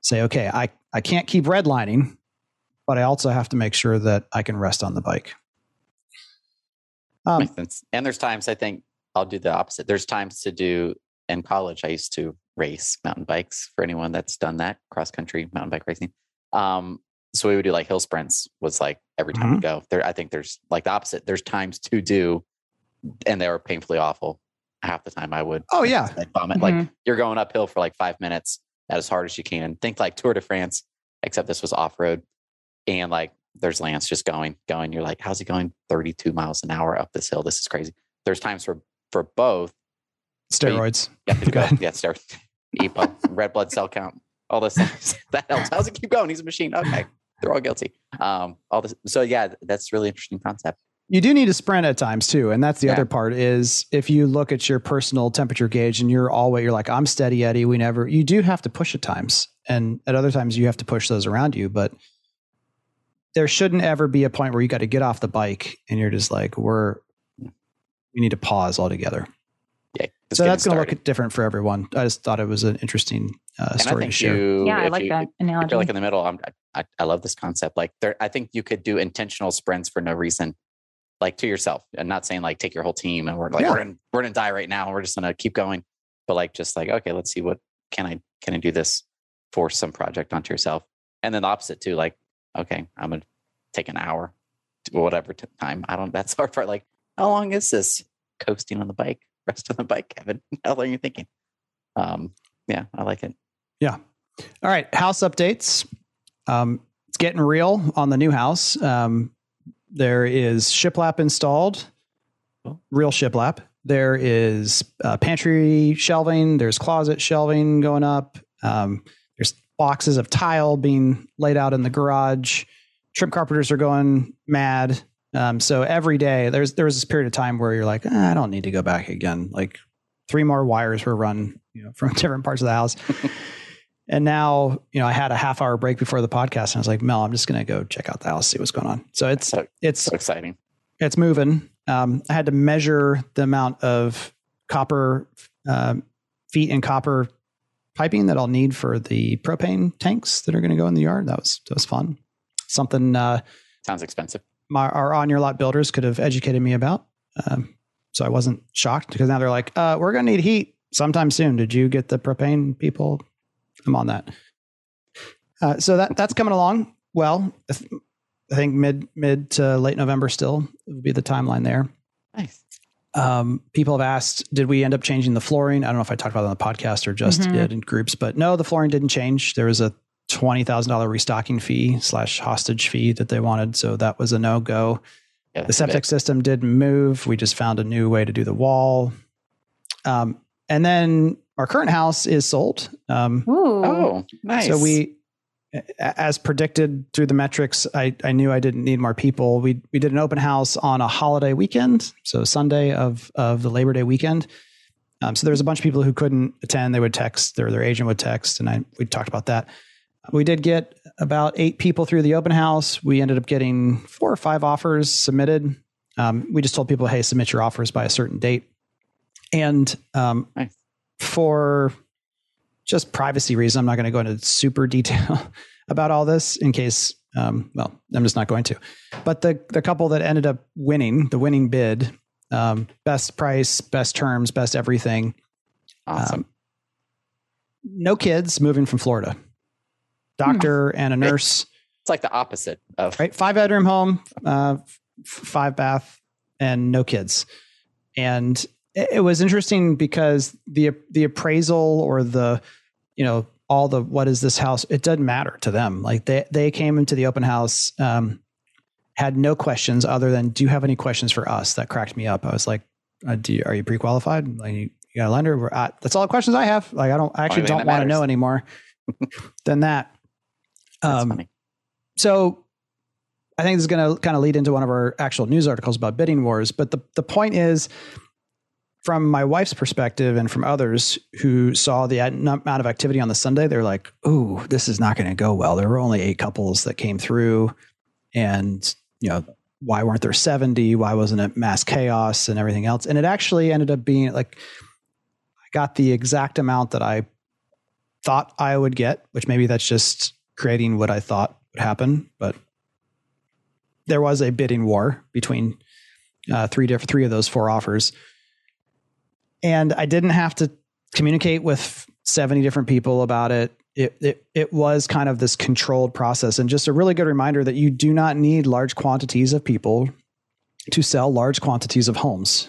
say, 0.01 0.23
okay, 0.23 0.49
I, 0.53 0.71
I 0.93 1.01
can't 1.01 1.27
keep 1.27 1.45
redlining, 1.45 2.17
but 2.87 2.99
I 2.99 3.03
also 3.03 3.31
have 3.31 3.49
to 3.51 3.57
make 3.57 3.75
sure 3.75 3.99
that 3.99 4.25
I 4.33 4.43
can 4.43 4.57
rest 4.57 4.83
on 4.83 4.95
the 4.95 5.03
bike. 5.03 5.35
Um, 7.27 7.41
Makes 7.41 7.55
sense. 7.55 7.85
And 7.93 8.05
there's 8.05 8.19
times 8.19 8.49
I 8.49 8.55
think 8.55 8.83
I'll 9.15 9.27
do 9.27 9.39
the 9.39 9.53
opposite. 9.53 9.87
There's 9.87 10.07
times 10.07 10.41
to 10.43 10.53
do 10.53 10.95
in 11.31 11.43
college. 11.43 11.83
I 11.85 11.89
used 11.89 12.13
to 12.15 12.37
race 12.57 12.99
mountain 13.05 13.25
bikes 13.25 13.71
for 13.75 13.83
anyone 13.83 14.13
that's 14.13 14.37
done 14.37 14.59
that 14.59 14.79
cross 14.91 15.11
country 15.11 15.49
mountain 15.53 15.71
bike 15.71 15.85
racing. 15.87 16.13
Um, 16.53 16.99
so 17.35 17.49
we 17.49 17.57
would 17.57 17.63
do 17.63 17.73
like 17.73 17.87
hill 17.87 18.01
sprints 18.01 18.49
was 18.61 18.81
like 18.81 18.99
every 19.17 19.33
time 19.33 19.47
mm-hmm. 19.47 19.55
we 19.57 19.61
go 19.61 19.83
there. 19.91 20.05
I 20.05 20.13
think 20.13 20.31
there's 20.31 20.59
like 20.71 20.85
the 20.85 20.91
opposite. 20.91 21.27
There's 21.27 21.43
times 21.43 21.79
to 21.79 22.01
do, 22.01 22.45
and 23.27 23.41
they 23.41 23.49
were 23.49 23.59
painfully 23.59 23.99
awful. 23.99 24.41
Half 24.83 25.05
the 25.05 25.11
time 25.11 25.35
I 25.35 25.43
would. 25.43 25.63
Oh 25.71 25.83
yeah. 25.83 26.09
Like 26.17 26.31
vomit. 26.33 26.59
Mm-hmm. 26.59 26.79
Like 26.79 26.89
you're 27.05 27.17
going 27.17 27.39
uphill 27.39 27.67
for 27.67 27.81
like 27.81 27.95
five 27.97 28.19
minutes 28.19 28.61
at 28.89 28.97
as 28.97 29.09
hard 29.09 29.27
as 29.27 29.37
you 29.37 29.45
can. 29.45 29.77
Think 29.77 30.01
like 30.01 30.17
Tour 30.17 30.33
de 30.33 30.41
France, 30.41 30.85
except 31.23 31.47
this 31.47 31.61
was 31.61 31.73
off 31.73 32.01
road, 32.01 32.23
and 32.87 33.11
like 33.11 33.33
there's 33.55 33.81
Lance 33.81 34.09
just 34.09 34.25
going, 34.25 34.57
going. 34.69 34.93
You're 34.93 35.03
like, 35.03 35.21
how's 35.21 35.39
he 35.39 35.45
going 35.45 35.73
32 35.91 36.33
miles 36.33 36.63
an 36.63 36.71
hour 36.71 36.99
up 36.99 37.11
this 37.13 37.29
hill? 37.29 37.43
This 37.43 37.61
is 37.61 37.69
crazy. 37.69 37.93
There's 38.25 38.41
times 38.41 38.65
for 38.65 38.81
for 39.13 39.29
both 39.37 39.73
steroids. 40.53 41.09
You 41.27 41.35
go, 41.51 41.61
yeah, 41.81 41.91
steroids, 41.91 42.37
EPO, 42.79 43.15
red 43.31 43.53
blood 43.53 43.73
cell 43.73 43.89
count, 43.89 44.21
all 44.49 44.61
this. 44.61 44.75
that 45.33 45.47
helps. 45.49 45.69
How's 45.71 45.89
it 45.89 45.95
keep 45.95 46.11
going? 46.11 46.29
He's 46.29 46.41
a 46.41 46.45
machine. 46.45 46.75
Okay, 46.75 47.07
they're 47.41 47.53
all 47.53 47.61
guilty. 47.61 47.93
Um, 48.19 48.57
all 48.71 48.83
this. 48.83 48.95
So 49.07 49.23
yeah, 49.23 49.55
that's 49.63 49.93
really 49.93 50.09
interesting 50.09 50.39
concept. 50.39 50.79
You 51.09 51.21
do 51.21 51.35
need 51.35 51.47
to 51.47 51.55
sprint 51.55 51.87
at 51.87 51.99
times 51.99 52.29
too, 52.29 52.53
and 52.53 52.63
that's 52.63 52.81
the 52.81 52.87
yeah. 52.87 52.93
other 52.93 53.05
part. 53.05 53.33
Is 53.33 53.87
if 53.91 54.11
you 54.11 54.27
look 54.27 54.53
at 54.53 54.69
your 54.69 54.79
personal 54.79 55.31
temperature 55.31 55.69
gauge 55.69 56.01
and 56.01 56.11
you're 56.11 56.31
always 56.31 56.63
you're 56.63 56.73
like 56.73 56.89
I'm 56.89 57.07
steady 57.07 57.45
Eddie. 57.45 57.65
We 57.65 57.79
never. 57.79 58.07
You 58.07 58.25
do 58.25 58.43
have 58.43 58.63
to 58.63 58.71
push 58.71 58.95
at 58.95 59.03
times, 59.03 59.49
and 59.69 60.01
at 60.07 60.15
other 60.15 60.31
times 60.31 60.57
you 60.57 60.67
have 60.67 60.77
to 60.79 60.85
push 60.85 61.09
those 61.09 61.27
around 61.27 61.57
you, 61.57 61.69
but 61.69 61.93
there 63.35 63.49
shouldn't 63.49 63.83
ever 63.83 64.09
be 64.09 64.25
a 64.25 64.31
point 64.31 64.53
where 64.53 64.63
you 64.63 64.69
got 64.69 64.79
to 64.79 64.87
get 64.87 65.03
off 65.03 65.21
the 65.21 65.29
bike 65.29 65.79
and 65.89 65.99
you're 65.99 66.11
just 66.11 66.31
like, 66.31 66.57
we're, 66.59 66.97
we 67.39 68.21
need 68.21 68.31
to 68.31 68.37
pause 68.37 68.79
altogether. 68.79 69.27
Yeah. 69.99 70.07
So 70.33 70.45
that's 70.45 70.65
going 70.65 70.77
to 70.77 70.81
look 70.81 71.05
different 71.05 71.33
for 71.33 71.43
everyone. 71.43 71.89
I 71.97 72.05
just 72.05 72.23
thought 72.23 72.39
it 72.39 72.47
was 72.47 72.63
an 72.63 72.77
interesting 72.77 73.35
uh, 73.59 73.77
story 73.77 74.07
to 74.07 74.13
share. 74.13 74.37
You, 74.37 74.67
yeah, 74.67 74.79
I 74.79 74.89
like 74.89 75.03
you, 75.03 75.09
that 75.09 75.29
analogy. 75.41 75.67
If 75.67 75.71
you're 75.73 75.81
like 75.81 75.89
in 75.89 75.97
the 75.97 76.01
middle, 76.01 76.25
I'm, 76.25 76.39
I, 76.75 76.85
I 76.99 77.05
love 77.05 77.23
this 77.23 77.35
concept. 77.35 77.77
Like 77.77 77.93
there, 78.01 78.15
I 78.21 78.29
think 78.29 78.51
you 78.53 78.63
could 78.63 78.83
do 78.85 78.99
intentional 78.99 79.51
sprints 79.51 79.89
for 79.89 80.01
no 80.01 80.13
reason, 80.13 80.55
like 81.21 81.37
to 81.39 81.49
yourself. 81.49 81.85
And 81.99 82.09
not 82.09 82.25
saying 82.25 82.43
like 82.43 82.59
take 82.59 82.75
your 82.75 82.85
whole 82.85 82.93
team 82.93 83.29
and 83.29 83.37
we're 83.37 83.51
like 83.51 83.63
yeah. 83.63 83.71
we're 83.71 83.79
gonna 83.79 83.97
we're 84.13 84.23
gonna 84.23 84.35
die 84.35 84.53
right 84.53 84.69
now. 84.69 84.93
We're 84.93 85.03
just 85.03 85.17
gonna 85.17 85.35
keep 85.35 85.55
going. 85.55 85.83
But 86.29 86.35
like 86.35 86.55
just 86.55 86.77
like 86.77 86.89
okay, 86.89 87.11
let's 87.11 87.33
see 87.33 87.41
what 87.41 87.59
can 87.91 88.07
I 88.07 88.21
can 88.43 88.55
I 88.55 88.59
do 88.59 88.71
this 88.71 89.03
for 89.53 89.69
some 89.71 89.91
project 89.91 90.33
onto 90.33 90.55
yourself. 90.55 90.85
And 91.25 91.35
then 91.35 91.43
the 91.43 91.49
opposite 91.49 91.81
too. 91.81 91.97
Like 91.97 92.15
okay, 92.57 92.87
I'm 92.97 93.11
gonna 93.11 93.23
take 93.73 93.89
an 93.89 93.97
hour, 93.97 94.33
whatever 94.93 95.33
time. 95.33 95.85
I 95.89 95.97
don't. 95.97 96.13
That's 96.13 96.35
hard 96.35 96.53
part. 96.53 96.69
Like, 96.69 96.85
how 97.19 97.29
long 97.29 97.53
is 97.53 97.71
this 97.71 98.03
coasting 98.39 98.81
on 98.81 98.87
the 98.87 98.95
bike? 98.95 99.21
Rest 99.51 99.71
on 99.71 99.77
the 99.77 99.85
bike, 99.85 100.15
Kevin. 100.15 100.41
How 100.65 100.75
long 100.75 100.87
are 100.87 100.91
you 100.91 100.99
thinking? 100.99 101.27
Um, 101.97 102.33
yeah, 102.69 102.85
I 102.95 103.03
like 103.03 103.25
it. 103.25 103.35
Yeah. 103.81 103.97
All 104.63 104.71
right. 104.71 104.93
House 104.95 105.21
updates. 105.21 105.87
Um, 106.47 106.81
it's 107.09 107.17
getting 107.17 107.41
real 107.41 107.93
on 107.97 108.11
the 108.11 108.17
new 108.17 108.31
house. 108.31 108.81
Um, 108.81 109.33
there 109.91 110.25
is 110.25 110.67
shiplap 110.67 111.19
installed, 111.19 111.85
real 112.93 113.11
shiplap. 113.11 113.59
There 113.85 114.15
is 114.15 114.85
uh, 115.03 115.17
pantry 115.17 115.95
shelving. 115.95 116.59
There's 116.59 116.79
closet 116.79 117.21
shelving 117.21 117.81
going 117.81 118.05
up. 118.05 118.39
Um, 118.63 119.03
there's 119.37 119.55
boxes 119.79 120.17
of 120.17 120.31
tile 120.31 120.77
being 120.77 121.27
laid 121.39 121.57
out 121.57 121.73
in 121.73 121.83
the 121.83 121.91
garage 121.91 122.65
trim 123.15 123.31
carpenters 123.31 123.71
are 123.71 123.77
going 123.77 124.35
mad. 124.47 125.03
Um, 125.35 125.61
so 125.61 125.83
every 125.83 126.19
day 126.19 126.49
there's 126.51 126.75
there 126.75 126.85
was 126.85 126.97
this 126.97 127.05
period 127.05 127.27
of 127.27 127.33
time 127.33 127.59
where 127.59 127.73
you're 127.73 127.85
like, 127.85 128.03
ah, 128.05 128.31
I 128.31 128.35
don't 128.35 128.51
need 128.51 128.65
to 128.65 128.71
go 128.71 128.83
back 128.83 129.09
again. 129.09 129.51
Like 129.53 129.79
three 130.29 130.45
more 130.45 130.65
wires 130.65 131.05
were 131.05 131.15
run, 131.15 131.61
you 131.75 131.85
know, 131.85 131.93
from 131.97 132.13
different 132.15 132.45
parts 132.45 132.63
of 132.63 132.67
the 132.67 132.73
house. 132.73 132.97
and 134.09 134.25
now, 134.25 134.83
you 134.93 135.01
know, 135.01 135.07
I 135.07 135.13
had 135.13 135.31
a 135.31 135.37
half 135.37 135.63
hour 135.63 135.77
break 135.77 135.99
before 135.99 136.21
the 136.21 136.29
podcast, 136.29 136.73
and 136.73 136.77
I 136.77 136.81
was 136.81 136.89
like, 136.89 137.03
Mel, 137.03 137.25
I'm 137.25 137.33
just 137.33 137.47
going 137.47 137.61
to 137.61 137.65
go 137.65 137.85
check 137.85 138.09
out 138.09 138.21
the 138.21 138.29
house, 138.29 138.49
see 138.49 138.59
what's 138.59 138.71
going 138.73 138.87
on. 138.87 139.05
So 139.13 139.29
it's 139.29 139.47
so, 139.47 139.67
it's 139.83 140.01
so 140.01 140.15
exciting. 140.15 140.57
It's 140.99 141.17
moving. 141.17 141.69
Um, 141.87 142.23
I 142.29 142.35
had 142.35 142.47
to 142.47 142.53
measure 142.53 143.25
the 143.35 143.43
amount 143.43 143.83
of 143.83 144.35
copper 144.69 145.29
um, 145.69 146.03
feet 146.53 146.71
and 146.71 146.83
copper 146.83 147.29
piping 147.97 148.27
that 148.27 148.37
I'll 148.37 148.49
need 148.49 148.77
for 148.77 148.99
the 148.99 149.37
propane 149.39 149.93
tanks 149.99 150.43
that 150.43 150.55
are 150.55 150.61
going 150.61 150.71
to 150.71 150.77
go 150.77 150.87
in 150.87 150.95
the 150.95 151.03
yard. 151.03 151.27
That 151.29 151.39
was 151.39 151.61
that 151.69 151.75
was 151.75 151.85
fun 151.85 152.19
something 152.71 153.17
uh, 153.17 153.41
sounds 153.85 154.03
expensive. 154.03 154.43
My, 154.71 154.89
our 154.89 155.13
on 155.13 155.29
your 155.29 155.41
lot 155.41 155.59
builders 155.59 155.91
could 155.91 156.05
have 156.05 156.19
educated 156.19 156.63
me 156.63 156.73
about. 156.73 157.07
Um, 157.47 157.75
so 158.13 158.25
I 158.25 158.29
wasn't 158.29 158.63
shocked 158.73 159.11
because 159.13 159.29
now 159.29 159.39
they're 159.39 159.51
like, 159.51 159.77
uh, 159.77 159.97
we're 159.99 160.13
going 160.13 160.27
to 160.27 160.33
need 160.33 160.41
heat 160.41 160.77
sometime 160.93 161.31
soon. 161.31 161.57
Did 161.57 161.75
you 161.75 161.89
get 161.89 162.09
the 162.09 162.19
propane 162.19 162.79
people? 162.79 163.21
I'm 163.87 163.97
on 163.97 164.07
that. 164.07 164.31
Uh, 165.61 165.79
so 165.79 165.97
that 165.97 166.17
that's 166.17 166.35
coming 166.35 166.53
along 166.53 166.95
well. 167.15 167.53
I 167.71 168.55
think 168.55 168.75
mid 168.75 169.09
mid 169.15 169.51
to 169.53 169.79
late 169.79 169.97
November 169.97 170.29
still 170.29 170.69
would 170.87 171.03
be 171.03 171.13
the 171.13 171.23
timeline 171.23 171.65
there. 171.65 171.89
Nice. 172.37 172.65
Um, 173.15 173.63
people 173.73 173.99
have 173.99 174.07
asked, 174.07 174.53
did 174.55 174.69
we 174.69 174.85
end 174.85 174.95
up 174.95 175.03
changing 175.03 175.35
the 175.35 175.41
flooring? 175.41 175.83
I 175.83 175.89
don't 175.89 175.97
know 175.97 176.03
if 176.03 176.13
I 176.13 176.15
talked 176.15 176.33
about 176.33 176.45
it 176.45 176.49
on 176.49 176.51
the 176.51 176.65
podcast 176.65 177.09
or 177.09 177.13
just 177.13 177.41
mm-hmm. 177.41 177.53
did 177.53 177.73
in 177.73 177.81
groups, 177.81 178.15
but 178.15 178.37
no, 178.37 178.57
the 178.57 178.65
flooring 178.65 178.91
didn't 178.91 179.09
change. 179.09 179.55
There 179.55 179.67
was 179.67 179.81
a 179.81 179.93
twenty 180.31 180.65
thousand 180.65 180.91
dollar 180.91 181.09
restocking 181.09 181.59
fee 181.59 182.01
slash 182.01 182.39
hostage 182.41 182.89
fee 182.89 183.13
that 183.13 183.29
they 183.29 183.41
wanted, 183.41 183.77
so 183.77 183.97
that 183.97 184.19
was 184.19 184.33
a 184.33 184.39
no 184.39 184.61
go. 184.61 185.01
Yeah, 185.55 185.65
the 185.65 185.73
septic 185.73 186.05
system 186.05 186.43
did 186.43 186.63
move. 186.63 187.27
We 187.27 187.37
just 187.37 187.57
found 187.57 187.81
a 187.81 187.85
new 187.85 188.09
way 188.09 188.25
to 188.25 188.33
do 188.33 188.45
the 188.45 188.55
wall. 188.55 189.13
Um, 190.05 190.41
and 190.69 190.85
then 190.85 191.37
our 191.59 191.67
current 191.67 191.91
house 191.91 192.27
is 192.27 192.47
sold. 192.47 192.89
Um, 193.09 193.45
oh, 193.49 194.25
nice. 194.45 194.69
So 194.69 194.79
we, 194.79 195.17
as 195.99 196.39
predicted 196.39 197.13
through 197.13 197.27
the 197.27 197.35
metrics, 197.35 197.87
I, 197.93 198.15
I 198.23 198.33
knew 198.33 198.53
I 198.53 198.61
didn't 198.61 198.85
need 198.85 199.01
more 199.01 199.15
people. 199.15 199.61
We 199.61 199.83
we 199.93 199.99
did 199.99 200.13
an 200.13 200.19
open 200.19 200.39
house 200.39 200.77
on 200.77 201.01
a 201.01 201.09
holiday 201.09 201.53
weekend, 201.53 202.13
so 202.23 202.45
Sunday 202.45 202.93
of 202.93 203.31
of 203.35 203.63
the 203.63 203.71
Labor 203.71 203.93
Day 203.93 204.05
weekend. 204.05 204.47
Um, 205.23 205.37
so 205.37 205.47
there 205.47 205.53
was 205.53 205.61
a 205.61 205.65
bunch 205.65 205.81
of 205.81 205.83
people 205.83 206.03
who 206.03 206.13
couldn't 206.13 206.55
attend. 206.63 206.95
They 206.95 207.01
would 207.01 207.13
text, 207.13 207.57
their 207.57 207.71
their 207.71 207.83
agent 207.83 208.07
would 208.07 208.19
text, 208.19 208.61
and 208.61 208.71
I 208.71 208.85
we 208.99 209.05
talked 209.05 209.29
about 209.29 209.47
that. 209.47 209.69
We 210.33 210.45
did 210.45 210.63
get 210.63 210.99
about 211.19 211.55
eight 211.57 211.79
people 211.79 212.05
through 212.05 212.23
the 212.23 212.35
open 212.35 212.53
house. 212.53 213.03
We 213.03 213.21
ended 213.23 213.39
up 213.39 213.47
getting 213.47 213.99
four 213.99 214.31
or 214.31 214.37
five 214.37 214.63
offers 214.65 215.11
submitted. 215.13 215.75
Um, 216.19 216.49
we 216.53 216.61
just 216.63 216.75
told 216.75 216.89
people, 216.89 217.07
hey, 217.07 217.23
submit 217.23 217.53
your 217.53 217.63
offers 217.63 217.91
by 217.91 218.05
a 218.05 218.11
certain 218.11 218.39
date. 218.39 218.65
And 219.53 219.95
um, 220.15 220.47
Nice. 220.55 220.77
for 221.19 221.93
just 222.87 223.13
privacy 223.13 223.57
reasons, 223.57 223.79
I'm 223.79 223.87
not 223.87 223.97
going 223.97 224.05
to 224.05 224.11
go 224.11 224.21
into 224.21 224.39
super 224.45 224.87
detail 224.87 225.41
about 225.89 226.11
all 226.11 226.25
this 226.25 226.57
in 226.57 226.73
case, 226.73 227.15
um, 227.37 227.71
well, 227.75 227.93
I'm 228.15 228.23
just 228.23 228.37
not 228.37 228.47
going 228.47 228.65
to. 228.65 228.77
But 229.25 229.41
the 229.41 229.61
the 229.71 229.81
couple 229.83 230.09
that 230.11 230.23
ended 230.23 230.47
up 230.47 230.67
winning, 230.77 231.29
the 231.29 231.39
winning 231.39 231.69
bid, 231.71 232.13
um, 232.53 232.89
best 233.05 233.37
price, 233.37 233.81
best 233.81 234.15
terms, 234.17 234.51
best 234.51 234.77
everything, 234.77 235.35
Awesome. 236.07 236.41
um, 236.41 236.47
no 237.85 238.17
kids, 238.17 238.61
moving 238.61 238.85
from 238.87 238.99
Florida, 238.99 239.37
doctor 240.45 240.91
and 240.91 241.15
a 241.15 241.17
nurse, 241.17 241.67
it's 242.03 242.11
like 242.11 242.23
the 242.23 242.33
opposite 242.33 242.81
of 242.99 243.19
right? 243.19 243.35
Five 243.35 243.55
bedroom 243.55 243.85
home, 243.85 244.23
uh, 244.45 244.79
five 245.25 245.77
bath, 245.77 246.21
and 246.59 246.91
no 246.91 247.05
kids. 247.05 247.47
And 248.17 248.65
it, 248.95 249.23
was 249.23 249.41
interesting 249.41 249.97
because 249.97 250.57
the 250.67 250.93
the 251.11 251.25
appraisal 251.25 252.01
or 252.01 252.23
the, 252.23 252.61
you 253.17 253.25
know, 253.25 253.47
all 253.69 253.89
the 253.89 254.03
what 254.03 254.29
is 254.29 254.41
this 254.41 254.59
house? 254.59 254.85
It 254.91 255.03
doesn't 255.03 255.25
matter 255.25 255.59
to 255.63 255.71
them. 255.71 256.03
Like 256.03 256.25
they 256.25 256.45
they 256.51 256.71
came 256.71 256.99
into 256.99 257.15
the 257.15 257.27
open 257.27 257.43
house, 257.43 257.93
um, 257.99 258.41
had 259.15 259.37
no 259.37 259.55
questions 259.55 260.05
other 260.05 260.31
than, 260.31 260.49
do 260.49 260.65
you 260.65 260.69
have 260.69 260.83
any 260.83 260.97
questions 260.97 261.31
for 261.31 261.49
us? 261.49 261.75
That 261.75 261.89
cracked 261.89 262.17
me 262.17 262.27
up. 262.27 262.47
I 262.47 262.53
was 262.53 262.67
like, 262.67 262.81
uh, 263.29 263.37
do 263.37 263.53
you, 263.53 263.63
are 263.67 263.75
you 263.75 263.85
pre 263.85 263.99
qualified? 263.99 264.59
Like 264.59 264.75
you 264.75 264.91
got 265.15 265.29
a 265.29 265.31
lender? 265.31 265.59
We're, 265.59 265.71
uh, 265.73 265.91
that's 266.01 266.17
all 266.17 266.23
the 266.23 266.29
questions 266.29 266.55
I 266.55 266.65
have. 266.65 266.93
Like 266.93 267.13
I 267.13 267.17
don't 267.17 267.39
I 267.39 267.45
actually 267.45 267.67
don't 267.67 267.87
want 267.87 268.03
to 268.03 268.09
know 268.09 268.23
anymore 268.23 268.65
than 269.65 269.81
that. 269.81 270.15
Um, 271.03 271.47
so 272.17 272.65
I 273.59 273.63
think 273.63 273.77
this 273.77 273.83
is 273.83 273.87
going 273.89 274.15
to 274.15 274.21
kind 274.21 274.37
of 274.37 274.43
lead 274.43 274.57
into 274.57 274.73
one 274.73 274.83
of 274.83 274.89
our 274.89 275.15
actual 275.19 275.47
news 275.47 275.69
articles 275.69 275.97
about 275.97 276.17
bidding 276.17 276.45
wars. 276.45 276.73
But 276.73 276.91
the, 276.91 276.99
the 277.15 277.23
point 277.23 277.55
is, 277.55 277.89
from 279.03 279.31
my 279.31 279.45
wife's 279.45 279.75
perspective 279.75 280.37
and 280.37 280.51
from 280.51 280.65
others 280.65 281.19
who 281.41 281.75
saw 281.75 282.07
the 282.07 282.19
amount 282.19 282.67
of 282.67 282.87
activity 282.87 283.21
on 283.21 283.29
the 283.29 283.35
Sunday, 283.35 283.67
they're 283.67 283.83
like, 283.83 284.13
"Ooh, 284.27 284.65
this 284.69 284.89
is 284.89 285.01
not 285.01 285.17
going 285.17 285.29
to 285.29 285.35
go 285.35 285.55
well." 285.55 285.77
There 285.77 285.89
were 285.89 285.99
only 285.99 286.21
eight 286.21 286.39
couples 286.39 286.85
that 286.85 286.95
came 286.95 287.19
through, 287.19 287.75
and 288.35 288.95
you 289.21 289.31
know, 289.31 289.45
why 289.81 290.03
weren't 290.03 290.21
there 290.21 290.33
seventy? 290.33 290.95
Why 290.95 291.15
wasn't 291.15 291.41
it 291.41 291.57
mass 291.57 291.85
chaos 291.85 292.49
and 292.49 292.59
everything 292.59 292.87
else? 292.87 293.07
And 293.07 293.17
it 293.17 293.25
actually 293.25 293.73
ended 293.73 293.91
up 293.91 294.05
being 294.05 294.33
like, 294.33 294.57
I 294.59 295.69
got 295.73 295.95
the 295.95 296.13
exact 296.13 296.59
amount 296.59 296.91
that 296.91 297.03
I 297.03 297.27
thought 298.23 298.55
I 298.59 298.77
would 298.77 298.97
get, 298.97 299.25
which 299.33 299.49
maybe 299.49 299.67
that's 299.67 299.87
just 299.87 300.35
creating 300.61 300.99
what 300.99 301.09
I 301.09 301.21
thought 301.21 301.57
would 301.73 301.83
happen, 301.83 302.29
but 302.39 302.55
there 304.07 304.21
was 304.21 304.43
a 304.43 304.53
bidding 304.53 304.85
war 304.85 305.25
between 305.33 305.79
uh, 306.53 306.67
three 306.67 306.87
different 306.87 307.09
three 307.09 307.25
of 307.25 307.31
those 307.31 307.49
four 307.49 307.71
offers, 307.71 308.13
and 309.63 309.95
I 309.95 310.05
didn't 310.05 310.31
have 310.31 310.55
to 310.57 310.71
communicate 311.15 311.63
with 311.63 312.07
seventy 312.25 312.61
different 312.61 312.89
people 312.89 313.23
about 313.23 313.53
it. 313.53 313.73
It, 313.97 314.17
it 314.21 314.47
it 314.55 314.73
was 314.73 315.07
kind 315.07 315.31
of 315.31 315.39
this 315.39 315.57
controlled 315.57 316.13
process, 316.13 316.59
and 316.59 316.69
just 316.69 316.89
a 316.89 316.93
really 316.93 317.15
good 317.15 317.27
reminder 317.27 317.65
that 317.65 317.75
you 317.75 317.91
do 317.91 318.13
not 318.13 318.37
need 318.37 318.67
large 318.67 318.95
quantities 318.95 319.55
of 319.55 319.65
people 319.65 320.11
to 320.91 321.03
sell 321.03 321.33
large 321.33 321.63
quantities 321.63 322.07
of 322.07 322.17
homes, 322.17 322.69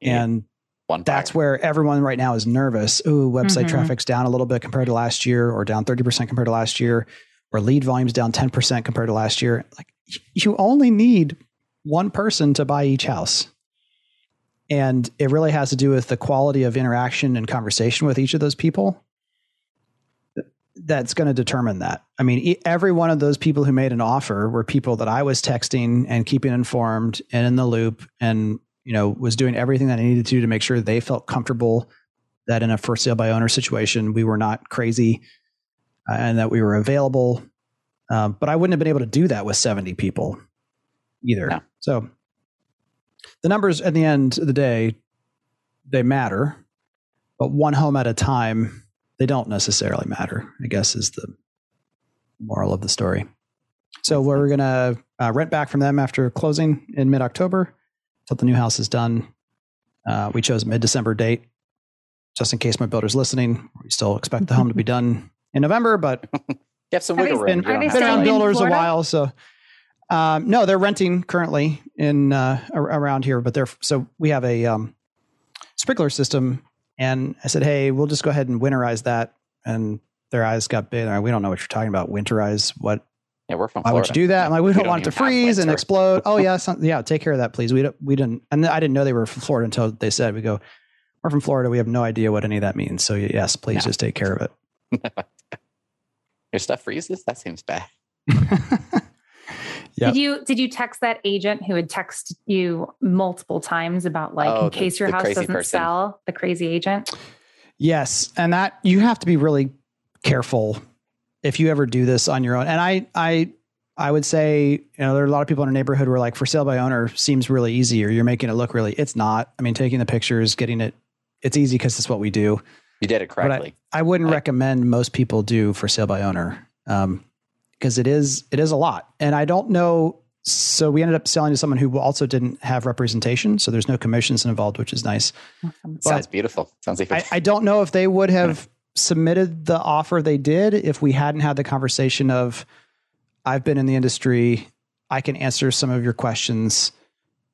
and 0.00 0.44
one 0.86 1.02
that's 1.02 1.30
buyer. 1.32 1.36
where 1.38 1.60
everyone 1.64 2.00
right 2.02 2.18
now 2.18 2.34
is 2.34 2.46
nervous. 2.46 3.00
Ooh, 3.06 3.30
website 3.30 3.64
Mhm. 3.64 3.68
traffic's 3.68 4.04
down 4.04 4.26
a 4.26 4.30
little 4.30 4.46
bit 4.46 4.60
compared 4.62 4.86
to 4.86 4.92
last 4.92 5.24
year, 5.26 5.50
or 5.50 5.64
down 5.64 5.84
30% 5.84 6.28
compared 6.28 6.46
to 6.46 6.50
last 6.52 6.78
year, 6.80 7.06
or 7.52 7.60
lead 7.60 7.84
volume's 7.84 8.12
down 8.12 8.32
10% 8.32 8.84
compared 8.84 9.06
to 9.08 9.12
last 9.12 9.40
year. 9.42 9.64
Like 9.78 9.86
you 10.34 10.56
only 10.58 10.90
need 10.90 11.36
one 11.84 12.10
person 12.10 12.52
to 12.54 12.64
buy 12.64 12.84
each 12.84 13.06
house. 13.06 13.48
And 14.70 15.08
it 15.18 15.30
really 15.30 15.50
has 15.52 15.70
to 15.70 15.76
do 15.76 15.90
with 15.90 16.08
the 16.08 16.16
quality 16.16 16.62
of 16.64 16.76
interaction 16.76 17.36
and 17.36 17.46
conversation 17.46 18.06
with 18.06 18.18
each 18.18 18.34
of 18.34 18.40
those 18.40 18.54
people. 18.54 19.02
That's 20.76 21.14
going 21.14 21.28
to 21.28 21.34
determine 21.34 21.78
that. 21.80 22.02
I 22.18 22.24
mean, 22.24 22.40
e- 22.40 22.56
every 22.64 22.90
one 22.90 23.08
of 23.10 23.20
those 23.20 23.36
people 23.38 23.62
who 23.64 23.70
made 23.72 23.92
an 23.92 24.00
offer 24.00 24.48
were 24.50 24.64
people 24.64 24.96
that 24.96 25.06
I 25.08 25.22
was 25.22 25.40
texting 25.40 26.06
and 26.08 26.26
keeping 26.26 26.52
informed 26.52 27.22
and 27.32 27.46
in 27.46 27.54
the 27.56 27.64
loop 27.66 28.02
and 28.20 28.58
you 28.84 28.92
know, 28.92 29.08
was 29.08 29.36
doing 29.36 29.56
everything 29.56 29.88
that 29.88 29.98
I 29.98 30.02
needed 30.02 30.26
to 30.26 30.40
to 30.40 30.46
make 30.46 30.62
sure 30.62 30.80
they 30.80 31.00
felt 31.00 31.26
comfortable 31.26 31.90
that 32.46 32.62
in 32.62 32.70
a 32.70 32.78
for 32.78 32.96
sale 32.96 33.14
by 33.14 33.30
owner 33.30 33.48
situation, 33.48 34.12
we 34.12 34.24
were 34.24 34.36
not 34.36 34.68
crazy 34.68 35.22
uh, 36.10 36.14
and 36.14 36.38
that 36.38 36.50
we 36.50 36.62
were 36.62 36.74
available. 36.74 37.42
Um, 38.10 38.36
but 38.38 38.48
I 38.48 38.56
wouldn't 38.56 38.72
have 38.72 38.78
been 38.78 38.88
able 38.88 39.00
to 39.00 39.06
do 39.06 39.28
that 39.28 39.46
with 39.46 39.56
70 39.56 39.94
people 39.94 40.38
either. 41.24 41.46
No. 41.46 41.60
So 41.80 42.10
the 43.42 43.48
numbers 43.48 43.80
at 43.80 43.94
the 43.94 44.04
end 44.04 44.38
of 44.38 44.46
the 44.46 44.52
day, 44.52 44.96
they 45.90 46.02
matter, 46.02 46.56
but 47.38 47.50
one 47.50 47.72
home 47.72 47.96
at 47.96 48.06
a 48.06 48.14
time, 48.14 48.82
they 49.18 49.26
don't 49.26 49.48
necessarily 49.48 50.06
matter, 50.06 50.52
I 50.62 50.66
guess 50.66 50.94
is 50.94 51.12
the 51.12 51.34
moral 52.40 52.74
of 52.74 52.82
the 52.82 52.88
story. 52.88 53.26
So 54.02 54.20
we're 54.20 54.48
going 54.48 54.58
to 54.58 54.98
uh, 55.18 55.32
rent 55.32 55.50
back 55.50 55.70
from 55.70 55.80
them 55.80 55.98
after 55.98 56.28
closing 56.28 56.86
in 56.96 57.10
mid 57.10 57.22
October 57.22 57.74
until 58.24 58.36
the 58.36 58.46
new 58.46 58.54
house 58.54 58.78
is 58.78 58.88
done. 58.88 59.28
Uh, 60.06 60.30
we 60.34 60.42
chose 60.42 60.62
a 60.64 60.66
mid 60.66 60.80
December 60.80 61.14
date, 61.14 61.42
just 62.36 62.52
in 62.52 62.58
case 62.58 62.78
my 62.80 62.86
builder's 62.86 63.14
listening. 63.14 63.68
We 63.82 63.90
still 63.90 64.16
expect 64.16 64.46
the 64.46 64.54
home 64.54 64.68
to 64.68 64.74
be 64.74 64.82
done 64.94 65.30
in 65.52 65.62
November, 65.62 65.96
but 65.96 66.28
You 66.48 66.96
have 66.96 67.02
some 67.02 67.16
wiggle 67.16 67.38
room. 67.38 67.46
been, 67.46 67.58
You 67.58 67.62
don't 67.64 67.80
they 67.80 67.86
have 67.86 67.94
been 67.94 68.02
around 68.02 68.24
builders 68.24 68.60
a 68.60 68.66
while. 68.66 69.02
So, 69.02 69.32
um, 70.10 70.48
no, 70.48 70.66
they're 70.66 70.78
renting 70.78 71.22
currently 71.24 71.82
in 71.96 72.32
uh, 72.32 72.60
around 72.72 73.24
here, 73.24 73.40
but 73.40 73.54
they're 73.54 73.66
so 73.80 74.06
we 74.18 74.28
have 74.28 74.44
a 74.44 74.66
um, 74.66 74.94
sprinkler 75.76 76.10
system, 76.10 76.62
and 76.98 77.34
I 77.42 77.48
said, 77.48 77.62
hey, 77.62 77.90
we'll 77.90 78.06
just 78.06 78.22
go 78.22 78.30
ahead 78.30 78.48
and 78.48 78.60
winterize 78.60 79.04
that, 79.04 79.34
and 79.64 79.98
their 80.30 80.44
eyes 80.44 80.68
got 80.68 80.90
big. 80.90 81.06
Like, 81.06 81.22
We 81.22 81.30
don't 81.30 81.42
know 81.42 81.48
what 81.48 81.58
you're 81.60 81.66
talking 81.68 81.88
about. 81.88 82.10
Winterize 82.10 82.74
what? 82.78 83.04
Yeah, 83.48 83.56
we're 83.56 83.68
from 83.68 83.82
Why 83.82 83.90
Florida. 83.90 84.08
would 84.10 84.16
you 84.16 84.22
do 84.22 84.26
that? 84.28 84.46
I'm 84.46 84.50
like, 84.52 84.62
we, 84.62 84.68
We 84.68 84.72
don't, 84.74 84.82
don't 84.84 84.88
want 84.90 85.02
it 85.02 85.04
to 85.04 85.10
freeze 85.12 85.58
and 85.58 85.66
winter. 85.66 85.72
explode. 85.74 86.22
oh 86.24 86.38
yeah, 86.38 86.56
some, 86.56 86.82
yeah. 86.82 87.02
Take 87.02 87.20
care 87.22 87.32
of 87.32 87.38
that, 87.40 87.52
please. 87.52 87.72
We 87.74 87.82
don't, 87.82 87.96
we 88.02 88.16
didn't, 88.16 88.42
and 88.50 88.64
I 88.64 88.80
didn't 88.80 88.94
know 88.94 89.04
they 89.04 89.12
were 89.12 89.26
from 89.26 89.42
Florida 89.42 89.64
until 89.66 89.90
they 89.92 90.10
said 90.10 90.34
we 90.34 90.40
go. 90.40 90.60
We're 91.22 91.30
from 91.30 91.40
Florida. 91.40 91.68
We 91.70 91.78
have 91.78 91.86
no 91.86 92.02
idea 92.02 92.30
what 92.32 92.44
any 92.44 92.56
of 92.56 92.62
that 92.62 92.76
means. 92.76 93.02
So 93.04 93.14
yes, 93.14 93.56
please 93.56 93.76
No. 93.76 93.80
just 93.82 94.00
take 94.00 94.14
care 94.14 94.32
of 94.34 94.48
it. 94.92 95.14
Your 96.52 96.60
stuff 96.60 96.82
freezes? 96.82 97.24
That 97.24 97.38
seems 97.38 97.62
bad. 97.62 97.84
Yep. 99.96 100.14
Did 100.14 100.16
you 100.20 100.44
did 100.44 100.58
you 100.58 100.68
text 100.68 101.02
that 101.02 101.20
agent 101.24 101.62
who 101.64 101.76
had 101.76 101.88
texted 101.88 102.32
you 102.46 102.92
multiple 103.00 103.60
times 103.60 104.06
about 104.06 104.34
like 104.34 104.48
Oh, 104.48 104.58
in 104.58 104.64
the- 104.64 104.70
case 104.72 104.98
your 104.98 105.08
the 105.08 105.14
house 105.16 105.28
doesn't 105.28 105.46
person. 105.46 105.78
sell, 105.78 106.20
the 106.26 106.32
crazy 106.32 106.66
agent? 106.66 107.12
Yes, 107.78 108.32
and 108.36 108.52
that 108.52 108.76
you 108.82 108.98
have 108.98 109.20
to 109.20 109.26
be 109.26 109.36
really 109.36 109.70
careful 110.24 110.78
if 111.44 111.60
you 111.60 111.68
ever 111.70 111.86
do 111.86 112.04
this 112.06 112.26
on 112.26 112.42
your 112.42 112.56
own. 112.56 112.66
And 112.66 112.80
I, 112.80 113.06
I, 113.14 113.50
I 113.96 114.10
would 114.10 114.24
say, 114.24 114.70
you 114.72 114.80
know, 114.98 115.14
there 115.14 115.22
are 115.22 115.26
a 115.26 115.30
lot 115.30 115.42
of 115.42 115.46
people 115.46 115.62
in 115.62 115.68
our 115.68 115.72
neighborhood 115.72 116.08
who 116.08 116.12
are 116.12 116.18
like, 116.18 116.34
for 116.34 116.46
sale 116.46 116.64
by 116.64 116.78
owner 116.78 117.08
seems 117.14 117.48
really 117.48 117.72
easy, 117.74 118.04
or 118.04 118.08
you're 118.08 118.24
making 118.24 118.50
it 118.50 118.54
look 118.54 118.74
really. 118.74 118.92
It's 118.94 119.14
not. 119.14 119.52
I 119.58 119.62
mean, 119.62 119.74
taking 119.74 120.00
the 120.00 120.06
pictures, 120.06 120.56
getting 120.56 120.80
it, 120.80 120.94
it's 121.42 121.56
easy 121.56 121.76
because 121.78 121.96
it's 122.00 122.08
what 122.08 122.18
we 122.18 122.30
do. 122.30 122.60
You 123.00 123.06
did 123.06 123.22
it 123.22 123.28
But 123.28 123.38
I- 123.38 123.46
correctly. 123.48 123.74
I 123.92 124.02
wouldn't 124.02 124.28
Right. 124.30 124.34
recommend 124.36 124.90
most 124.90 125.12
people 125.12 125.42
do 125.44 125.72
for 125.74 125.86
sale 125.86 126.06
by 126.08 126.22
owner 126.22 126.66
um, 126.88 127.22
because 127.72 127.98
it 127.98 128.06
is 128.08 128.44
it 128.50 128.58
is 128.58 128.70
a 128.72 128.76
lot, 128.76 129.08
and 129.20 129.34
I 129.34 129.44
don't 129.44 129.70
know. 129.70 130.16
So 130.46 130.90
we 130.90 131.02
ended 131.02 131.14
up 131.14 131.26
selling 131.28 131.52
to 131.52 131.56
someone 131.56 131.78
who 131.78 131.98
also 131.98 132.26
didn't 132.26 132.62
have 132.62 132.84
representation, 132.86 133.58
so 133.58 133.70
there's 133.70 133.88
no 133.88 133.96
commissions 133.96 134.44
involved, 134.44 134.78
which 134.78 134.92
is 134.92 135.04
nice. 135.04 135.32
Awesome. 135.64 136.00
Sounds 136.02 136.26
beautiful. 136.26 136.70
Sounds 136.82 136.98
like 136.98 137.10
I, 137.12 137.24
I 137.32 137.40
don't 137.40 137.64
know 137.64 137.82
if 137.82 137.92
they 137.92 138.06
would 138.06 138.30
have 138.40 138.68
submitted 138.94 139.66
the 139.66 139.78
offer 139.78 140.22
they 140.22 140.38
did 140.38 140.74
if 140.74 141.02
we 141.02 141.12
hadn't 141.12 141.40
had 141.40 141.56
the 141.56 141.64
conversation 141.64 142.30
of 142.30 142.64
I've 143.44 143.64
been 143.64 143.78
in 143.78 143.86
the 143.86 143.94
industry, 143.96 144.68
I 145.10 145.20
can 145.20 145.36
answer 145.36 145.70
some 145.70 145.90
of 145.90 146.02
your 146.04 146.12
questions. 146.12 146.92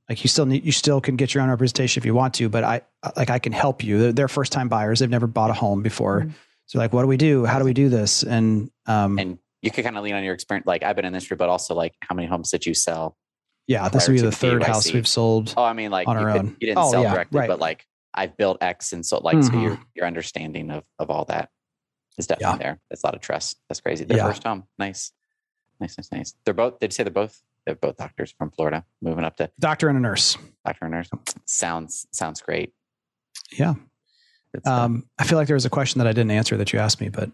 Like 0.09 0.23
you 0.25 0.29
still 0.29 0.47
need 0.47 0.65
you 0.65 0.73
still 0.73 1.01
can 1.01 1.17
get 1.17 1.35
your 1.35 1.43
own 1.43 1.51
representation 1.51 2.01
if 2.01 2.05
you 2.05 2.15
want 2.15 2.35
to, 2.35 2.49
but 2.49 2.65
I 2.65 2.83
like 3.17 3.31
I 3.31 3.39
can 3.39 3.53
help 3.53 3.83
you. 3.85 3.99
They're, 3.99 4.13
they're 4.13 4.29
first 4.29 4.53
time 4.53 4.69
buyers. 4.69 4.99
They've 5.01 5.09
never 5.11 5.27
bought 5.27 5.51
a 5.51 5.55
home 5.55 5.83
before. 5.83 6.23
Mhm. 6.23 6.33
So 6.67 6.79
like 6.79 6.93
what 6.93 7.03
do 7.03 7.09
we 7.09 7.17
do? 7.17 7.45
How 7.45 7.59
do 7.59 7.65
we 7.65 7.73
do 7.73 7.89
this? 7.89 8.23
And 8.23 8.71
um 8.87 9.19
and 9.19 9.39
you 9.63 9.71
could 9.71 9.85
kind 9.85 9.97
of 9.97 10.03
lean 10.05 10.15
on 10.15 10.25
your 10.25 10.35
experience. 10.35 10.67
Like 10.67 10.83
I've 10.83 10.97
been 10.97 11.05
in 11.05 11.13
the 11.13 11.17
industry, 11.19 11.37
but 11.37 11.49
also 11.49 11.75
like 11.75 11.95
how 12.01 12.15
many 12.15 12.29
homes 12.29 12.51
did 12.51 12.67
you 12.67 12.75
sell? 12.75 13.17
yeah, 13.67 13.89
this 13.89 14.07
prior 14.07 14.17
will 14.17 14.23
be 14.25 14.27
the 14.31 14.33
third 14.37 14.63
KYC. 14.63 14.67
house 14.67 14.93
we've 14.93 15.07
sold. 15.07 15.55
Oh, 15.57 15.63
I 15.63 15.75
mean, 15.75 15.93
like 15.93 16.09
On 16.09 16.17
you, 16.19 16.23
our 16.27 16.33
could, 16.33 16.41
own. 16.41 16.57
you 16.61 16.67
didn't 16.67 16.79
Oh, 16.79 16.91
sell 16.91 17.03
yeah, 17.05 17.15
directly, 17.15 17.39
right. 17.39 17.49
but 17.49 17.61
like 17.61 17.87
I've 18.15 18.37
built 18.37 18.59
X, 18.61 18.93
and 18.93 19.05
so 19.05 19.19
like 19.19 19.43
so 19.43 19.51
Mhm. 19.51 19.63
your 19.63 19.79
your 19.95 20.07
understanding 20.07 20.71
of 20.71 20.85
of 20.99 21.11
all 21.11 21.25
that 21.27 21.51
is 22.19 22.27
definitely 22.27 22.59
there. 22.59 22.81
That's 22.91 23.03
a 23.03 23.07
lot 23.07 23.15
of 23.15 23.21
trust. 23.21 23.59
That's 23.69 23.81
crazy. 23.81 24.05
Their 24.05 24.19
Yeah. 24.19 24.27
first 24.29 24.45
home, 24.45 24.65
nice, 24.79 25.13
nice, 25.81 25.97
nice, 25.99 26.11
nice. 26.13 26.35
They're 26.45 26.55
both. 26.55 26.79
Did 26.81 26.93
you 26.93 26.95
say 26.95 27.03
they're 27.05 27.13
both? 27.13 27.43
They're 27.67 27.75
both 27.75 27.97
doctors 27.99 28.33
from 28.33 28.51
Florida, 28.51 28.85
moving 29.03 29.25
up 29.25 29.37
to 29.37 29.51
Doctor 29.59 29.89
and 29.89 29.99
a 29.99 30.01
nurse. 30.01 30.37
doctor 30.65 30.87
and 30.87 30.93
nurse. 30.95 31.09
Sounds 31.47 32.07
sounds 32.11 32.41
great. 32.41 32.73
Yeah. 33.53 33.75
Um, 34.65 35.09
I 35.19 35.25
feel 35.25 35.39
like 35.39 35.47
there 35.47 35.55
was 35.55 35.65
a 35.67 35.71
question 35.71 35.99
that 36.01 36.09
I 36.09 36.13
didn't 36.13 36.33
answer 36.33 36.57
that 36.57 36.73
you 36.73 36.79
asked 36.81 37.01
me, 37.01 37.09
but 37.09 37.31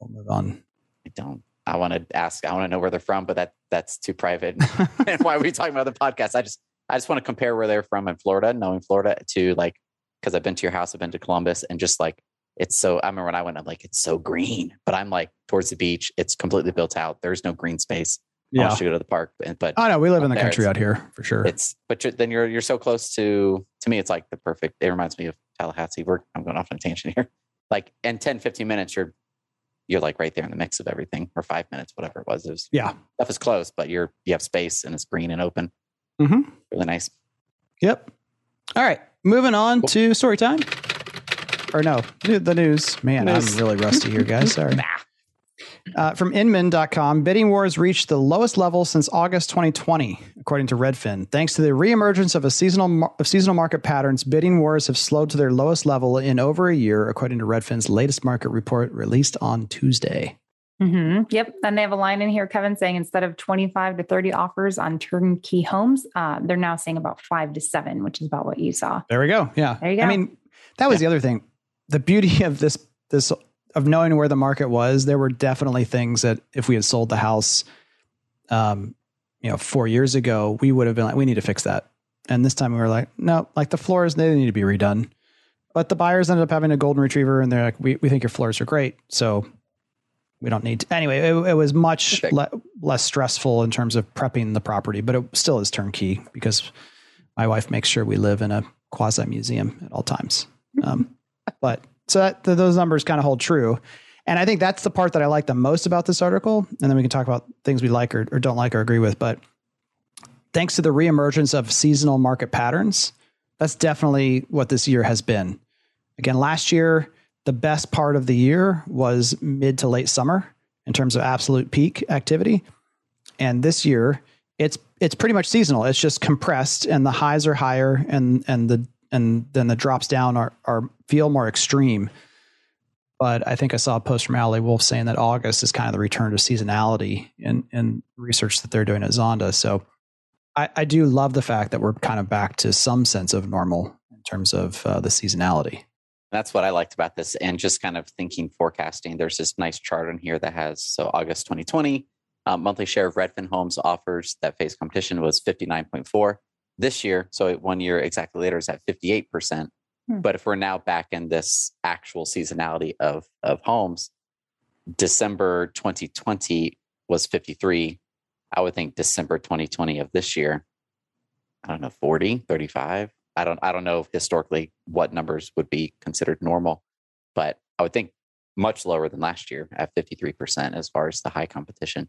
we'll 0.00 0.10
move 0.10 0.28
on. 0.28 0.64
I 1.06 1.10
don't. 1.14 1.42
I 1.66 1.76
want 1.76 1.92
to 1.92 2.16
ask. 2.16 2.44
I 2.44 2.52
want 2.54 2.64
to 2.64 2.68
know 2.68 2.78
where 2.78 2.90
they're 2.90 2.98
from, 2.98 3.26
but 3.26 3.36
that 3.36 3.52
that's 3.70 3.98
too 3.98 4.14
private. 4.14 4.56
and 5.06 5.22
why 5.22 5.36
are 5.36 5.40
we 5.40 5.52
talking 5.52 5.74
about 5.74 5.84
the 5.84 5.92
podcast? 5.92 6.34
I 6.34 6.42
just 6.42 6.60
I 6.88 6.96
just 6.96 7.08
want 7.08 7.18
to 7.18 7.24
compare 7.24 7.54
where 7.54 7.66
they're 7.66 7.82
from 7.82 8.08
in 8.08 8.16
Florida, 8.16 8.52
knowing 8.52 8.80
Florida 8.80 9.16
to 9.28 9.54
like 9.54 9.76
because 10.20 10.34
I've 10.34 10.42
been 10.42 10.54
to 10.56 10.62
your 10.62 10.72
house, 10.72 10.94
I've 10.94 11.00
been 11.00 11.10
to 11.12 11.18
Columbus, 11.18 11.64
and 11.64 11.78
just 11.80 12.00
like 12.00 12.22
it's 12.56 12.76
so. 12.78 12.98
I 12.98 13.06
remember 13.06 13.26
when 13.26 13.34
I 13.34 13.42
went, 13.42 13.56
I'm 13.58 13.64
like 13.64 13.84
it's 13.84 14.00
so 14.00 14.18
green, 14.18 14.76
but 14.84 14.94
I'm 14.94 15.10
like 15.10 15.30
towards 15.46 15.70
the 15.70 15.76
beach. 15.76 16.10
It's 16.16 16.34
completely 16.34 16.72
built 16.72 16.96
out. 16.96 17.22
There's 17.22 17.44
no 17.44 17.52
green 17.52 17.78
space. 17.78 18.18
Yeah. 18.50 18.70
you 18.70 18.76
to 18.78 18.84
go 18.84 18.90
to 18.92 18.98
the 18.98 19.04
park, 19.04 19.32
but- 19.58 19.74
I 19.76 19.88
know 19.90 19.98
we 19.98 20.08
live 20.08 20.22
in 20.22 20.30
the 20.30 20.34
there, 20.34 20.44
country 20.44 20.64
out 20.66 20.76
here 20.78 21.10
for 21.14 21.22
sure. 21.22 21.44
it's 21.46 21.76
but 21.86 22.02
you're, 22.02 22.12
then 22.14 22.30
you're 22.30 22.46
you're 22.46 22.62
so 22.62 22.78
close 22.78 23.14
to 23.16 23.66
to 23.82 23.90
me. 23.90 23.98
It's 23.98 24.08
like 24.10 24.28
the 24.30 24.38
perfect. 24.38 24.76
It 24.80 24.88
reminds 24.88 25.18
me 25.18 25.26
of 25.26 25.34
Tallahassee. 25.58 26.02
We're 26.02 26.20
I'm 26.34 26.44
going 26.44 26.56
off 26.56 26.68
on 26.72 26.76
a 26.76 26.78
tangent 26.78 27.14
here. 27.14 27.28
Like 27.70 27.92
in 28.02 28.16
10, 28.16 28.38
15 28.38 28.66
minutes, 28.66 28.96
you're 28.96 29.12
you're 29.88 30.00
like 30.00 30.18
right 30.18 30.34
there 30.34 30.42
in 30.44 30.50
the 30.50 30.56
mix 30.56 30.80
of 30.80 30.88
everything, 30.88 31.30
or 31.36 31.42
five 31.42 31.66
minutes, 31.70 31.92
whatever 31.96 32.20
it 32.20 32.26
was. 32.26 32.46
It 32.46 32.50
was 32.52 32.66
Yeah. 32.72 32.94
stuff 33.16 33.28
is 33.28 33.36
close, 33.36 33.70
but 33.76 33.90
you're 33.90 34.10
you 34.24 34.32
have 34.32 34.40
space 34.40 34.84
and 34.84 34.94
it's 34.94 35.04
green 35.04 35.30
and 35.30 35.42
open. 35.42 35.70
Mm-hmm. 36.18 36.48
Really 36.72 36.86
nice. 36.86 37.10
Yep. 37.82 38.10
All 38.74 38.82
right. 38.82 39.02
Moving 39.24 39.54
on 39.54 39.80
Cool. 39.82 39.88
to 39.88 40.14
story 40.14 40.36
time. 40.36 40.60
Or 41.74 41.82
no, 41.82 42.02
the 42.22 42.54
news. 42.54 43.02
Man, 43.04 43.26
News. 43.26 43.52
I'm 43.54 43.58
really 43.58 43.76
rusty 43.76 44.10
here, 44.10 44.22
guys. 44.24 44.52
Sorry. 44.52 44.74
Nah. 45.96 46.02
Uh, 46.02 46.14
from 46.14 46.34
Inman.com, 46.34 47.22
bidding 47.24 47.48
wars 47.48 47.78
reached 47.78 48.08
the 48.10 48.18
lowest 48.18 48.58
level 48.58 48.84
since 48.84 49.08
August 49.10 49.48
2020, 49.50 50.20
according 50.38 50.66
to 50.68 50.76
Redfin. 50.76 51.28
Thanks 51.30 51.54
to 51.54 51.62
the 51.62 51.70
reemergence 51.70 52.34
of 52.34 52.44
a 52.44 52.50
seasonal 52.50 53.14
of 53.18 53.26
seasonal 53.26 53.54
market 53.54 53.82
patterns, 53.82 54.22
bidding 54.22 54.60
wars 54.60 54.86
have 54.86 54.98
slowed 54.98 55.30
to 55.30 55.36
their 55.38 55.50
lowest 55.50 55.86
level 55.86 56.18
in 56.18 56.38
over 56.38 56.68
a 56.68 56.76
year, 56.76 57.08
according 57.08 57.38
to 57.38 57.46
Redfin's 57.46 57.88
latest 57.88 58.22
market 58.24 58.50
report 58.50 58.92
released 58.92 59.36
on 59.40 59.66
Tuesday. 59.66 60.36
Hmm 60.78 61.22
Yep. 61.30 61.54
And 61.64 61.76
they 61.76 61.82
have 61.82 61.92
a 61.92 61.96
line 61.96 62.22
in 62.22 62.28
here, 62.28 62.46
Kevin, 62.46 62.76
saying 62.76 62.96
instead 62.96 63.24
of 63.24 63.36
25 63.36 63.96
to 63.98 64.02
30 64.02 64.32
offers 64.32 64.78
on 64.78 64.98
turnkey 64.98 65.62
homes, 65.62 66.06
uh, 66.14 66.40
they're 66.42 66.56
now 66.56 66.76
saying 66.76 66.96
about 66.96 67.20
five 67.20 67.52
to 67.54 67.60
seven, 67.60 68.04
which 68.04 68.20
is 68.20 68.26
about 68.26 68.46
what 68.46 68.58
you 68.58 68.72
saw. 68.72 69.02
There 69.08 69.20
we 69.20 69.28
go. 69.28 69.50
Yeah. 69.56 69.78
There 69.80 69.90
you 69.90 69.96
go. 69.96 70.02
I 70.04 70.06
mean, 70.06 70.36
that 70.78 70.88
was 70.88 71.00
the 71.00 71.06
other 71.06 71.20
thing. 71.20 71.42
The 71.88 72.00
beauty 72.00 72.44
of 72.44 72.58
this 72.58 72.78
this 73.10 73.32
of 73.74 73.86
knowing 73.86 74.16
where 74.16 74.28
the 74.28 74.36
market 74.36 74.68
was, 74.68 75.04
there 75.04 75.18
were 75.18 75.28
definitely 75.28 75.84
things 75.84 76.22
that 76.22 76.40
if 76.54 76.68
we 76.68 76.74
had 76.74 76.84
sold 76.84 77.08
the 77.08 77.16
house 77.16 77.64
um, 78.50 78.94
you 79.40 79.50
know, 79.50 79.56
four 79.56 79.86
years 79.86 80.14
ago, 80.14 80.58
we 80.60 80.72
would 80.72 80.86
have 80.86 80.96
been 80.96 81.04
like, 81.04 81.14
we 81.14 81.24
need 81.24 81.34
to 81.34 81.40
fix 81.40 81.62
that. 81.64 81.90
And 82.28 82.44
this 82.44 82.54
time 82.54 82.72
we 82.72 82.78
were 82.78 82.88
like, 82.88 83.08
no, 83.18 83.48
like 83.56 83.70
the 83.70 83.76
floors, 83.76 84.14
they 84.14 84.34
need 84.34 84.46
to 84.46 84.52
be 84.52 84.62
redone. 84.62 85.10
But 85.74 85.88
the 85.88 85.96
buyers 85.96 86.28
ended 86.28 86.42
up 86.42 86.50
having 86.50 86.70
a 86.70 86.76
golden 86.76 87.02
retriever 87.02 87.40
and 87.40 87.50
they're 87.52 87.62
like, 87.62 87.78
we, 87.78 87.96
we 87.96 88.08
think 88.08 88.22
your 88.22 88.30
floors 88.30 88.60
are 88.60 88.64
great. 88.64 88.96
So 89.08 89.46
we 90.40 90.50
don't 90.50 90.64
need 90.64 90.80
to. 90.80 90.94
Anyway, 90.94 91.18
it, 91.18 91.34
it 91.34 91.54
was 91.54 91.74
much 91.74 92.22
le- 92.32 92.50
less 92.80 93.02
stressful 93.02 93.62
in 93.62 93.70
terms 93.70 93.96
of 93.96 94.12
prepping 94.14 94.54
the 94.54 94.60
property, 94.60 95.00
but 95.00 95.14
it 95.14 95.24
still 95.36 95.58
is 95.58 95.70
turnkey 95.70 96.22
because 96.32 96.70
my 97.36 97.46
wife 97.46 97.70
makes 97.70 97.88
sure 97.88 98.04
we 98.04 98.16
live 98.16 98.42
in 98.42 98.50
a 98.50 98.62
quasi 98.90 99.24
museum 99.26 99.78
at 99.84 99.92
all 99.92 100.02
times. 100.02 100.46
Um, 100.84 101.16
but 101.60 101.82
so 102.06 102.20
that, 102.20 102.44
th- 102.44 102.56
those 102.56 102.76
numbers 102.76 103.02
kind 103.02 103.18
of 103.18 103.24
hold 103.24 103.40
true. 103.40 103.80
And 104.26 104.38
I 104.38 104.44
think 104.44 104.60
that's 104.60 104.84
the 104.84 104.90
part 104.90 105.14
that 105.14 105.22
I 105.22 105.26
like 105.26 105.46
the 105.46 105.54
most 105.54 105.86
about 105.86 106.06
this 106.06 106.22
article. 106.22 106.68
And 106.80 106.88
then 106.88 106.94
we 106.94 107.02
can 107.02 107.10
talk 107.10 107.26
about 107.26 107.46
things 107.64 107.82
we 107.82 107.88
like 107.88 108.14
or, 108.14 108.28
or 108.30 108.38
don't 108.38 108.56
like 108.56 108.76
or 108.76 108.80
agree 108.80 109.00
with. 109.00 109.18
But 109.18 109.40
thanks 110.52 110.76
to 110.76 110.82
the 110.82 110.90
reemergence 110.90 111.58
of 111.58 111.72
seasonal 111.72 112.18
market 112.18 112.52
patterns, 112.52 113.12
that's 113.58 113.74
definitely 113.74 114.46
what 114.50 114.68
this 114.68 114.86
year 114.86 115.02
has 115.02 115.20
been. 115.20 115.58
Again, 116.18 116.38
last 116.38 116.70
year, 116.70 117.10
the 117.48 117.52
best 117.54 117.90
part 117.90 118.14
of 118.14 118.26
the 118.26 118.36
year 118.36 118.82
was 118.86 119.34
mid 119.40 119.78
to 119.78 119.88
late 119.88 120.10
summer 120.10 120.46
in 120.86 120.92
terms 120.92 121.16
of 121.16 121.22
absolute 121.22 121.70
peak 121.70 122.04
activity. 122.10 122.62
And 123.38 123.62
this 123.62 123.86
year, 123.86 124.20
it's 124.58 124.76
it's 125.00 125.14
pretty 125.14 125.32
much 125.32 125.46
seasonal. 125.46 125.86
It's 125.86 125.98
just 125.98 126.20
compressed, 126.20 126.84
and 126.84 127.06
the 127.06 127.10
highs 127.10 127.46
are 127.46 127.54
higher, 127.54 128.04
and 128.06 128.44
and 128.48 128.68
the 128.68 128.86
and 129.10 129.46
then 129.54 129.66
the 129.66 129.76
drops 129.76 130.08
down 130.08 130.36
are 130.36 130.52
are 130.66 130.90
feel 131.08 131.30
more 131.30 131.48
extreme. 131.48 132.10
But 133.18 133.48
I 133.48 133.56
think 133.56 133.72
I 133.72 133.78
saw 133.78 133.96
a 133.96 134.00
post 134.00 134.26
from 134.26 134.36
Ali 134.36 134.60
Wolf 134.60 134.82
saying 134.82 135.06
that 135.06 135.16
August 135.16 135.62
is 135.62 135.72
kind 135.72 135.88
of 135.88 135.94
the 135.94 135.98
return 135.98 136.32
to 136.32 136.36
seasonality 136.36 137.30
in 137.38 137.64
in 137.72 138.02
research 138.18 138.60
that 138.60 138.70
they're 138.70 138.84
doing 138.84 139.02
at 139.02 139.12
Zonda. 139.12 139.54
So 139.54 139.86
I, 140.54 140.68
I 140.76 140.84
do 140.84 141.06
love 141.06 141.32
the 141.32 141.40
fact 141.40 141.70
that 141.70 141.80
we're 141.80 141.94
kind 141.94 142.20
of 142.20 142.28
back 142.28 142.56
to 142.56 142.74
some 142.74 143.06
sense 143.06 143.32
of 143.32 143.48
normal 143.48 143.96
in 144.12 144.22
terms 144.22 144.52
of 144.52 144.84
uh, 144.84 145.00
the 145.00 145.08
seasonality. 145.08 145.84
That's 146.30 146.52
what 146.52 146.64
I 146.64 146.70
liked 146.70 146.94
about 146.94 147.16
this. 147.16 147.34
And 147.36 147.58
just 147.58 147.80
kind 147.80 147.96
of 147.96 148.06
thinking 148.08 148.50
forecasting, 148.50 149.16
there's 149.16 149.36
this 149.38 149.56
nice 149.58 149.78
chart 149.78 150.08
on 150.08 150.18
here 150.18 150.38
that 150.38 150.52
has 150.52 150.84
so 150.84 151.10
August 151.14 151.46
2020, 151.46 152.06
uh, 152.46 152.56
monthly 152.56 152.86
share 152.86 153.06
of 153.06 153.14
Redfin 153.14 153.48
homes 153.48 153.78
offers 153.82 154.36
that 154.42 154.58
face 154.58 154.76
competition 154.76 155.20
was 155.20 155.40
59.4. 155.40 156.36
This 156.76 157.02
year, 157.02 157.28
so 157.32 157.54
one 157.54 157.80
year 157.80 157.98
exactly 157.98 158.40
later, 158.40 158.58
is 158.58 158.68
at 158.68 158.80
58%. 158.86 159.68
Hmm. 160.08 160.20
But 160.20 160.34
if 160.34 160.46
we're 160.46 160.54
now 160.54 160.78
back 160.78 161.08
in 161.12 161.28
this 161.28 161.72
actual 161.82 162.24
seasonality 162.24 162.94
of, 163.00 163.24
of 163.42 163.60
homes, 163.62 164.10
December 164.96 165.68
2020 165.68 166.78
was 167.08 167.26
53. 167.26 168.00
I 168.54 168.60
would 168.60 168.74
think 168.74 168.94
December 168.94 169.38
2020 169.38 169.98
of 169.98 170.10
this 170.12 170.36
year, 170.36 170.64
I 171.64 171.68
don't 171.68 171.80
know, 171.80 171.90
40, 171.90 172.44
35. 172.48 173.12
I 173.38 173.44
don't 173.44 173.58
I 173.62 173.70
don't 173.70 173.84
know 173.84 174.04
historically 174.12 174.72
what 174.86 175.12
numbers 175.12 175.52
would 175.56 175.70
be 175.70 175.94
considered 176.00 176.42
normal, 176.42 176.82
but 177.36 177.60
I 177.78 177.84
would 177.84 177.92
think 177.92 178.10
much 178.56 178.84
lower 178.84 179.08
than 179.08 179.20
last 179.20 179.52
year 179.52 179.68
at 179.72 179.94
53% 179.94 180.74
as 180.74 180.88
far 180.88 181.06
as 181.06 181.20
the 181.20 181.28
high 181.28 181.46
competition 181.46 182.08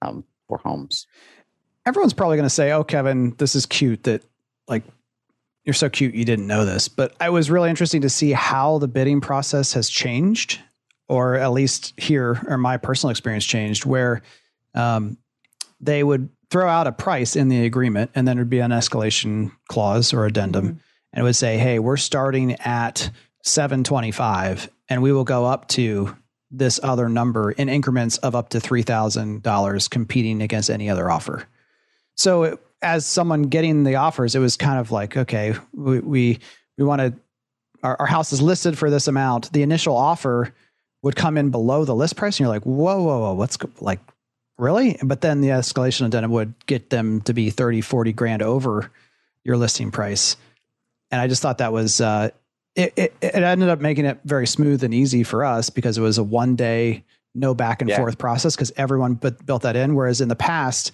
um, 0.00 0.22
for 0.46 0.58
homes. 0.58 1.08
everyone's 1.84 2.12
probably 2.12 2.36
going 2.36 2.46
to 2.46 2.50
say, 2.50 2.70
"Oh, 2.70 2.84
Kevin, 2.84 3.34
this 3.38 3.56
is 3.56 3.66
cute 3.66 4.04
that 4.04 4.22
like 4.68 4.84
you're 5.64 5.74
so 5.74 5.90
cute 5.90 6.14
you 6.14 6.24
didn't 6.24 6.46
know 6.46 6.64
this." 6.64 6.86
But 6.86 7.16
I 7.20 7.30
was 7.30 7.50
really 7.50 7.68
interesting 7.68 8.02
to 8.02 8.10
see 8.10 8.30
how 8.30 8.78
the 8.78 8.88
bidding 8.88 9.20
process 9.20 9.72
has 9.72 9.90
changed, 9.90 10.60
or 11.08 11.34
at 11.34 11.50
least 11.50 11.92
here, 11.96 12.40
or 12.46 12.56
my 12.56 12.76
personal 12.76 13.10
experience 13.10 13.44
changed, 13.44 13.84
where 13.84 14.22
um, 14.76 15.18
they 15.80 16.04
would 16.04 16.28
throw 16.52 16.68
out 16.68 16.86
a 16.86 16.92
price 16.92 17.34
in 17.34 17.48
the 17.48 17.64
agreement, 17.64 18.10
and 18.14 18.28
then 18.28 18.36
there'd 18.36 18.48
be 18.50 18.60
an 18.60 18.70
escalation 18.70 19.50
clause 19.68 20.12
or 20.12 20.26
addendum, 20.26 20.64
Mhm. 20.66 20.78
and 21.12 21.20
it 21.20 21.22
would 21.22 21.34
say, 21.34 21.56
"Hey, 21.58 21.78
we're 21.78 21.96
starting 21.96 22.52
at 22.60 23.10
725, 23.42 24.68
and 24.88 25.02
we 25.02 25.12
will 25.12 25.24
go 25.24 25.46
up 25.46 25.66
to." 25.68 26.14
This 26.54 26.78
other 26.82 27.08
number 27.08 27.50
in 27.50 27.70
increments 27.70 28.18
of 28.18 28.34
up 28.34 28.50
to 28.50 28.60
three 28.60 28.82
thousand 28.82 29.42
dollars, 29.42 29.88
competing 29.88 30.42
against 30.42 30.68
any 30.68 30.90
other 30.90 31.10
offer. 31.10 31.44
So 32.14 32.42
it, 32.42 32.58
as 32.82 33.06
someone 33.06 33.44
getting 33.44 33.84
the 33.84 33.94
offers, 33.94 34.34
it 34.34 34.38
was 34.38 34.58
kind 34.58 34.78
of 34.78 34.90
like, 34.92 35.16
okay, 35.16 35.54
we 35.72 36.00
we, 36.00 36.38
we 36.76 36.84
want 36.84 37.00
to 37.00 37.14
our, 37.82 37.96
our 38.00 38.06
house 38.06 38.34
is 38.34 38.42
listed 38.42 38.76
for 38.76 38.90
this 38.90 39.08
amount. 39.08 39.50
The 39.54 39.62
initial 39.62 39.96
offer 39.96 40.52
would 41.02 41.16
come 41.16 41.38
in 41.38 41.48
below 41.48 41.86
the 41.86 41.94
list 41.94 42.16
price, 42.16 42.34
and 42.38 42.40
you're 42.44 42.54
like, 42.54 42.64
whoa, 42.64 43.02
whoa, 43.02 43.20
whoa, 43.20 43.32
what's 43.32 43.56
like 43.80 44.00
really? 44.58 44.98
But 45.02 45.20
then 45.20 45.40
the 45.40 45.48
escalation 45.48 46.06
addendum 46.06 46.30
would 46.32 46.54
get 46.66 46.90
them 46.90 47.20
to 47.22 47.34
be 47.34 47.50
30, 47.50 47.80
40 47.80 48.12
grand 48.12 48.42
over 48.42 48.90
your 49.44 49.56
listing 49.56 49.90
price. 49.90 50.36
And 51.10 51.20
I 51.20 51.26
just 51.28 51.42
thought 51.42 51.58
that 51.58 51.72
was 51.72 52.00
uh 52.00 52.30
it, 52.74 52.94
it, 52.96 53.14
it 53.20 53.34
ended 53.34 53.68
up 53.68 53.80
making 53.80 54.06
it 54.06 54.20
very 54.24 54.46
smooth 54.46 54.82
and 54.82 54.94
easy 54.94 55.24
for 55.24 55.44
us 55.44 55.68
because 55.68 55.98
it 55.98 56.00
was 56.00 56.16
a 56.16 56.22
one 56.22 56.56
day 56.56 57.04
no 57.34 57.54
back 57.54 57.82
and 57.82 57.90
Yeah. 57.90 57.96
forth 57.98 58.16
process 58.18 58.56
because 58.56 58.72
everyone 58.76 59.14
but 59.14 59.44
built 59.44 59.62
that 59.62 59.76
in. 59.76 59.94
Whereas 59.94 60.20
in 60.22 60.28
the 60.28 60.36
past, 60.36 60.92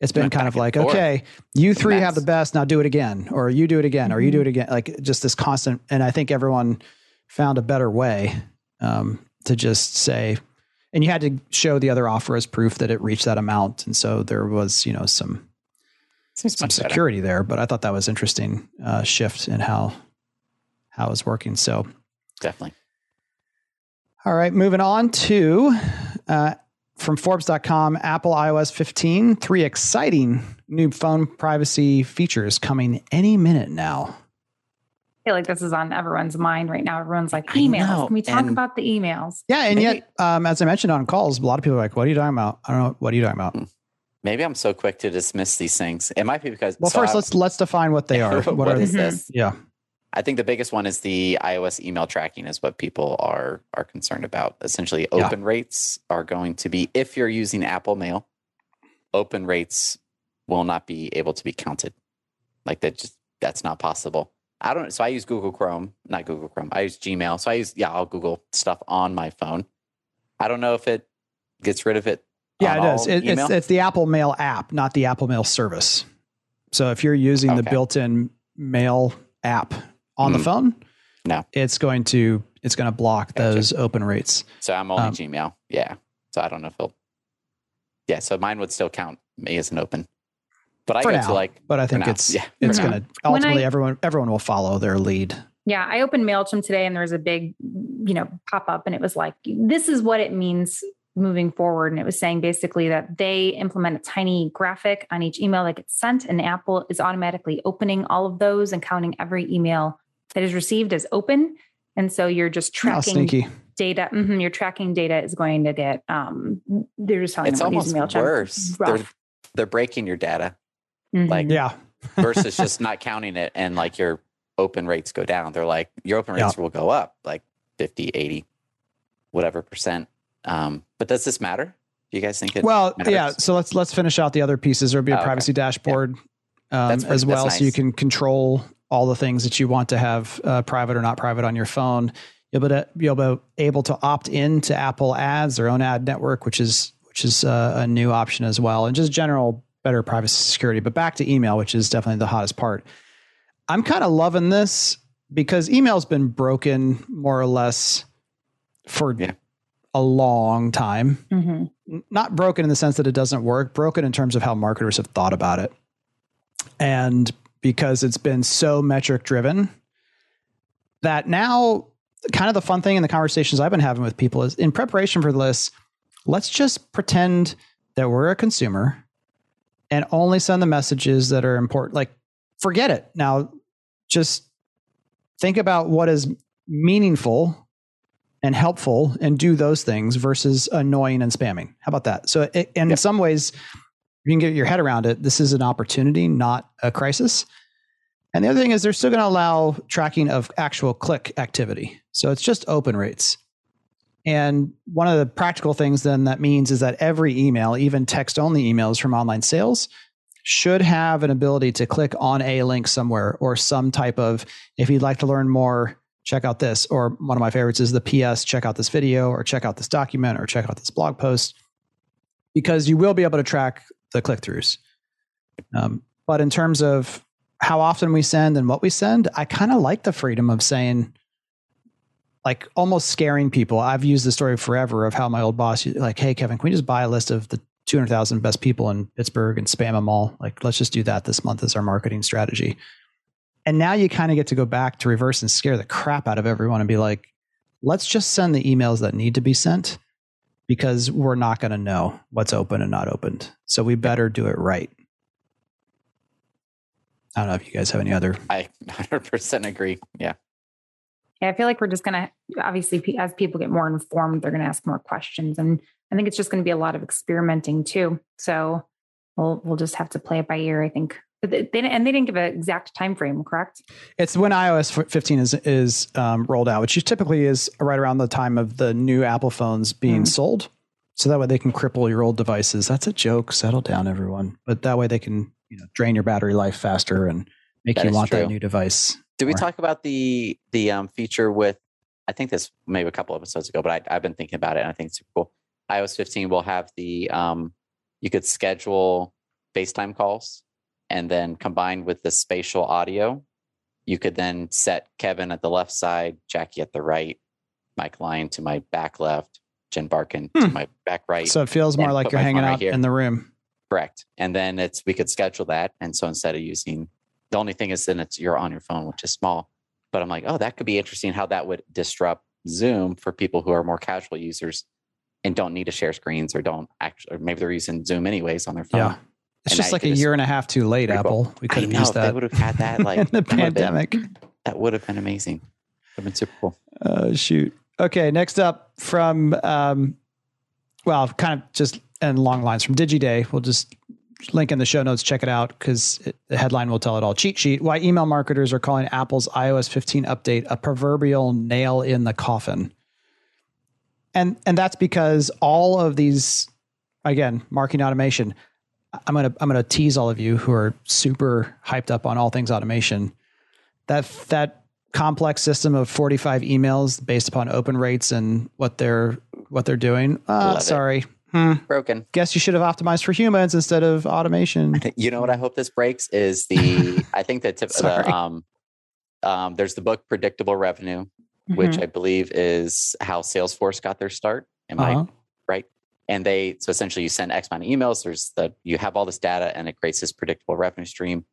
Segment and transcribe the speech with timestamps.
[0.00, 0.88] it's been Went kind of like, forth.
[0.94, 4.12] okay, you three have the best, now do it again, or you do it again,
[4.12, 4.68] or you do it again.
[4.70, 5.82] Like just this constant.
[5.90, 6.80] And I think everyone
[7.26, 8.34] found a better way
[8.80, 10.36] um, to just say,
[10.92, 13.86] and you had to show the other offer as proof that it reached that amount.
[13.86, 15.48] And so there was, you know, some
[16.34, 16.88] some much better.
[16.88, 17.42] security there.
[17.42, 19.92] But I thought that was interesting uh, shift in how
[20.90, 21.56] how it was working.
[21.56, 21.86] So
[22.40, 22.74] Definitely.
[24.24, 25.78] all right, moving on to
[26.28, 26.54] uh,
[26.96, 34.16] from Forbes.com Apple iOS 15, three exciting new phone privacy features coming any minute now.
[35.28, 37.00] I feel like this is on everyone's mind right now.
[37.00, 38.06] Everyone's like, emails.
[38.06, 39.42] Can we talk and- about the emails?
[39.46, 41.82] Yeah, and Maybe- yet, um, as I mentioned on calls, a lot of people are
[41.82, 42.96] like, "What are you talking about?" I don't know.
[42.98, 43.68] What are you talking about?
[44.24, 46.10] Maybe I'm so quick to dismiss these things.
[46.16, 48.40] It might be because Well, so first, I- let's let's define what they are.
[48.42, 49.30] what are is this?
[49.34, 49.52] Yeah,
[50.14, 53.84] I think the biggest one is the iOS email tracking is what people are are
[53.84, 54.56] concerned about.
[54.62, 55.26] Essentially, Yeah.
[55.26, 58.26] open rates are going to be if you're using Apple Mail,
[59.12, 59.98] open rates
[60.46, 61.92] will not be able to be counted.
[62.64, 64.32] Like that just that's not possible.
[64.60, 66.68] I don't so I use Google Chrome, not Google Chrome.
[66.72, 67.38] I use Gmail.
[67.40, 69.64] So I use yeah, I'll Google stuff on my phone.
[70.40, 71.06] I don't know if it
[71.62, 72.24] gets rid of it.
[72.60, 73.06] Yeah, it does.
[73.06, 76.04] It, it's it's the Apple Mail app, not the Apple Mail service.
[76.72, 79.72] So if you're using the built-in mail app
[80.16, 80.44] on the Mhm.
[80.44, 80.74] phone,
[81.26, 81.44] No.
[81.52, 83.54] it's going to it's going to block Gotcha.
[83.54, 84.42] those open rates.
[84.60, 85.54] So I'm only Um, Gmail.
[85.68, 85.94] Yeah.
[86.34, 86.92] So I don't know if it'll.
[88.08, 88.18] Yeah.
[88.18, 90.06] So mine would still count me as an open.
[90.88, 93.04] But I For go now, to like, but I think it's Yeah, it's going to
[93.24, 95.36] ultimately I- everyone everyone will follow their lead.
[95.66, 98.94] Yeah, I opened MailChimp today and there was a big, you know, pop up and
[98.94, 100.82] it was like, this is what it means
[101.14, 101.92] moving forward.
[101.92, 105.76] And it was saying basically that they implement a tiny graphic on each email that
[105.76, 110.00] gets sent, and Apple is automatically opening all of those and counting every email
[110.34, 111.56] that is received as open.
[111.96, 113.46] And so you're just tracking sneaky.
[113.76, 114.08] data.
[114.10, 116.62] mhm, your tracking data is going to get, um,
[116.96, 118.22] they're just telling it's them almost using MailChimp.
[118.22, 118.76] worse.
[118.80, 118.96] Rough.
[118.96, 119.06] They're
[119.54, 120.56] they're breaking your data
[121.14, 121.28] Mhm.
[121.28, 121.72] like- Yeah.
[122.16, 124.20] versus just not counting it and like your
[124.56, 125.52] open rates go down.
[125.52, 127.42] They're like your open rates will go up like
[127.78, 128.44] 50, 80,
[129.32, 130.08] whatever percent.
[130.44, 131.74] Um, but does this matter?
[132.10, 132.64] Do you guys think it?
[132.64, 133.12] Well, matters?
[133.12, 133.30] yeah.
[133.30, 134.92] So let's let's finish out the other pieces.
[134.92, 135.24] There'll be a Oh, okay.
[135.26, 136.16] privacy dashboard
[136.70, 139.90] um, pretty- as well, that's so you can control all the things that you want
[139.90, 142.12] to have uh, private or not private on your phone.
[142.52, 146.46] You'll be, to, you'll be able to opt into Apple Ads, their own ad network,
[146.46, 150.42] which is which is uh, a new option as well, and just general better privacy
[150.52, 150.80] security.
[150.80, 152.84] But back to email, which is definitely the hottest part.
[153.70, 154.98] I'm kind of loving this
[155.32, 158.04] because email's been broken more or less
[158.86, 159.32] for Yeah.
[159.94, 161.70] a long time Mhm.
[162.10, 164.98] not broken in the sense that it doesn't work, broken in terms of how marketers
[164.98, 165.72] have thought about it.
[166.78, 167.30] And
[167.62, 169.70] because it's been so metric driven,
[171.00, 171.86] that now
[172.32, 174.70] kind of the fun thing in the conversations I've been having with people is in
[174.70, 175.70] preparation for this,
[176.26, 177.54] let's just pretend
[177.94, 179.02] that we're a consumer
[179.90, 181.94] and only send the messages that are important.
[181.94, 182.10] Like,
[182.58, 183.10] forget it.
[183.14, 183.52] Now,
[184.08, 184.44] just
[185.40, 186.28] think about what is
[186.66, 187.68] meaningful
[188.42, 191.74] and helpful and do those things versus annoying and spamming.
[191.80, 192.28] How about that?
[192.28, 192.94] So, it, in Yeah.
[192.96, 193.52] some ways,
[194.24, 195.22] you can get your head around it.
[195.22, 197.46] This is an opportunity, not a crisis.
[198.34, 202.00] And the other thing is, they're still going to allow tracking of actual click activity.
[202.12, 203.38] So it's just open rates.
[204.28, 208.38] And one of the practical things then that means is that every email, even text
[208.38, 209.88] only emails from online sales,
[210.42, 214.44] should have an ability to click on a link somewhere or some type of,
[214.76, 216.84] if you'd like to learn more, check out this.
[216.90, 219.78] Or one of my favorites is the PS, check out this video or check out
[219.78, 221.54] this document or check out this blog post,
[222.52, 224.76] because you will be able to track the click throughs.
[225.74, 227.24] Um, but in terms of
[227.62, 230.62] how often we send and what we send, I kind of like the freedom of
[230.62, 231.14] saying,
[232.48, 233.78] like almost scaring people.
[233.78, 236.70] I've used the story forever of how my old boss, like, hey, Kevin, can we
[236.70, 240.34] just buy a list of the 200,000 best people in Pittsburgh and spam them all?
[240.40, 242.78] Like, let's just do that this month as our marketing strategy.
[243.66, 246.26] And now you kind of get to go back to reverse and scare the crap
[246.26, 247.28] out of everyone and be like,
[247.82, 249.98] let's just send the emails that need to be sent
[250.66, 253.50] because we're not going to know what's open and not opened.
[253.66, 254.90] So we better do it right.
[257.36, 258.38] I don't know if you guys have any other.
[258.48, 259.98] I 100% agree.
[260.18, 260.32] Yeah.
[261.40, 264.50] Yeah, I feel like we're just going to obviously as people get more informed, they're
[264.50, 265.80] going to ask more questions, and
[266.12, 268.18] I think it's just going to be a lot of experimenting too.
[268.38, 268.84] So
[269.36, 270.82] we'll we'll just have to play it by ear.
[270.82, 271.18] I think.
[271.40, 273.82] But they, they and they didn't give an exact time frame, correct?
[274.18, 278.26] It's when iOS 15 is is um, rolled out, which typically is right around the
[278.26, 280.28] time of the new Apple phones being Mm.
[280.28, 280.68] sold.
[281.14, 282.88] So that way they can cripple your old devices.
[282.88, 283.52] That's a joke.
[283.52, 284.56] Settle down, everyone.
[284.66, 287.48] But that way they can you know drain your battery life faster and
[287.84, 289.16] make That you is want that new device.
[289.38, 291.78] Did we talk about the the um, feature with?
[292.26, 294.80] I think this maybe a couple episodes ago, but I, I've been thinking about it,
[294.80, 295.52] and I think it's super cool.
[295.90, 297.72] iOS 15 will have the um,
[298.20, 299.32] you could schedule
[299.74, 300.62] FaceTime calls,
[301.08, 303.42] and then combined with the spatial audio,
[304.04, 307.38] you could then set Kevin at the left side, Jackie at the right,
[307.96, 309.60] Mike Lyon to my back left,
[309.90, 310.72] Jen Barkin to Hmm.
[310.74, 311.48] my back right.
[311.48, 312.92] So it feels more like you're hanging right out here.
[312.92, 313.52] in the room.
[313.90, 314.26] Correct.
[314.36, 315.92] And then it's we could schedule that.
[316.00, 317.08] And so instead of using
[317.50, 319.70] the only thing is then it's you're on your phone, which is small.
[320.12, 323.62] But I'm like, oh, that could be interesting how that would disrupt Zoom for people
[323.62, 324.84] who are more casual users
[325.44, 328.66] and don't need to share screens or don't actually or maybe they're using Zoom anyways
[328.66, 329.00] on their phone.
[329.00, 329.16] Yeah.
[329.64, 331.42] It's And just like a year and a half too late, Pretty cool.
[331.48, 331.54] Apple.
[331.60, 333.34] We could have used if they that would have had that like in the that
[333.42, 334.16] would've been- pandemic.
[334.64, 335.60] that would have been amazing.
[335.60, 336.78] Would have been super cool.
[337.02, 337.72] Uh, shoot.
[338.00, 340.16] Okay, next up from, um,
[341.04, 343.50] well, kind of just and long lines from DigiDay.
[343.52, 343.94] We'll just
[344.52, 345.22] link in the show notes.
[345.22, 347.34] Check it out because the headline will tell it all.
[347.34, 352.24] Cheat sheet: Why email marketers are calling Apple's iOS 15 update a proverbial nail in
[352.24, 352.92] the coffin.
[354.34, 356.68] And and that's because all of these,
[357.24, 358.54] again, marketing automation.
[359.26, 362.50] I'm gonna I'm gonna tease all of you who are super hyped up on all
[362.50, 363.32] things automation.
[364.06, 369.38] That that complex system of 45 emails based upon open rates and what they're
[369.70, 370.40] what they're doing.
[370.46, 371.24] Uh, sorry.
[371.52, 371.74] Hmm.
[371.86, 372.26] Broken.
[372.32, 375.00] Guess you should have optimized for humans instead of automation.
[375.16, 378.64] You know what I hope this breaks is the I think that tip, the, um,
[379.42, 381.74] um, there's the book Predictable Revenue, mm-hmm.
[381.74, 384.66] which I believe is how Salesforce got their start.
[384.90, 385.20] Am uh-huh.
[385.20, 385.26] I
[385.66, 385.84] right?
[386.28, 388.22] And they so essentially you send X amount of emails.
[388.22, 391.46] There's the you have all this data and it creates this predictable revenue stream.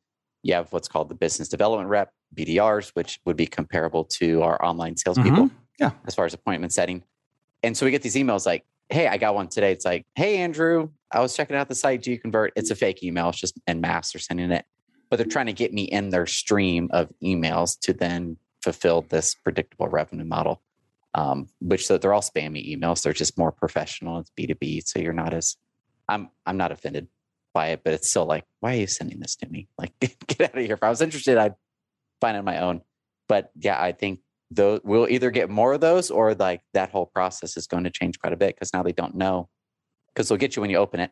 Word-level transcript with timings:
You 0.43 0.55
have 0.55 0.71
what's 0.73 0.87
called 0.87 1.09
the 1.09 1.15
business 1.15 1.47
development 1.47 1.89
rep, 1.89 2.11
BDRs, 2.35 2.91
which 2.93 3.19
would 3.25 3.37
be 3.37 3.47
comparable 3.47 4.03
to 4.19 4.43
our 4.43 4.63
online 4.63 4.97
salespeople. 4.97 5.45
Mm-hmm. 5.45 5.55
Yeah. 5.79 5.91
As 6.05 6.15
far 6.15 6.25
as 6.25 6.33
appointment 6.33 6.73
setting. 6.73 7.03
And 7.63 7.75
so 7.75 7.85
we 7.85 7.91
get 7.91 8.03
these 8.03 8.15
emails 8.15 8.45
like, 8.45 8.63
hey, 8.89 9.07
I 9.07 9.17
got 9.17 9.35
one 9.35 9.47
today. 9.47 9.71
It's 9.71 9.85
like, 9.85 10.05
hey, 10.15 10.37
Andrew, 10.37 10.89
I 11.11 11.19
was 11.19 11.35
checking 11.35 11.55
out 11.55 11.67
the 11.67 11.75
site. 11.75 12.01
Do 12.01 12.11
you 12.11 12.19
convert? 12.19 12.53
It's 12.55 12.71
a 12.71 12.75
fake 12.75 13.03
email. 13.03 13.29
It's 13.29 13.39
just 13.39 13.59
en 13.67 13.81
masse 13.81 14.11
they're 14.11 14.19
sending 14.19 14.51
it. 14.51 14.65
But 15.09 15.17
they're 15.17 15.25
trying 15.25 15.45
to 15.47 15.53
get 15.53 15.73
me 15.73 15.83
in 15.83 16.09
their 16.09 16.25
stream 16.25 16.89
of 16.91 17.11
emails 17.23 17.79
to 17.81 17.93
then 17.93 18.37
fulfill 18.61 19.01
this 19.01 19.35
predictable 19.35 19.87
revenue 19.87 20.25
model. 20.25 20.61
Um, 21.13 21.47
which 21.61 21.87
so 21.87 21.97
they're 21.97 22.13
all 22.13 22.21
spammy 22.21 22.75
emails. 22.75 23.01
They're 23.01 23.13
just 23.13 23.37
more 23.37 23.51
professional. 23.51 24.19
It's 24.19 24.31
B2B. 24.37 24.85
So 24.85 24.99
you're 24.99 25.13
not 25.13 25.33
as 25.33 25.55
I'm 26.09 26.29
I'm 26.45 26.57
not 26.57 26.71
offended 26.71 27.07
by 27.53 27.67
it, 27.67 27.81
but 27.83 27.93
it's 27.93 28.09
still 28.09 28.25
like, 28.25 28.43
why 28.59 28.73
are 28.73 28.79
you 28.79 28.87
sending 28.87 29.19
this 29.19 29.37
to 29.37 29.47
me? 29.49 29.67
Like, 29.77 29.93
get 29.99 30.41
out 30.41 30.57
of 30.57 30.63
here. 30.63 30.73
If 30.73 30.83
I 30.83 30.89
was 30.89 31.01
interested, 31.01 31.37
I'd 31.37 31.55
find 32.19 32.35
it 32.35 32.39
on 32.39 32.45
my 32.45 32.59
own. 32.59 32.81
But 33.27 33.51
yeah, 33.55 33.81
I 33.81 33.93
think 33.93 34.19
those 34.55 34.81
we'll 34.83 35.07
either 35.09 35.31
get 35.31 35.49
more 35.49 35.73
of 35.73 35.81
those 35.81 36.09
or 36.09 36.33
like 36.35 36.61
that 36.73 36.89
whole 36.91 37.05
process 37.05 37.57
is 37.57 37.67
going 37.67 37.83
to 37.83 37.89
change 37.89 38.19
quite 38.19 38.33
a 38.33 38.37
bit 38.37 38.55
because 38.55 38.73
now 38.73 38.83
they 38.83 38.91
don't 38.91 39.15
know 39.15 39.49
because 40.13 40.29
they'll 40.29 40.37
get 40.37 40.55
you 40.55 40.61
when 40.61 40.69
you 40.69 40.77
open 40.77 40.99
it, 40.99 41.11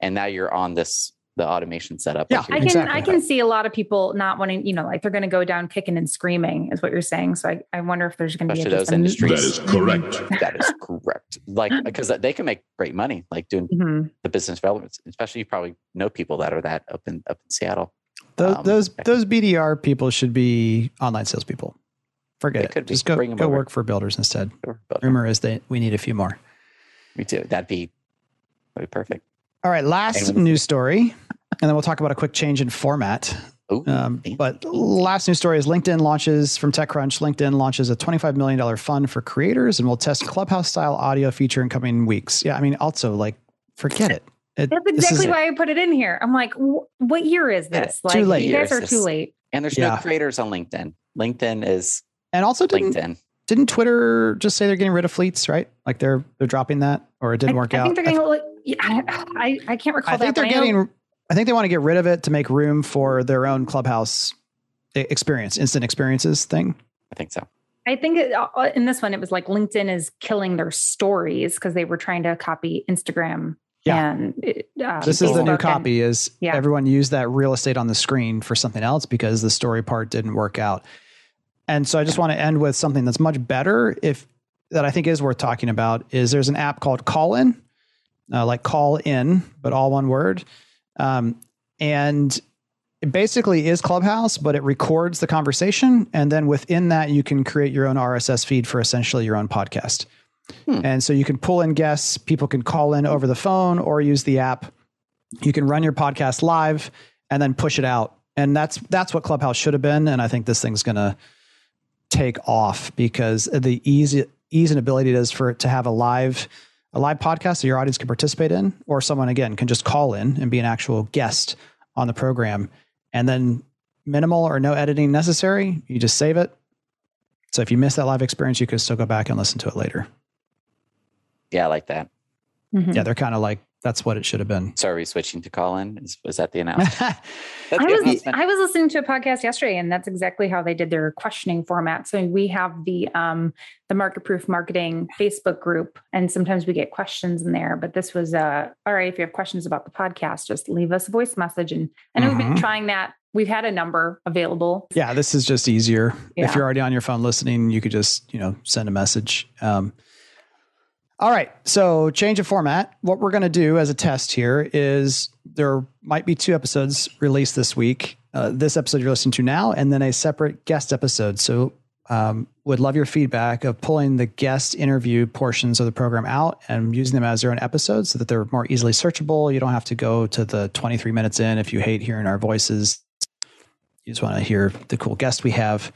and 0.00 0.14
now 0.14 0.24
you're 0.24 0.52
on 0.52 0.74
this 0.74 1.12
the 1.38 1.48
automation 1.48 1.98
setup. 1.98 2.26
Yeah, 2.30 2.40
I 2.40 2.58
can 2.58 2.62
exactly. 2.64 2.94
I 2.94 3.00
can 3.00 3.22
see 3.22 3.38
a 3.38 3.46
lot 3.46 3.64
of 3.64 3.72
people 3.72 4.12
not 4.14 4.38
wanting, 4.38 4.66
you 4.66 4.74
know, 4.74 4.84
like 4.84 5.00
they're 5.00 5.10
going 5.10 5.22
to 5.22 5.28
go 5.28 5.44
down 5.44 5.68
kicking 5.68 5.96
and 5.96 6.10
screaming, 6.10 6.70
is 6.72 6.82
what 6.82 6.92
you're 6.92 7.00
saying. 7.00 7.36
So 7.36 7.48
I, 7.48 7.60
I 7.72 7.80
wonder 7.80 8.06
if 8.06 8.18
there's 8.18 8.36
going 8.36 8.48
to 8.48 8.54
be 8.54 8.62
a, 8.62 8.68
those 8.68 8.92
industries. 8.92 9.30
That 9.30 9.64
is 9.64 9.70
correct. 9.70 10.40
that 10.40 10.56
is 10.58 10.74
correct. 10.82 11.38
Like 11.46 11.72
because 11.84 12.08
they 12.08 12.32
can 12.34 12.44
make 12.44 12.62
great 12.76 12.94
money, 12.94 13.24
like 13.30 13.48
doing 13.48 13.68
mm-hmm. 13.68 14.08
the 14.22 14.28
business 14.28 14.58
development. 14.58 14.98
Especially, 15.06 15.38
you 15.38 15.46
probably 15.46 15.76
know 15.94 16.10
people 16.10 16.36
that 16.38 16.52
are 16.52 16.60
that 16.60 16.84
up 16.92 17.02
in 17.06 17.22
up 17.30 17.38
in 17.42 17.50
Seattle. 17.50 17.94
Those 18.36 18.56
um, 18.56 18.64
those, 18.64 18.88
those 19.04 19.24
BDR 19.24 19.80
people 19.80 20.10
should 20.10 20.32
be 20.32 20.90
online 21.00 21.24
salespeople. 21.24 21.76
Forget 22.40 22.76
it. 22.76 22.86
Just 22.86 23.04
go 23.04 23.16
go 23.16 23.46
over. 23.46 23.48
work 23.48 23.70
for 23.70 23.82
builders 23.82 24.16
instead. 24.16 24.50
Builder. 24.62 24.80
Rumor 25.02 25.26
is 25.26 25.40
that 25.40 25.62
we 25.68 25.80
need 25.80 25.94
a 25.94 25.98
few 25.98 26.14
more. 26.14 26.38
Me 27.16 27.24
too. 27.24 27.44
That'd 27.48 27.66
be 27.66 27.90
that'd 28.74 28.88
be 28.88 28.90
perfect. 28.90 29.24
All 29.64 29.72
right, 29.72 29.84
last 29.84 30.34
news 30.34 30.62
story, 30.62 31.00
and 31.00 31.68
then 31.68 31.74
we'll 31.74 31.82
talk 31.82 31.98
about 31.98 32.12
a 32.12 32.14
quick 32.14 32.32
change 32.32 32.60
in 32.60 32.70
format. 32.70 33.36
Ooh, 33.72 33.84
um, 33.86 34.22
but 34.36 34.64
last 34.64 35.28
news 35.28 35.36
story 35.36 35.58
is 35.58 35.66
LinkedIn 35.66 36.00
launches 36.00 36.56
from 36.56 36.72
TechCrunch. 36.72 37.20
LinkedIn 37.20 37.54
launches 37.54 37.90
a 37.90 37.96
$25 37.96 38.36
million 38.36 38.76
fund 38.76 39.10
for 39.10 39.20
creators 39.20 39.78
and 39.78 39.86
will 39.86 39.96
test 39.96 40.26
Clubhouse 40.26 40.70
style 40.70 40.94
audio 40.94 41.30
feature 41.30 41.60
in 41.60 41.68
coming 41.68 42.06
weeks. 42.06 42.44
Yeah, 42.44 42.56
I 42.56 42.62
mean, 42.62 42.76
also 42.76 43.14
like, 43.14 43.34
forget 43.76 44.10
it. 44.10 44.22
it 44.56 44.70
That's 44.70 44.86
exactly 44.86 45.28
why 45.28 45.48
I 45.48 45.54
put 45.54 45.68
it 45.68 45.76
in 45.76 45.92
here. 45.92 46.18
I'm 46.22 46.32
like, 46.32 46.54
what 46.54 47.26
year 47.26 47.50
is 47.50 47.68
this? 47.68 48.00
Like, 48.04 48.14
too 48.14 48.24
late. 48.24 48.46
You 48.46 48.52
guys 48.52 48.72
are 48.72 48.80
too 48.80 49.02
late. 49.02 49.34
And 49.52 49.64
there's 49.64 49.76
yeah. 49.76 49.90
no 49.90 49.96
creators 49.96 50.38
on 50.38 50.50
LinkedIn. 50.50 50.94
LinkedIn 51.18 51.66
is 51.66 52.02
and 52.32 52.44
also 52.44 52.66
didn't, 52.66 52.94
LinkedIn. 52.94 53.16
Didn't 53.46 53.68
Twitter 53.68 54.34
just 54.36 54.56
say 54.56 54.66
they're 54.66 54.76
getting 54.76 54.92
rid 54.92 55.04
of 55.04 55.12
fleets, 55.12 55.48
right? 55.48 55.68
Like 55.86 55.98
they're 55.98 56.24
they're 56.38 56.46
dropping 56.46 56.80
that, 56.80 57.06
or 57.20 57.34
it 57.34 57.38
didn't 57.38 57.56
I, 57.56 57.58
work 57.58 57.74
I 57.74 57.78
out. 57.78 57.82
I 57.82 57.84
think 57.94 57.96
they're 57.96 58.04
getting, 58.04 58.78
I, 58.80 59.02
I, 59.36 59.58
I 59.68 59.76
can't 59.76 59.96
recall. 59.96 60.16
That. 60.16 60.22
I 60.22 60.26
think 60.26 60.34
that, 60.36 60.40
they're 60.42 60.50
getting. 60.50 60.88
I 61.30 61.34
think 61.34 61.46
they 61.46 61.52
want 61.52 61.64
to 61.64 61.68
get 61.68 61.80
rid 61.80 61.96
of 61.96 62.06
it 62.06 62.22
to 62.24 62.30
make 62.30 62.48
room 62.48 62.82
for 62.82 63.22
their 63.22 63.46
own 63.46 63.66
clubhouse 63.66 64.34
experience, 64.94 65.58
instant 65.58 65.84
experiences 65.84 66.44
thing. 66.44 66.74
I 67.12 67.16
think 67.16 67.32
so. 67.32 67.46
I 67.86 67.96
think 67.96 68.18
it, 68.18 68.32
uh, 68.32 68.70
in 68.74 68.84
this 68.84 69.00
one, 69.00 69.14
it 69.14 69.20
was 69.20 69.32
like 69.32 69.46
LinkedIn 69.46 69.94
is 69.94 70.10
killing 70.20 70.56
their 70.56 70.70
stories 70.70 71.54
because 71.54 71.74
they 71.74 71.86
were 71.86 71.96
trying 71.96 72.22
to 72.24 72.36
copy 72.36 72.84
Instagram. 72.88 73.56
Yeah. 73.84 74.10
And 74.10 74.34
uh, 74.84 75.00
this 75.00 75.22
is 75.22 75.32
the 75.32 75.42
new 75.42 75.56
copy 75.56 76.02
and, 76.02 76.10
is 76.10 76.30
yeah. 76.40 76.54
everyone 76.54 76.84
used 76.84 77.12
that 77.12 77.30
real 77.30 77.54
estate 77.54 77.78
on 77.78 77.86
the 77.86 77.94
screen 77.94 78.42
for 78.42 78.54
something 78.54 78.82
else 78.82 79.06
because 79.06 79.40
the 79.40 79.50
story 79.50 79.82
part 79.82 80.10
didn't 80.10 80.34
work 80.34 80.58
out. 80.58 80.84
And 81.68 81.86
so 81.86 81.98
I 81.98 82.04
just 82.04 82.18
want 82.18 82.32
to 82.32 82.40
end 82.40 82.60
with 82.60 82.74
something 82.74 83.04
that's 83.04 83.20
much 83.20 83.46
better 83.46 83.96
if 84.02 84.26
that 84.70 84.84
I 84.84 84.90
think 84.90 85.06
is 85.06 85.22
worth 85.22 85.38
talking 85.38 85.68
about 85.68 86.06
is 86.10 86.30
there's 86.30 86.48
an 86.48 86.56
app 86.56 86.80
called 86.80 87.04
Callin, 87.04 87.60
uh, 88.32 88.44
like 88.44 88.62
call 88.62 88.96
in, 88.96 89.42
but 89.60 89.72
all 89.72 89.90
one 89.90 90.08
word. 90.08 90.44
Um, 90.98 91.40
and 91.78 92.38
it 93.00 93.12
basically 93.12 93.68
is 93.68 93.80
Clubhouse, 93.80 94.38
but 94.38 94.56
it 94.56 94.62
records 94.62 95.20
the 95.20 95.26
conversation. 95.26 96.08
And 96.12 96.32
then 96.32 96.46
within 96.46 96.88
that, 96.88 97.10
you 97.10 97.22
can 97.22 97.44
create 97.44 97.72
your 97.72 97.86
own 97.86 97.96
RSS 97.96 98.44
feed 98.44 98.66
for 98.66 98.80
essentially 98.80 99.24
your 99.24 99.36
own 99.36 99.48
podcast. 99.48 100.06
Hmm. 100.64 100.80
And 100.84 101.04
so 101.04 101.12
you 101.12 101.24
can 101.24 101.38
pull 101.38 101.60
in 101.60 101.74
guests, 101.74 102.18
people 102.18 102.48
can 102.48 102.62
call 102.62 102.94
in 102.94 103.06
over 103.06 103.26
the 103.26 103.34
phone 103.34 103.78
or 103.78 104.00
use 104.00 104.24
the 104.24 104.40
app. 104.40 104.72
You 105.42 105.52
can 105.52 105.66
run 105.66 105.82
your 105.82 105.92
podcast 105.92 106.42
live 106.42 106.90
and 107.30 107.40
then 107.40 107.54
push 107.54 107.78
it 107.78 107.84
out. 107.84 108.16
And 108.36 108.56
that's 108.56 108.78
that's 108.88 109.12
what 109.12 109.24
Clubhouse 109.24 109.56
should 109.56 109.74
have 109.74 109.82
been. 109.82 110.08
And 110.08 110.22
I 110.22 110.28
think 110.28 110.46
this 110.46 110.62
thing's 110.62 110.82
gonna 110.82 111.16
take 112.10 112.38
off 112.48 112.94
because 112.96 113.44
the 113.52 113.80
ease 113.84 114.16
ease 114.50 114.70
and 114.70 114.78
ability 114.78 115.10
it 115.10 115.16
is 115.16 115.30
for 115.30 115.50
it 115.50 115.58
to 115.60 115.68
have 115.68 115.86
a 115.86 115.90
live 115.90 116.48
a 116.94 117.00
live 117.00 117.18
podcast 117.18 117.60
that 117.60 117.66
your 117.66 117.78
audience 117.78 117.98
can 117.98 118.06
participate 118.06 118.50
in, 118.50 118.72
or 118.86 119.00
someone 119.00 119.28
again 119.28 119.56
can 119.56 119.68
just 119.68 119.84
call 119.84 120.14
in 120.14 120.40
and 120.40 120.50
be 120.50 120.58
an 120.58 120.64
actual 120.64 121.04
guest 121.12 121.56
on 121.96 122.06
the 122.06 122.14
program, 122.14 122.70
and 123.12 123.28
then 123.28 123.62
minimal 124.06 124.44
or 124.44 124.58
no 124.58 124.72
editing 124.72 125.12
necessary. 125.12 125.82
You 125.86 125.98
just 125.98 126.16
save 126.16 126.36
it. 126.36 126.54
So 127.52 127.62
if 127.62 127.70
you 127.70 127.76
miss 127.78 127.96
that 127.96 128.06
live 128.06 128.22
experience, 128.22 128.60
you 128.60 128.66
can 128.66 128.78
still 128.78 128.96
go 128.96 129.06
back 129.06 129.28
and 129.28 129.38
listen 129.38 129.58
to 129.60 129.68
it 129.68 129.76
later. 129.76 130.06
Yeah, 131.50 131.64
I 131.64 131.68
like 131.68 131.86
that. 131.86 132.08
Mm-hmm. 132.74 132.92
Yeah, 132.92 133.02
they're 133.02 133.14
kind 133.14 133.34
of 133.34 133.40
like 133.40 133.58
that's 133.82 134.04
what 134.04 134.16
it 134.16 134.24
should 134.24 134.40
have 134.40 134.48
been. 134.48 134.76
So 134.76 134.88
are 134.88 134.94
we 134.96 135.04
switching 135.04 135.40
to 135.42 135.50
Callin? 135.50 135.98
Is, 136.02 136.18
was 136.24 136.36
that 136.38 136.52
the 136.52 136.60
announcement? 136.60 137.00
I 137.00 137.84
was 137.84 138.00
announcement. 138.00 138.36
I 138.36 138.46
was 138.46 138.58
listening 138.58 138.88
to 138.90 138.98
a 138.98 139.02
podcast 139.02 139.42
yesterday, 139.42 139.76
and 139.76 139.90
that's 139.90 140.08
exactly 140.08 140.48
how 140.48 140.62
they 140.62 140.74
did 140.74 140.90
their 140.90 141.12
questioning 141.12 141.64
format. 141.64 142.08
So 142.08 142.24
we 142.24 142.48
have 142.48 142.84
the 142.84 143.08
um, 143.14 143.52
the 143.88 143.94
Market 143.94 144.24
Proof 144.24 144.48
Marketing 144.48 145.08
Facebook 145.18 145.60
group, 145.60 145.98
and 146.12 146.30
sometimes 146.30 146.66
we 146.66 146.72
get 146.72 146.90
questions 146.90 147.42
in 147.42 147.52
there. 147.52 147.76
But 147.76 147.94
this 147.94 148.14
was 148.14 148.34
uh, 148.34 148.68
all 148.84 148.94
right. 148.94 149.12
If 149.12 149.18
you 149.18 149.24
have 149.24 149.32
questions 149.32 149.64
about 149.64 149.84
the 149.84 149.90
podcast, 149.90 150.46
just 150.46 150.68
leave 150.68 150.90
us 150.90 151.08
a 151.08 151.10
voice 151.10 151.36
message. 151.36 151.72
And 151.72 151.90
I 152.14 152.20
know 152.20 152.28
mm-hmm. 152.28 152.36
we've 152.36 152.46
been 152.46 152.54
mm-hmm. 152.54 152.60
trying 152.60 152.86
that. 152.86 153.14
We've 153.34 153.46
had 153.46 153.64
a 153.64 153.70
number 153.70 154.20
available. 154.26 154.88
Yeah, 154.94 155.14
this 155.14 155.34
is 155.34 155.44
just 155.44 155.68
easier. 155.68 156.14
Yeah. 156.34 156.46
If 156.46 156.54
you're 156.54 156.64
already 156.64 156.80
on 156.80 156.92
your 156.92 157.02
phone 157.02 157.22
listening, 157.22 157.70
you 157.70 157.80
could 157.80 157.92
just 157.92 158.32
you 158.34 158.40
know 158.40 158.56
send 158.64 158.88
a 158.88 158.92
message. 158.92 159.48
Um, 159.60 159.92
all 161.20 161.30
right. 161.30 161.50
So, 161.64 162.10
change 162.10 162.38
of 162.38 162.46
format. 162.46 162.96
What 163.00 163.18
we're 163.18 163.32
going 163.32 163.42
to 163.42 163.48
do 163.48 163.76
as 163.76 163.90
a 163.90 163.94
test 163.94 164.30
here 164.30 164.70
is 164.72 165.30
there 165.44 165.84
might 166.00 166.24
be 166.24 166.36
two 166.36 166.54
episodes 166.54 167.08
released 167.18 167.56
this 167.56 167.76
week. 167.76 168.18
Uh, 168.32 168.50
this 168.50 168.76
episode 168.76 169.00
you're 169.00 169.10
listening 169.10 169.32
to 169.32 169.42
now, 169.42 169.72
and 169.72 169.92
then 169.92 170.00
a 170.00 170.12
separate 170.12 170.64
guest 170.64 170.92
episode. 170.92 171.40
So, 171.40 171.72
um, 172.08 172.46
would 172.64 172.78
love 172.78 172.94
your 172.94 173.04
feedback 173.04 173.64
of 173.64 173.80
pulling 173.80 174.16
the 174.16 174.26
guest 174.26 174.76
interview 174.76 175.26
portions 175.26 175.80
of 175.80 175.86
the 175.86 175.92
program 175.92 176.24
out 176.24 176.60
and 176.68 176.94
using 176.94 177.14
them 177.14 177.24
as 177.24 177.42
their 177.42 177.50
own 177.50 177.58
episodes 177.58 178.10
so 178.10 178.18
that 178.18 178.28
they're 178.28 178.46
more 178.52 178.66
easily 178.70 178.92
searchable. 178.92 179.52
You 179.52 179.58
don't 179.58 179.72
have 179.72 179.84
to 179.86 179.94
go 179.96 180.26
to 180.28 180.44
the 180.44 180.68
23 180.72 181.10
minutes 181.10 181.40
in 181.40 181.58
if 181.58 181.72
you 181.72 181.80
hate 181.80 182.00
hearing 182.00 182.26
our 182.26 182.38
voices. 182.38 183.00
You 184.04 184.12
just 184.12 184.22
want 184.22 184.36
to 184.36 184.42
hear 184.42 184.72
the 184.86 184.96
cool 184.96 185.16
guest 185.16 185.42
we 185.42 185.50
have. 185.50 185.92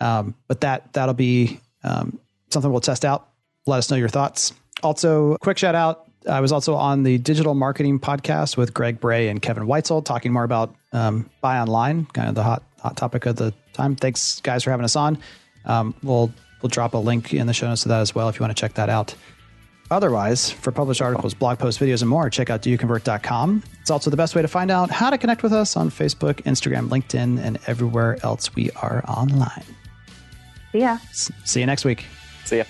Um, 0.00 0.34
but 0.48 0.60
that 0.62 0.92
that'll 0.92 1.14
be 1.14 1.60
um, 1.84 2.18
something 2.50 2.70
we'll 2.70 2.80
test 2.80 3.04
out 3.04 3.28
let 3.66 3.78
us 3.78 3.90
know 3.90 3.96
your 3.96 4.08
thoughts. 4.08 4.52
Also, 4.82 5.36
quick 5.38 5.58
shout 5.58 5.74
out. 5.74 6.04
I 6.28 6.40
was 6.40 6.50
also 6.52 6.74
on 6.74 7.02
the 7.04 7.18
digital 7.18 7.54
marketing 7.54 8.00
podcast 8.00 8.56
with 8.56 8.74
Greg 8.74 9.00
Bray 9.00 9.28
and 9.28 9.40
Kevin 9.40 9.64
Weitzel 9.64 10.04
talking 10.04 10.32
more 10.32 10.44
about 10.44 10.74
um, 10.92 11.30
buy 11.40 11.58
online, 11.58 12.06
kind 12.06 12.28
of 12.28 12.34
the 12.34 12.42
hot 12.42 12.62
hot 12.80 12.96
topic 12.96 13.26
of 13.26 13.36
the 13.36 13.54
time. 13.72 13.94
Thanks, 13.96 14.40
guys, 14.40 14.64
for 14.64 14.70
having 14.70 14.84
us 14.84 14.96
on. 14.96 15.18
Um, 15.64 15.94
we'll 16.02 16.32
we'll 16.62 16.68
drop 16.70 16.94
a 16.94 16.98
link 16.98 17.32
in 17.32 17.46
the 17.46 17.52
show 17.54 17.68
notes 17.68 17.82
to 17.82 17.88
that 17.88 18.00
as 18.00 18.14
well 18.14 18.28
if 18.28 18.38
you 18.38 18.42
want 18.42 18.56
to 18.56 18.60
check 18.60 18.74
that 18.74 18.88
out. 18.88 19.14
Otherwise, 19.88 20.50
for 20.50 20.72
published 20.72 21.00
articles, 21.00 21.32
blog 21.32 21.60
posts, 21.60 21.80
videos, 21.80 22.00
and 22.02 22.10
more, 22.10 22.28
check 22.28 22.50
out 22.50 22.60
doyouconvert.com. 22.60 23.62
It's 23.80 23.90
also 23.90 24.10
the 24.10 24.16
best 24.16 24.34
way 24.34 24.42
to 24.42 24.48
find 24.48 24.68
out 24.68 24.90
how 24.90 25.10
to 25.10 25.18
connect 25.18 25.44
with 25.44 25.52
us 25.52 25.76
on 25.76 25.90
Facebook, 25.90 26.42
Instagram, 26.42 26.88
LinkedIn, 26.88 27.38
and 27.38 27.58
everywhere 27.68 28.18
else 28.24 28.52
we 28.56 28.70
are 28.72 29.04
online. 29.06 29.64
See 30.72 30.80
ya. 30.80 30.98
S- 31.10 31.30
see 31.44 31.60
you 31.60 31.66
next 31.66 31.84
week. 31.84 32.04
See 32.44 32.58
ya. 32.58 32.64